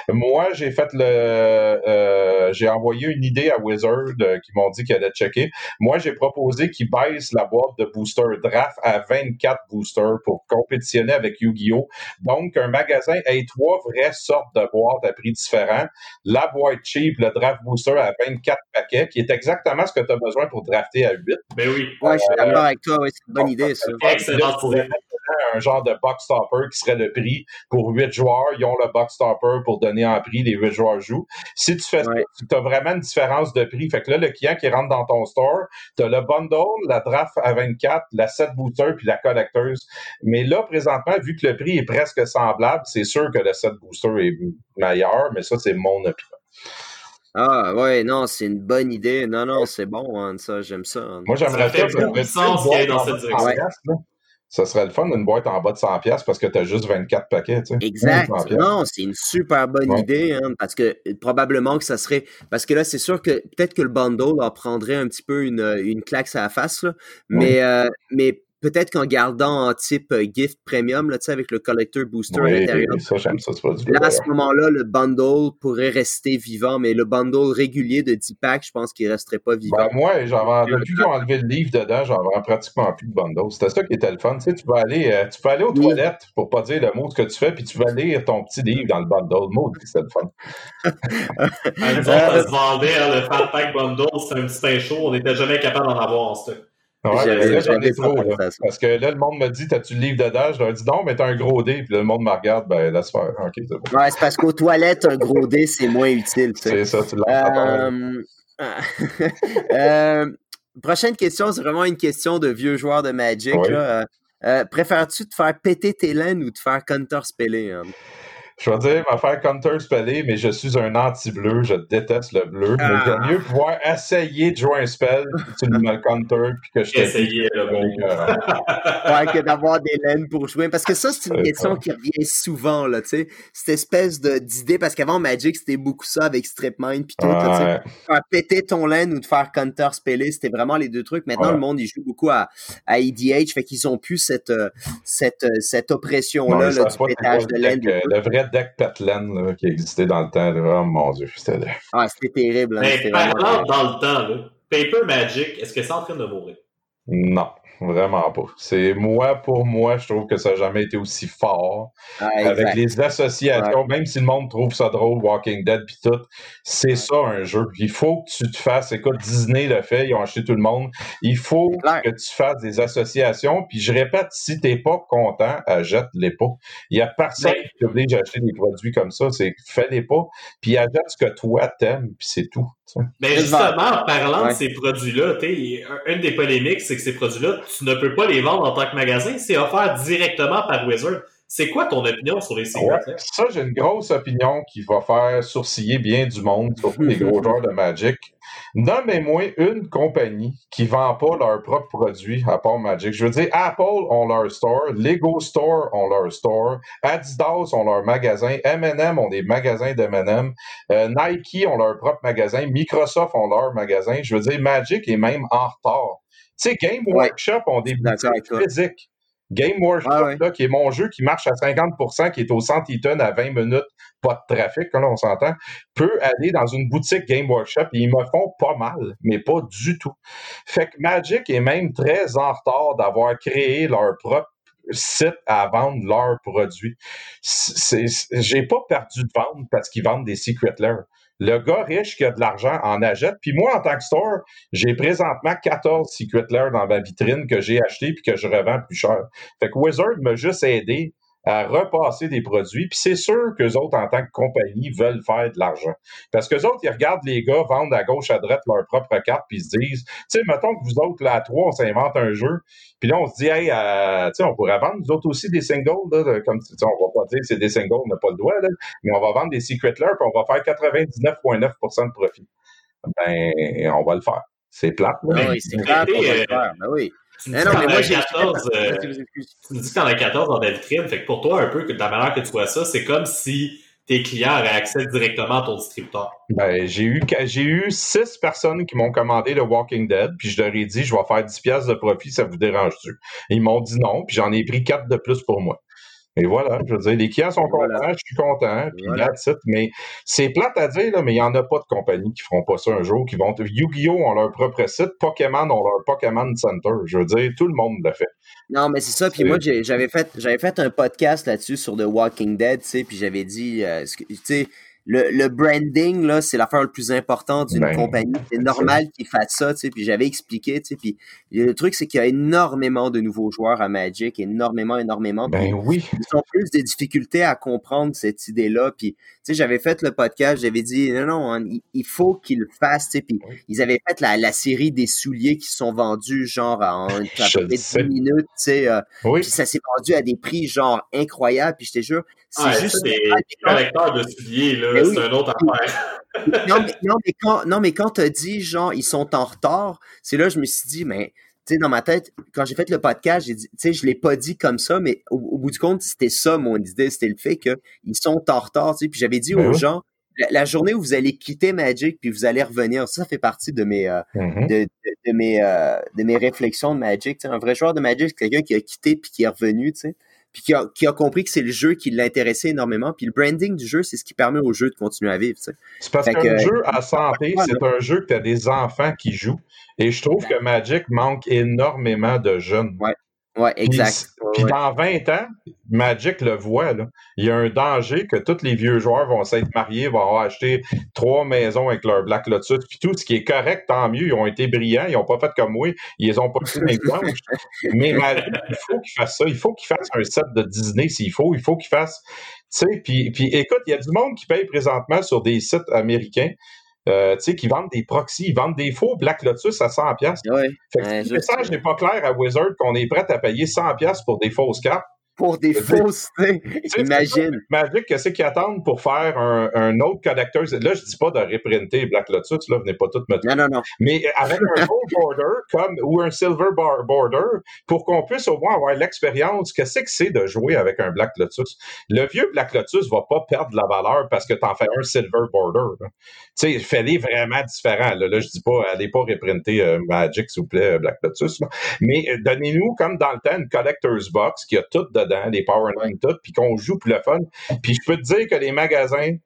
[0.09, 4.85] Moi, j'ai fait le, euh, j'ai envoyé une idée à Wizard euh, qui m'ont dit
[4.85, 5.51] qu'ils allaient checker.
[5.81, 11.13] Moi, j'ai proposé qu'ils baissent la boîte de booster draft à 24 boosters pour compétitionner
[11.13, 11.89] avec Yu-Gi-Oh!
[12.21, 15.87] Donc, un magasin ait trois vraies sortes de boîtes à prix différents.
[16.25, 20.13] La boîte cheap, le draft booster à 24 paquets, qui est exactement ce que tu
[20.13, 21.39] as besoin pour drafter à 8.
[21.57, 21.89] Ben oui.
[22.03, 22.99] Ouais, je suis d'accord avec toi.
[23.07, 23.62] c'est une bonne idée
[25.55, 28.47] un genre de box stopper qui serait le prix pour 8 joueurs.
[28.59, 31.27] Ils ont le box stopper pour donner en prix, les 8 joueurs jouent.
[31.55, 32.11] Si tu fais ça,
[32.49, 33.89] tu as vraiment une différence de prix.
[33.91, 37.01] Fait que là, le client qui rentre dans ton store, tu as le bundle, la
[37.01, 39.87] draft à 24, la set booster puis la collecteuse.
[40.23, 43.73] Mais là, présentement, vu que le prix est presque semblable, c'est sûr que le set
[43.81, 44.39] booster est
[44.77, 46.37] meilleur, mais ça, c'est mon opinion.
[47.35, 49.27] Ah ouais, non, c'est une bonne idée.
[49.27, 51.01] Non, non, c'est bon, hein, ça, j'aime ça.
[51.01, 51.23] Hein.
[51.27, 51.89] Moi, j'aimerais ça.
[51.89, 54.05] Ça sens qu'il dans cette direction.
[54.53, 56.85] Ça serait le fun d'une boîte en bas de 100$ parce que tu as juste
[56.85, 57.63] 24 paquets.
[57.63, 57.87] Tu sais.
[57.87, 58.29] Exact.
[58.51, 62.27] Non, c'est une super bonne idée hein, parce que probablement que ça serait.
[62.51, 65.47] Parce que là, c'est sûr que peut-être que le bundle leur prendrait un petit peu
[65.47, 66.83] une, une claque à la face.
[66.83, 66.93] Là,
[67.31, 72.05] mais, euh, mais peut-être qu'en gardant en type euh, gift premium, là, avec le collector
[72.07, 72.95] booster à l'intérieur.
[73.01, 77.53] Ça, j'aime ça, là, à ce moment-là, le bundle pourrait rester vivant, mais le bundle
[77.53, 79.77] régulier de 10 packs, je pense qu'il ne resterait pas vivant.
[79.77, 83.13] Ben, moi, j'en depuis qu'ils ont enlevé le livre dedans, j'en vends pratiquement plus de
[83.13, 83.51] bundle.
[83.51, 84.35] C'était ça qui était le fun.
[84.35, 86.99] Tu, sais, tu, peux, aller, euh, tu peux aller aux toilettes pour pas dire le
[86.99, 89.07] mot de ce que tu fais, puis tu vas lire ton petit livre dans le
[89.07, 89.53] bundle.
[89.53, 90.31] Mot, c'était le fun.
[90.85, 94.99] nous autres, se vendait hein, le Fat Pack Bundle, c'était un petit pain chaud.
[95.01, 96.72] On n'était jamais capable d'en avoir en stock.
[97.05, 97.63] Ouais,
[98.61, 100.53] Parce que là, le monde me dit, t'as-tu le livre dedans?
[100.53, 101.83] Je leur dis non, mais t'as un gros dé.
[101.83, 103.33] Puis là, le monde me regarde, ben, laisse faire.
[103.41, 103.99] OK, c'est bon.
[103.99, 106.53] Ouais, c'est parce qu'aux toilettes, un gros dé, c'est moins utile.
[106.55, 107.89] C'est ça, tu l'as.
[107.89, 108.23] Euh...
[109.73, 110.27] euh...
[110.81, 113.57] prochaine question, c'est vraiment une question de vieux joueurs de Magic.
[113.57, 114.05] Euh,
[114.45, 117.73] euh, préfères-tu te faire péter tes laines ou te faire counter-speller?
[117.73, 117.83] Hein?
[118.63, 121.65] Je vais dire, ma faire counter spellé, mais je suis un anti-bleu.
[121.65, 122.77] Je déteste le bleu.
[122.79, 123.29] Mais j'aime Ah.
[123.33, 127.01] mieux pouvoir essayer de jouer un spell, puis tu me counter, puis que je te
[127.01, 127.83] Essayer le bon
[129.07, 130.69] Ouais, que d'avoir des laines pour jouer.
[130.69, 133.29] Parce que ça, c'est une question qui revient souvent, là, tu sais.
[133.53, 137.27] Cette espèce de- d'idée, parce qu'avant Magic, c'était beaucoup ça avec Strip Mine pis tout,
[137.27, 137.65] là, tu sais.
[137.65, 137.81] ouais.
[138.07, 141.27] Faire péter ton laine ou de faire counter spellé, c'était vraiment les deux trucs.
[141.27, 141.53] Maintenant, Ouais.
[141.55, 142.49] le monde, il joue beaucoup à,
[142.87, 144.71] à EDH, fait qu'ils ont plus cette, euh,
[145.05, 147.81] cette, euh, cette oppression-là, là, du pétage de laine.
[147.83, 150.51] le vrai deck Petlen là, qui existait dans le temps.
[150.53, 150.81] là.
[150.81, 151.73] Oh mon dieu, c'était là.
[151.93, 153.33] Ah, c'était terrible, hein, Mais terrible.
[153.41, 154.39] dans le temps, là,
[154.71, 156.57] Paper Magic, est-ce que c'est en train de mourir?
[157.07, 157.49] Non,
[157.87, 158.45] vraiment pas.
[158.57, 161.93] C'est moi, pour moi, je trouve que ça n'a jamais été aussi fort.
[162.21, 166.21] Ah, avec les associations, même si le monde trouve ça drôle, Walking Dead puis tout,
[166.65, 167.67] c'est ça un jeu.
[167.79, 170.63] Il faut que tu te fasses, écoute, Disney le fait, ils ont acheté tout le
[170.63, 170.91] monde.
[171.23, 173.65] Il faut que tu fasses des associations.
[173.69, 176.51] Puis je répète, si t'es pas content, achète-les pas.
[176.91, 179.31] Il y a personne Mais- qui t'oblige d'acheter des produits comme ça.
[179.31, 180.27] C'est fais-les pas.
[180.61, 182.69] Puis achète ce que toi t'aimes, puis c'est tout.
[183.21, 184.53] Mais Juste justement, en parlant Ouais.
[184.53, 185.35] de ces produits-là,
[186.07, 188.91] une des polémiques, c'est que ces produits-là, tu ne peux pas les vendre en tant
[188.91, 191.21] que magasin, c'est offert directement par Wizard.
[191.55, 193.17] C'est quoi ton opinion sur les Secret Ouais, Lair?
[193.19, 197.43] ça, j'ai une grosse opinion qui va faire sourciller bien du monde, surtout les gros
[197.43, 198.17] joueurs de Magic.
[198.75, 203.13] Nommez-moi une compagnie qui vend pas leurs propres produits à part Magic.
[203.13, 208.03] Je veux dire, Apple ont leur store, Lego Store ont leur store, Adidas ont leur
[208.03, 210.55] magasin, M&M ont des magasins d'M&M,
[210.91, 214.23] euh, Nike ont leur propre magasin, Microsoft ont leur magasin.
[214.23, 216.21] Je veux dire, Magic est même en retard.
[216.59, 217.27] Tu sais, Game Ouais.
[217.29, 219.11] Workshop ont des boutiques physiques.
[219.53, 220.37] Game Workshop, ouais.
[220.39, 223.33] là, qui est mon jeu qui marche à 50%, qui est au Centre Eaton à
[223.33, 223.85] 20 minutes,
[224.21, 225.55] pas de trafic, là, on s'entend,
[225.95, 229.61] peut aller dans une boutique Game Workshop et ils me font pas mal, mais pas
[229.71, 230.13] du tout.
[230.67, 234.49] Fait que Magic est même très en retard d'avoir créé leur propre
[234.91, 236.97] site à vendre leurs produits.
[237.43, 241.05] J'ai pas perdu de vente parce qu'ils vendent des Secret Lair.
[241.41, 243.37] Le gars riche qui a de l'argent en achète.
[243.41, 244.41] Puis moi, en tant que store,
[244.73, 248.97] j'ai présentement 14 Secret dans ma vitrine que j'ai acheté puis que je revends plus
[248.97, 249.19] cher.
[249.61, 252.89] Fait que Wizard m'a juste aidé à repasser des produits.
[252.89, 255.95] Puis c'est sûr qu'eux autres, en tant que compagnie, veulent faire de l'argent.
[256.31, 259.45] Parce qu'eux autres, ils regardent les gars vendre à gauche, à droite leur propre carte,
[259.49, 262.17] puis ils se disent, tu sais, mettons que vous autres, là, à trois, on s'invente
[262.17, 262.61] un jeu,
[263.01, 265.51] puis là, on se dit, hey, euh, tu sais, on pourrait vendre, nous autres aussi,
[265.51, 268.09] des singles, là, comme, tu sais, on va pas dire que c'est des singles, on
[268.09, 268.69] n'a pas le droit, là,
[269.03, 272.49] mais on va vendre des Secret Lair, puis on va faire 99,9% de profit.
[273.17, 274.43] Ben, on va le faire.
[274.71, 275.37] C'est plate, là.
[275.37, 276.73] Ah oui, c'est clair qu'on va le faire.
[276.81, 277.13] Ben oui.
[277.43, 279.57] Tu me dis non, que mais t'en moi, as j'ai 14, euh, Vas-y, vas-y, excuse.
[279.67, 281.09] tu me dis que t'en as 14 dans ta vitrine.
[281.09, 283.05] Fait que pour toi, un peu, que de la manière que tu vois ça, c'est
[283.05, 286.31] comme si tes clients auraient accès directement à ton distributeur.
[286.51, 290.61] Ben, j'ai eu, j'ai eu six personnes qui m'ont commandé le Walking Dead, puis je
[290.61, 293.13] leur ai dit, je vais faire 10 pièces de profit, ça vous dérange-tu?
[293.49, 295.81] Ils m'ont dit non, puis j'en ai pris quatre de plus pour moi.
[296.37, 297.99] Et voilà, je veux dire, les clients sont Voilà.
[297.99, 299.27] contents, je suis content, puis Voilà.
[299.27, 299.59] that's it.
[299.67, 299.91] Mais
[300.25, 302.63] c'est plate à dire, là, mais il n'y en a pas de compagnie qui feront
[302.65, 303.55] pas ça un jour, qui vont...
[303.59, 304.17] Yu-Gi-Oh!
[304.17, 306.91] ont leur propre site, Pokémon ont leur Pokémon Center.
[307.05, 308.29] Je veux dire, tout le monde le fait.
[308.71, 309.31] Non, mais c'est ça.
[309.31, 313.05] Puis moi, j'avais fait, j'avais fait un podcast là-dessus sur The Walking Dead, tu sais,
[313.05, 314.69] puis j'avais dit, euh, tu sais,
[315.05, 318.33] le, le branding, là, c'est l'affaire la plus importante d'une Ben, compagnie.
[318.53, 321.17] C'est normal qu'ils fassent ça, tu sais, puis j'avais expliqué, tu sais, puis
[321.51, 325.49] le truc, c'est qu'il y a énormément de nouveaux joueurs à Magic, énormément, énormément.
[325.49, 326.05] Ben oui.
[326.13, 328.93] ils ont plus des difficultés à comprendre cette idée-là.
[328.97, 331.65] Puis, tu sais, j'avais fait le podcast, j'avais dit, non, non, hein,
[331.95, 333.23] il, faut qu'ils le fassent, tu sais.
[333.23, 333.57] Puis, Oui.
[333.69, 337.19] ils avaient fait la, la série des souliers qui sont vendus, genre, en à peu
[337.61, 338.03] le près sais.
[338.05, 338.89] 10 minutes, tu sais.
[338.89, 339.41] euh, Oui.
[339.41, 341.77] puis ça s'est vendu à des prix, genre, incroyables.
[341.77, 342.23] Puis, je te jure,
[342.53, 343.03] c'est juste...
[343.03, 343.19] des
[343.65, 345.11] collecteurs de souliers, là, oui.
[345.15, 346.21] c'est un autre affaire.
[346.69, 350.01] non, mais, non, mais quand, non, mais quand t'as dit, genre, ils sont en retard,
[350.23, 351.33] c'est là, je me suis dit, mais,
[351.67, 354.05] tu sais, dans ma tête, quand j'ai fait le podcast, j'ai dit, tu sais, je
[354.07, 357.09] l'ai pas dit comme ça, mais au, au bout du compte, c'était ça mon idée,
[357.11, 357.77] c'était le fait qu'ils
[358.15, 360.03] sont en retard, tu sais, puis j'avais dit Ben aux gens,
[360.39, 363.39] la, la journée où vous allez quitter Magic, puis vous allez revenir, ça, ça fait
[363.39, 364.67] partie de mes, euh, Mhm.
[364.67, 364.89] de, de,
[365.27, 368.63] de mes, euh, de mes réflexions de Magic, un vrai joueur de Magic, c'est quelqu'un
[368.63, 370.17] qui a quitté puis qui est revenu, tu sais,
[370.53, 373.33] puis qui a, qui a compris que c'est le jeu qui l'intéressait énormément, puis le
[373.33, 375.59] branding du jeu, c'est ce qui permet au jeu de continuer à vivre.
[375.59, 375.75] C'est
[376.13, 379.13] parce qu'un que- jeu à santé, Ouais, c'est un jeu que tu as des enfants
[379.19, 379.61] qui jouent.
[379.99, 382.97] Et je trouve que Magic manque énormément de jeunes.
[383.01, 383.15] Ouais,
[383.55, 384.29] Puis, exact.
[384.55, 384.71] Puis Ouais, ouais.
[384.71, 385.47] dans 20 ans,
[385.91, 386.93] Magic le voit.
[386.95, 387.07] Là.
[387.37, 390.43] Il y a un danger que tous les vieux joueurs vont s'être mariés, vont avoir
[390.43, 390.83] acheté
[391.15, 392.79] trois maisons avec leur Black Lotus.
[392.89, 394.27] Puis tout ce qui est correct, tant mieux.
[394.27, 395.07] Ils ont été brillants.
[395.07, 395.89] Ils n'ont pas fait comme moi.
[396.19, 397.41] Ils ont pas pris les planches.
[397.93, 399.45] Mais Magic, il faut qu'ils fassent ça.
[399.47, 401.55] Il faut qu'ils fassent un set de Disney s'il faut.
[401.55, 402.23] Il faut qu'ils fassent.
[402.25, 405.61] Tu sais, puis, puis écoute, il y a du monde qui paye présentement sur des
[405.61, 406.51] sites américains.
[407.09, 410.39] Euh, tu sais, qui vendent des proxys, ils vendent des faux Black Lotus à 100$.
[410.51, 410.69] Ouais.
[410.93, 413.27] Fait que Ouais, si je le message n'est pas clair à Wizard qu'on est prêt
[413.29, 415.05] à payer 100$ pour des fausses cartes,
[415.37, 416.63] pour des faussetés.
[416.99, 417.61] Imagine.
[417.71, 420.63] Magic, qu'est-ce qu'ils attendent pour faire un, un, autre connecteur?
[420.63, 423.69] Là, je dis pas de reprinter Black Lotus, là, venez pas tout me Non, non,
[423.71, 423.83] non.
[424.01, 428.59] Mais avec un gold border comme, ou un silver bar border pour qu'on puisse au
[428.59, 429.73] moins avoir l'expérience.
[429.73, 431.79] Qu'est-ce que c'est de jouer avec un Black Lotus?
[432.09, 434.87] Le vieux Black Lotus va pas perdre de la valeur parce que tu en fais
[434.97, 435.97] un silver border.
[435.99, 436.09] Tu
[436.55, 438.15] sais, fais-les vraiment différents.
[438.15, 438.29] Là.
[438.29, 441.61] là, je dis pas, allez pas reprinter euh, Magic, s'il vous plaît, Black Lotus.
[442.01, 445.65] Mais euh, donnez-nous, comme dans le temps, une collector's box qui a tout dedans, les
[445.65, 447.39] Power Line, tout, puis qu'on joue pour le fun.
[447.83, 449.37] Puis je peux te dire que les magasins,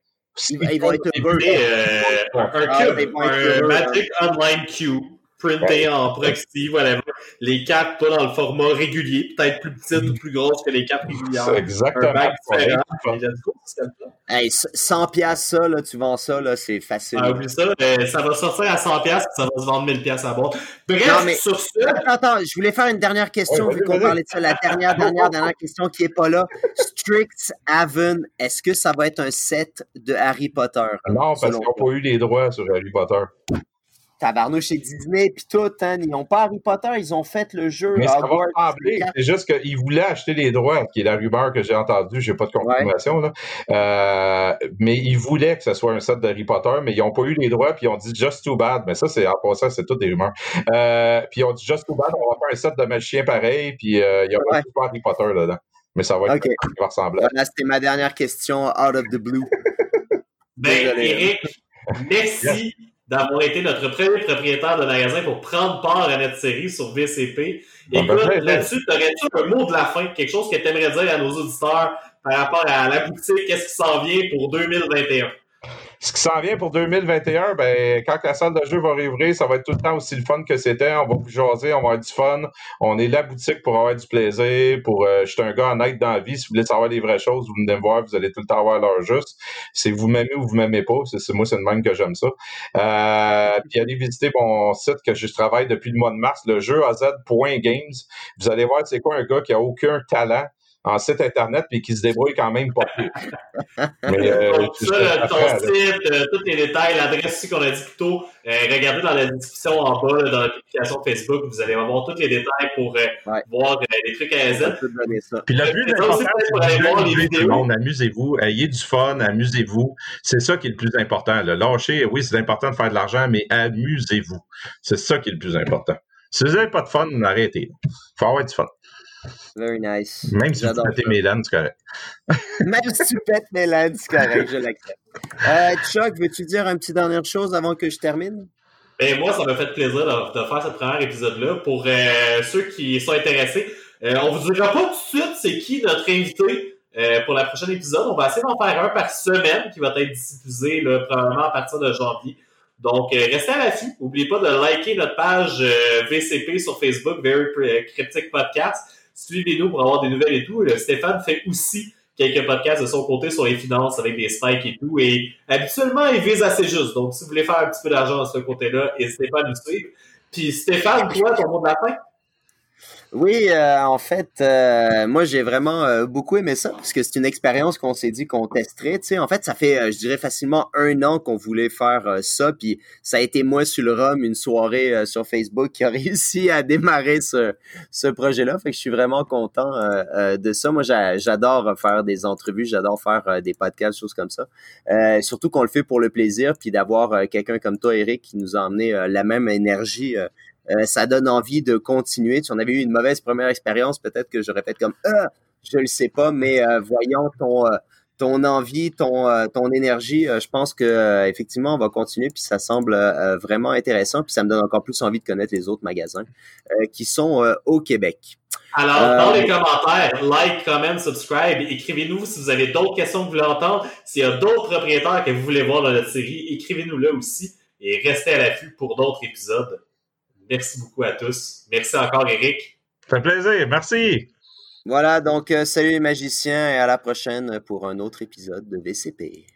[0.51, 2.03] ils, vont être euh,
[2.35, 5.16] un, cube, un Magic Online Cube
[5.47, 7.01] printé en proxy, voilà.
[7.41, 10.85] Les cartes, pas dans le format régulier, peut-être plus petites ou plus grosses que les
[10.85, 11.45] cartes régulières.
[11.45, 12.13] C'est exactement.
[12.53, 13.33] Un différent.
[14.29, 17.21] Hey, 100 pièces ça, là, tu vends ça, là, c'est facile.
[17.23, 20.03] Ah, oublie ça, euh, ça va sortir à 100 pièces, ça va se vendre 1000
[20.03, 20.55] pièces à bord.
[20.89, 21.35] Bref, mais...
[21.35, 21.87] sur ce...
[21.87, 24.97] Attends, attends, je voulais faire une dernière question, vu qu'on parlait de ça, la dernière,
[24.97, 26.47] dernière, dernière question qui est pas là.
[26.75, 30.87] Strixhaven, est-ce que ça va être un set de Harry Potter?
[31.09, 33.23] Non, parce qu'ils n'ont pas eu les droits sur Harry Potter
[34.19, 37.69] tabarnouche chez Disney puis tout, hein, ils n'ont pas Harry Potter, ils ont fait le
[37.69, 37.95] jeu.
[37.97, 39.01] Mais ça va ressembler.
[39.15, 42.35] C'est juste qu'ils voulaient acheter les droits, qui est la rumeur que j'ai entendue, j'ai
[42.35, 43.33] pas de confirmation, là.
[43.71, 47.23] Euh, mais ils voulaient que ce soit un set d'Harry Potter, mais ils n'ont pas
[47.23, 48.85] eu les droits, puis ils ont dit just too bad.
[48.87, 50.33] Mais ça, c'est en passant, c'est toutes des rumeurs.
[50.73, 53.25] Euh, puis ils ont dit just too bad, on va faire un set de magicien
[53.25, 55.59] pareil, puis euh, il n'y a pas de Harry Potter là-dedans.
[55.95, 56.55] Mais ça va être okay.
[56.63, 57.21] ça va ressembler.
[57.21, 59.45] Voilà, c'était ma dernière question, out of the blue.
[60.57, 61.41] ben, Eric,
[62.11, 62.75] merci
[63.09, 67.65] d'avoir été notre premier propriétaire de magasin pour prendre part à notre série sur VCP.
[67.93, 71.15] Écoute, ben, là-dessus, aurais-tu un mot de la fin, quelque chose que tu aimerais dire
[71.15, 71.93] à nos auditeurs
[72.25, 75.31] par rapport à la boutique, qu'est-ce qui s'en vient pour 2021?
[75.99, 79.47] Ce qui s'en vient pour 2021, ben, quand la salle de jeu va réouvrir, ça
[79.47, 80.93] va être tout le temps aussi le fun que c'était.
[80.93, 82.43] On va vous jaser, on va avoir du fun.
[82.81, 84.81] On est la boutique pour avoir du plaisir.
[84.85, 86.37] Pour, euh, je suis un gars honnête dans la vie.
[86.37, 88.47] Si vous voulez savoir les vraies choses, vous venez me voir, vous allez tout le
[88.47, 89.39] temps avoir l'heure juste.
[89.73, 92.29] Si vous m'aimez ou vous m'aimez pas, c'est moi, c'est le même que j'aime ça.
[92.77, 96.61] Euh, puis allez visiter mon site que je travaille depuis le mois de mars, le
[96.61, 97.95] jeu az.games.
[98.39, 100.45] Vous allez voir, c'est quoi un gars qui a aucun talent
[100.87, 103.11] en site Internet puis qui se débrouille quand même pas plus.
[104.05, 107.97] Mais, euh, ça, ton site, euh, tous les détails, l'adresse aussi qu'on a dit plus
[107.97, 111.75] tôt, euh, regardez dans la description en bas, là, dans la publication Facebook, vous allez
[111.75, 113.43] avoir tous les détails pour euh, ouais.
[113.51, 114.79] voir euh, les trucs à Z.
[115.47, 119.97] Puis le but important, amusez-vous, ayez du fun, amusez-vous.
[120.23, 121.43] C'est ça qui est le plus important.
[121.43, 121.57] Là.
[121.57, 124.39] Lâcher, oui, c'est important de faire de l'argent, mais amusez-vous.
[124.83, 125.97] C'est ça qui est le plus important.
[126.31, 127.71] Si vous n'avez pas de fun, arrêtez.
[127.85, 128.67] Il faut avoir du fun.
[129.57, 130.27] Very nice.
[130.33, 131.79] Même si tu pètes mes laines, c'est correct.
[132.61, 134.99] Même si tu pètes mes c'est correct, je l'accepte.
[135.49, 138.49] Euh, Chuck, veux-tu dire un petit dernière chose avant que je termine?
[138.99, 141.57] Ben, moi, ça m'a fait plaisir de, de faire ce premier épisode-là.
[141.57, 143.67] Pour euh, ceux qui sont intéressés,
[144.03, 147.45] euh, on vous dira pas tout de suite c'est qui notre invité euh, pour la
[147.45, 148.07] prochaine épisode.
[148.11, 151.51] On va essayer d'en faire un par semaine qui va être diffusé là, probablement à
[151.51, 152.39] partir de janvier.
[152.79, 153.93] Donc, euh, restez à l'affût.
[154.01, 157.47] N'oubliez pas de liker notre page euh, VCP sur Facebook, Very
[157.87, 158.96] Cryptic Podcast.
[159.17, 160.61] Suivez-nous pour avoir des nouvelles et tout.
[160.61, 164.67] Le Stéphane fait aussi quelques podcasts de son côté sur les finances avec des spikes
[164.67, 164.99] et tout.
[164.99, 166.95] Et habituellement, il vise assez juste.
[166.95, 169.49] Donc, si vous voulez faire un petit peu d'argent de ce côté-là, n'hésitez pas à
[169.49, 169.89] nous suivre.
[170.31, 171.97] Puis Stéphane, toi, ton mot de la fin?
[173.19, 177.17] Oui, euh, en fait, euh, moi j'ai vraiment euh, beaucoup aimé ça parce que c'est
[177.17, 178.99] une expérience qu'on s'est dit qu'on testerait.
[178.99, 182.53] Tu sais, en fait, ça fait, je dirais facilement un an qu'on voulait faire ça,
[182.53, 186.51] puis ça a été moi sur le rhum une soirée sur Facebook qui a réussi
[186.51, 187.55] à démarrer ce,
[187.91, 188.59] ce projet-là.
[188.59, 189.71] Fait que je suis vraiment content
[190.37, 190.71] de ça.
[190.71, 194.47] Moi, j'adore faire des entrevues, j'adore faire des podcasts, choses comme ça.
[195.23, 198.57] surtout qu'on le fait pour le plaisir, puis d'avoir quelqu'un comme toi, Eric, qui nous
[198.57, 200.17] a emmené la même énergie
[200.71, 202.43] euh, ça donne envie de continuer.
[202.43, 205.29] Si on avait eu une mauvaise première expérience, peut-être que j'aurais fait comme ah,
[205.63, 207.77] je le sais pas, mais euh, voyons ton euh,
[208.19, 212.97] ton envie, ton ton énergie, je pense que effectivement on va continuer puis ça semble
[213.43, 216.25] vraiment intéressant puis ça me donne encore plus envie de connaître les autres magasins
[216.95, 218.39] qui sont au Québec.
[218.73, 223.33] Alors, dans les commentaires, like, comment, subscribe, écrivez-nous si vous avez d'autres questions que vous
[223.33, 223.87] voulez entendre.
[224.07, 227.53] S'il y a d'autres propriétaires que vous voulez voir dans notre série, écrivez-nous là aussi
[227.81, 229.79] et restez à l'affût pour d'autres épisodes.
[230.51, 231.67] Merci beaucoup à tous.
[231.71, 232.79] Merci encore, Eric.
[233.09, 233.69] Ça fait plaisir.
[233.69, 234.29] Merci.
[234.85, 238.79] Voilà, donc euh, salut les magiciens et à la prochaine pour un autre épisode de
[238.79, 239.47] VCP.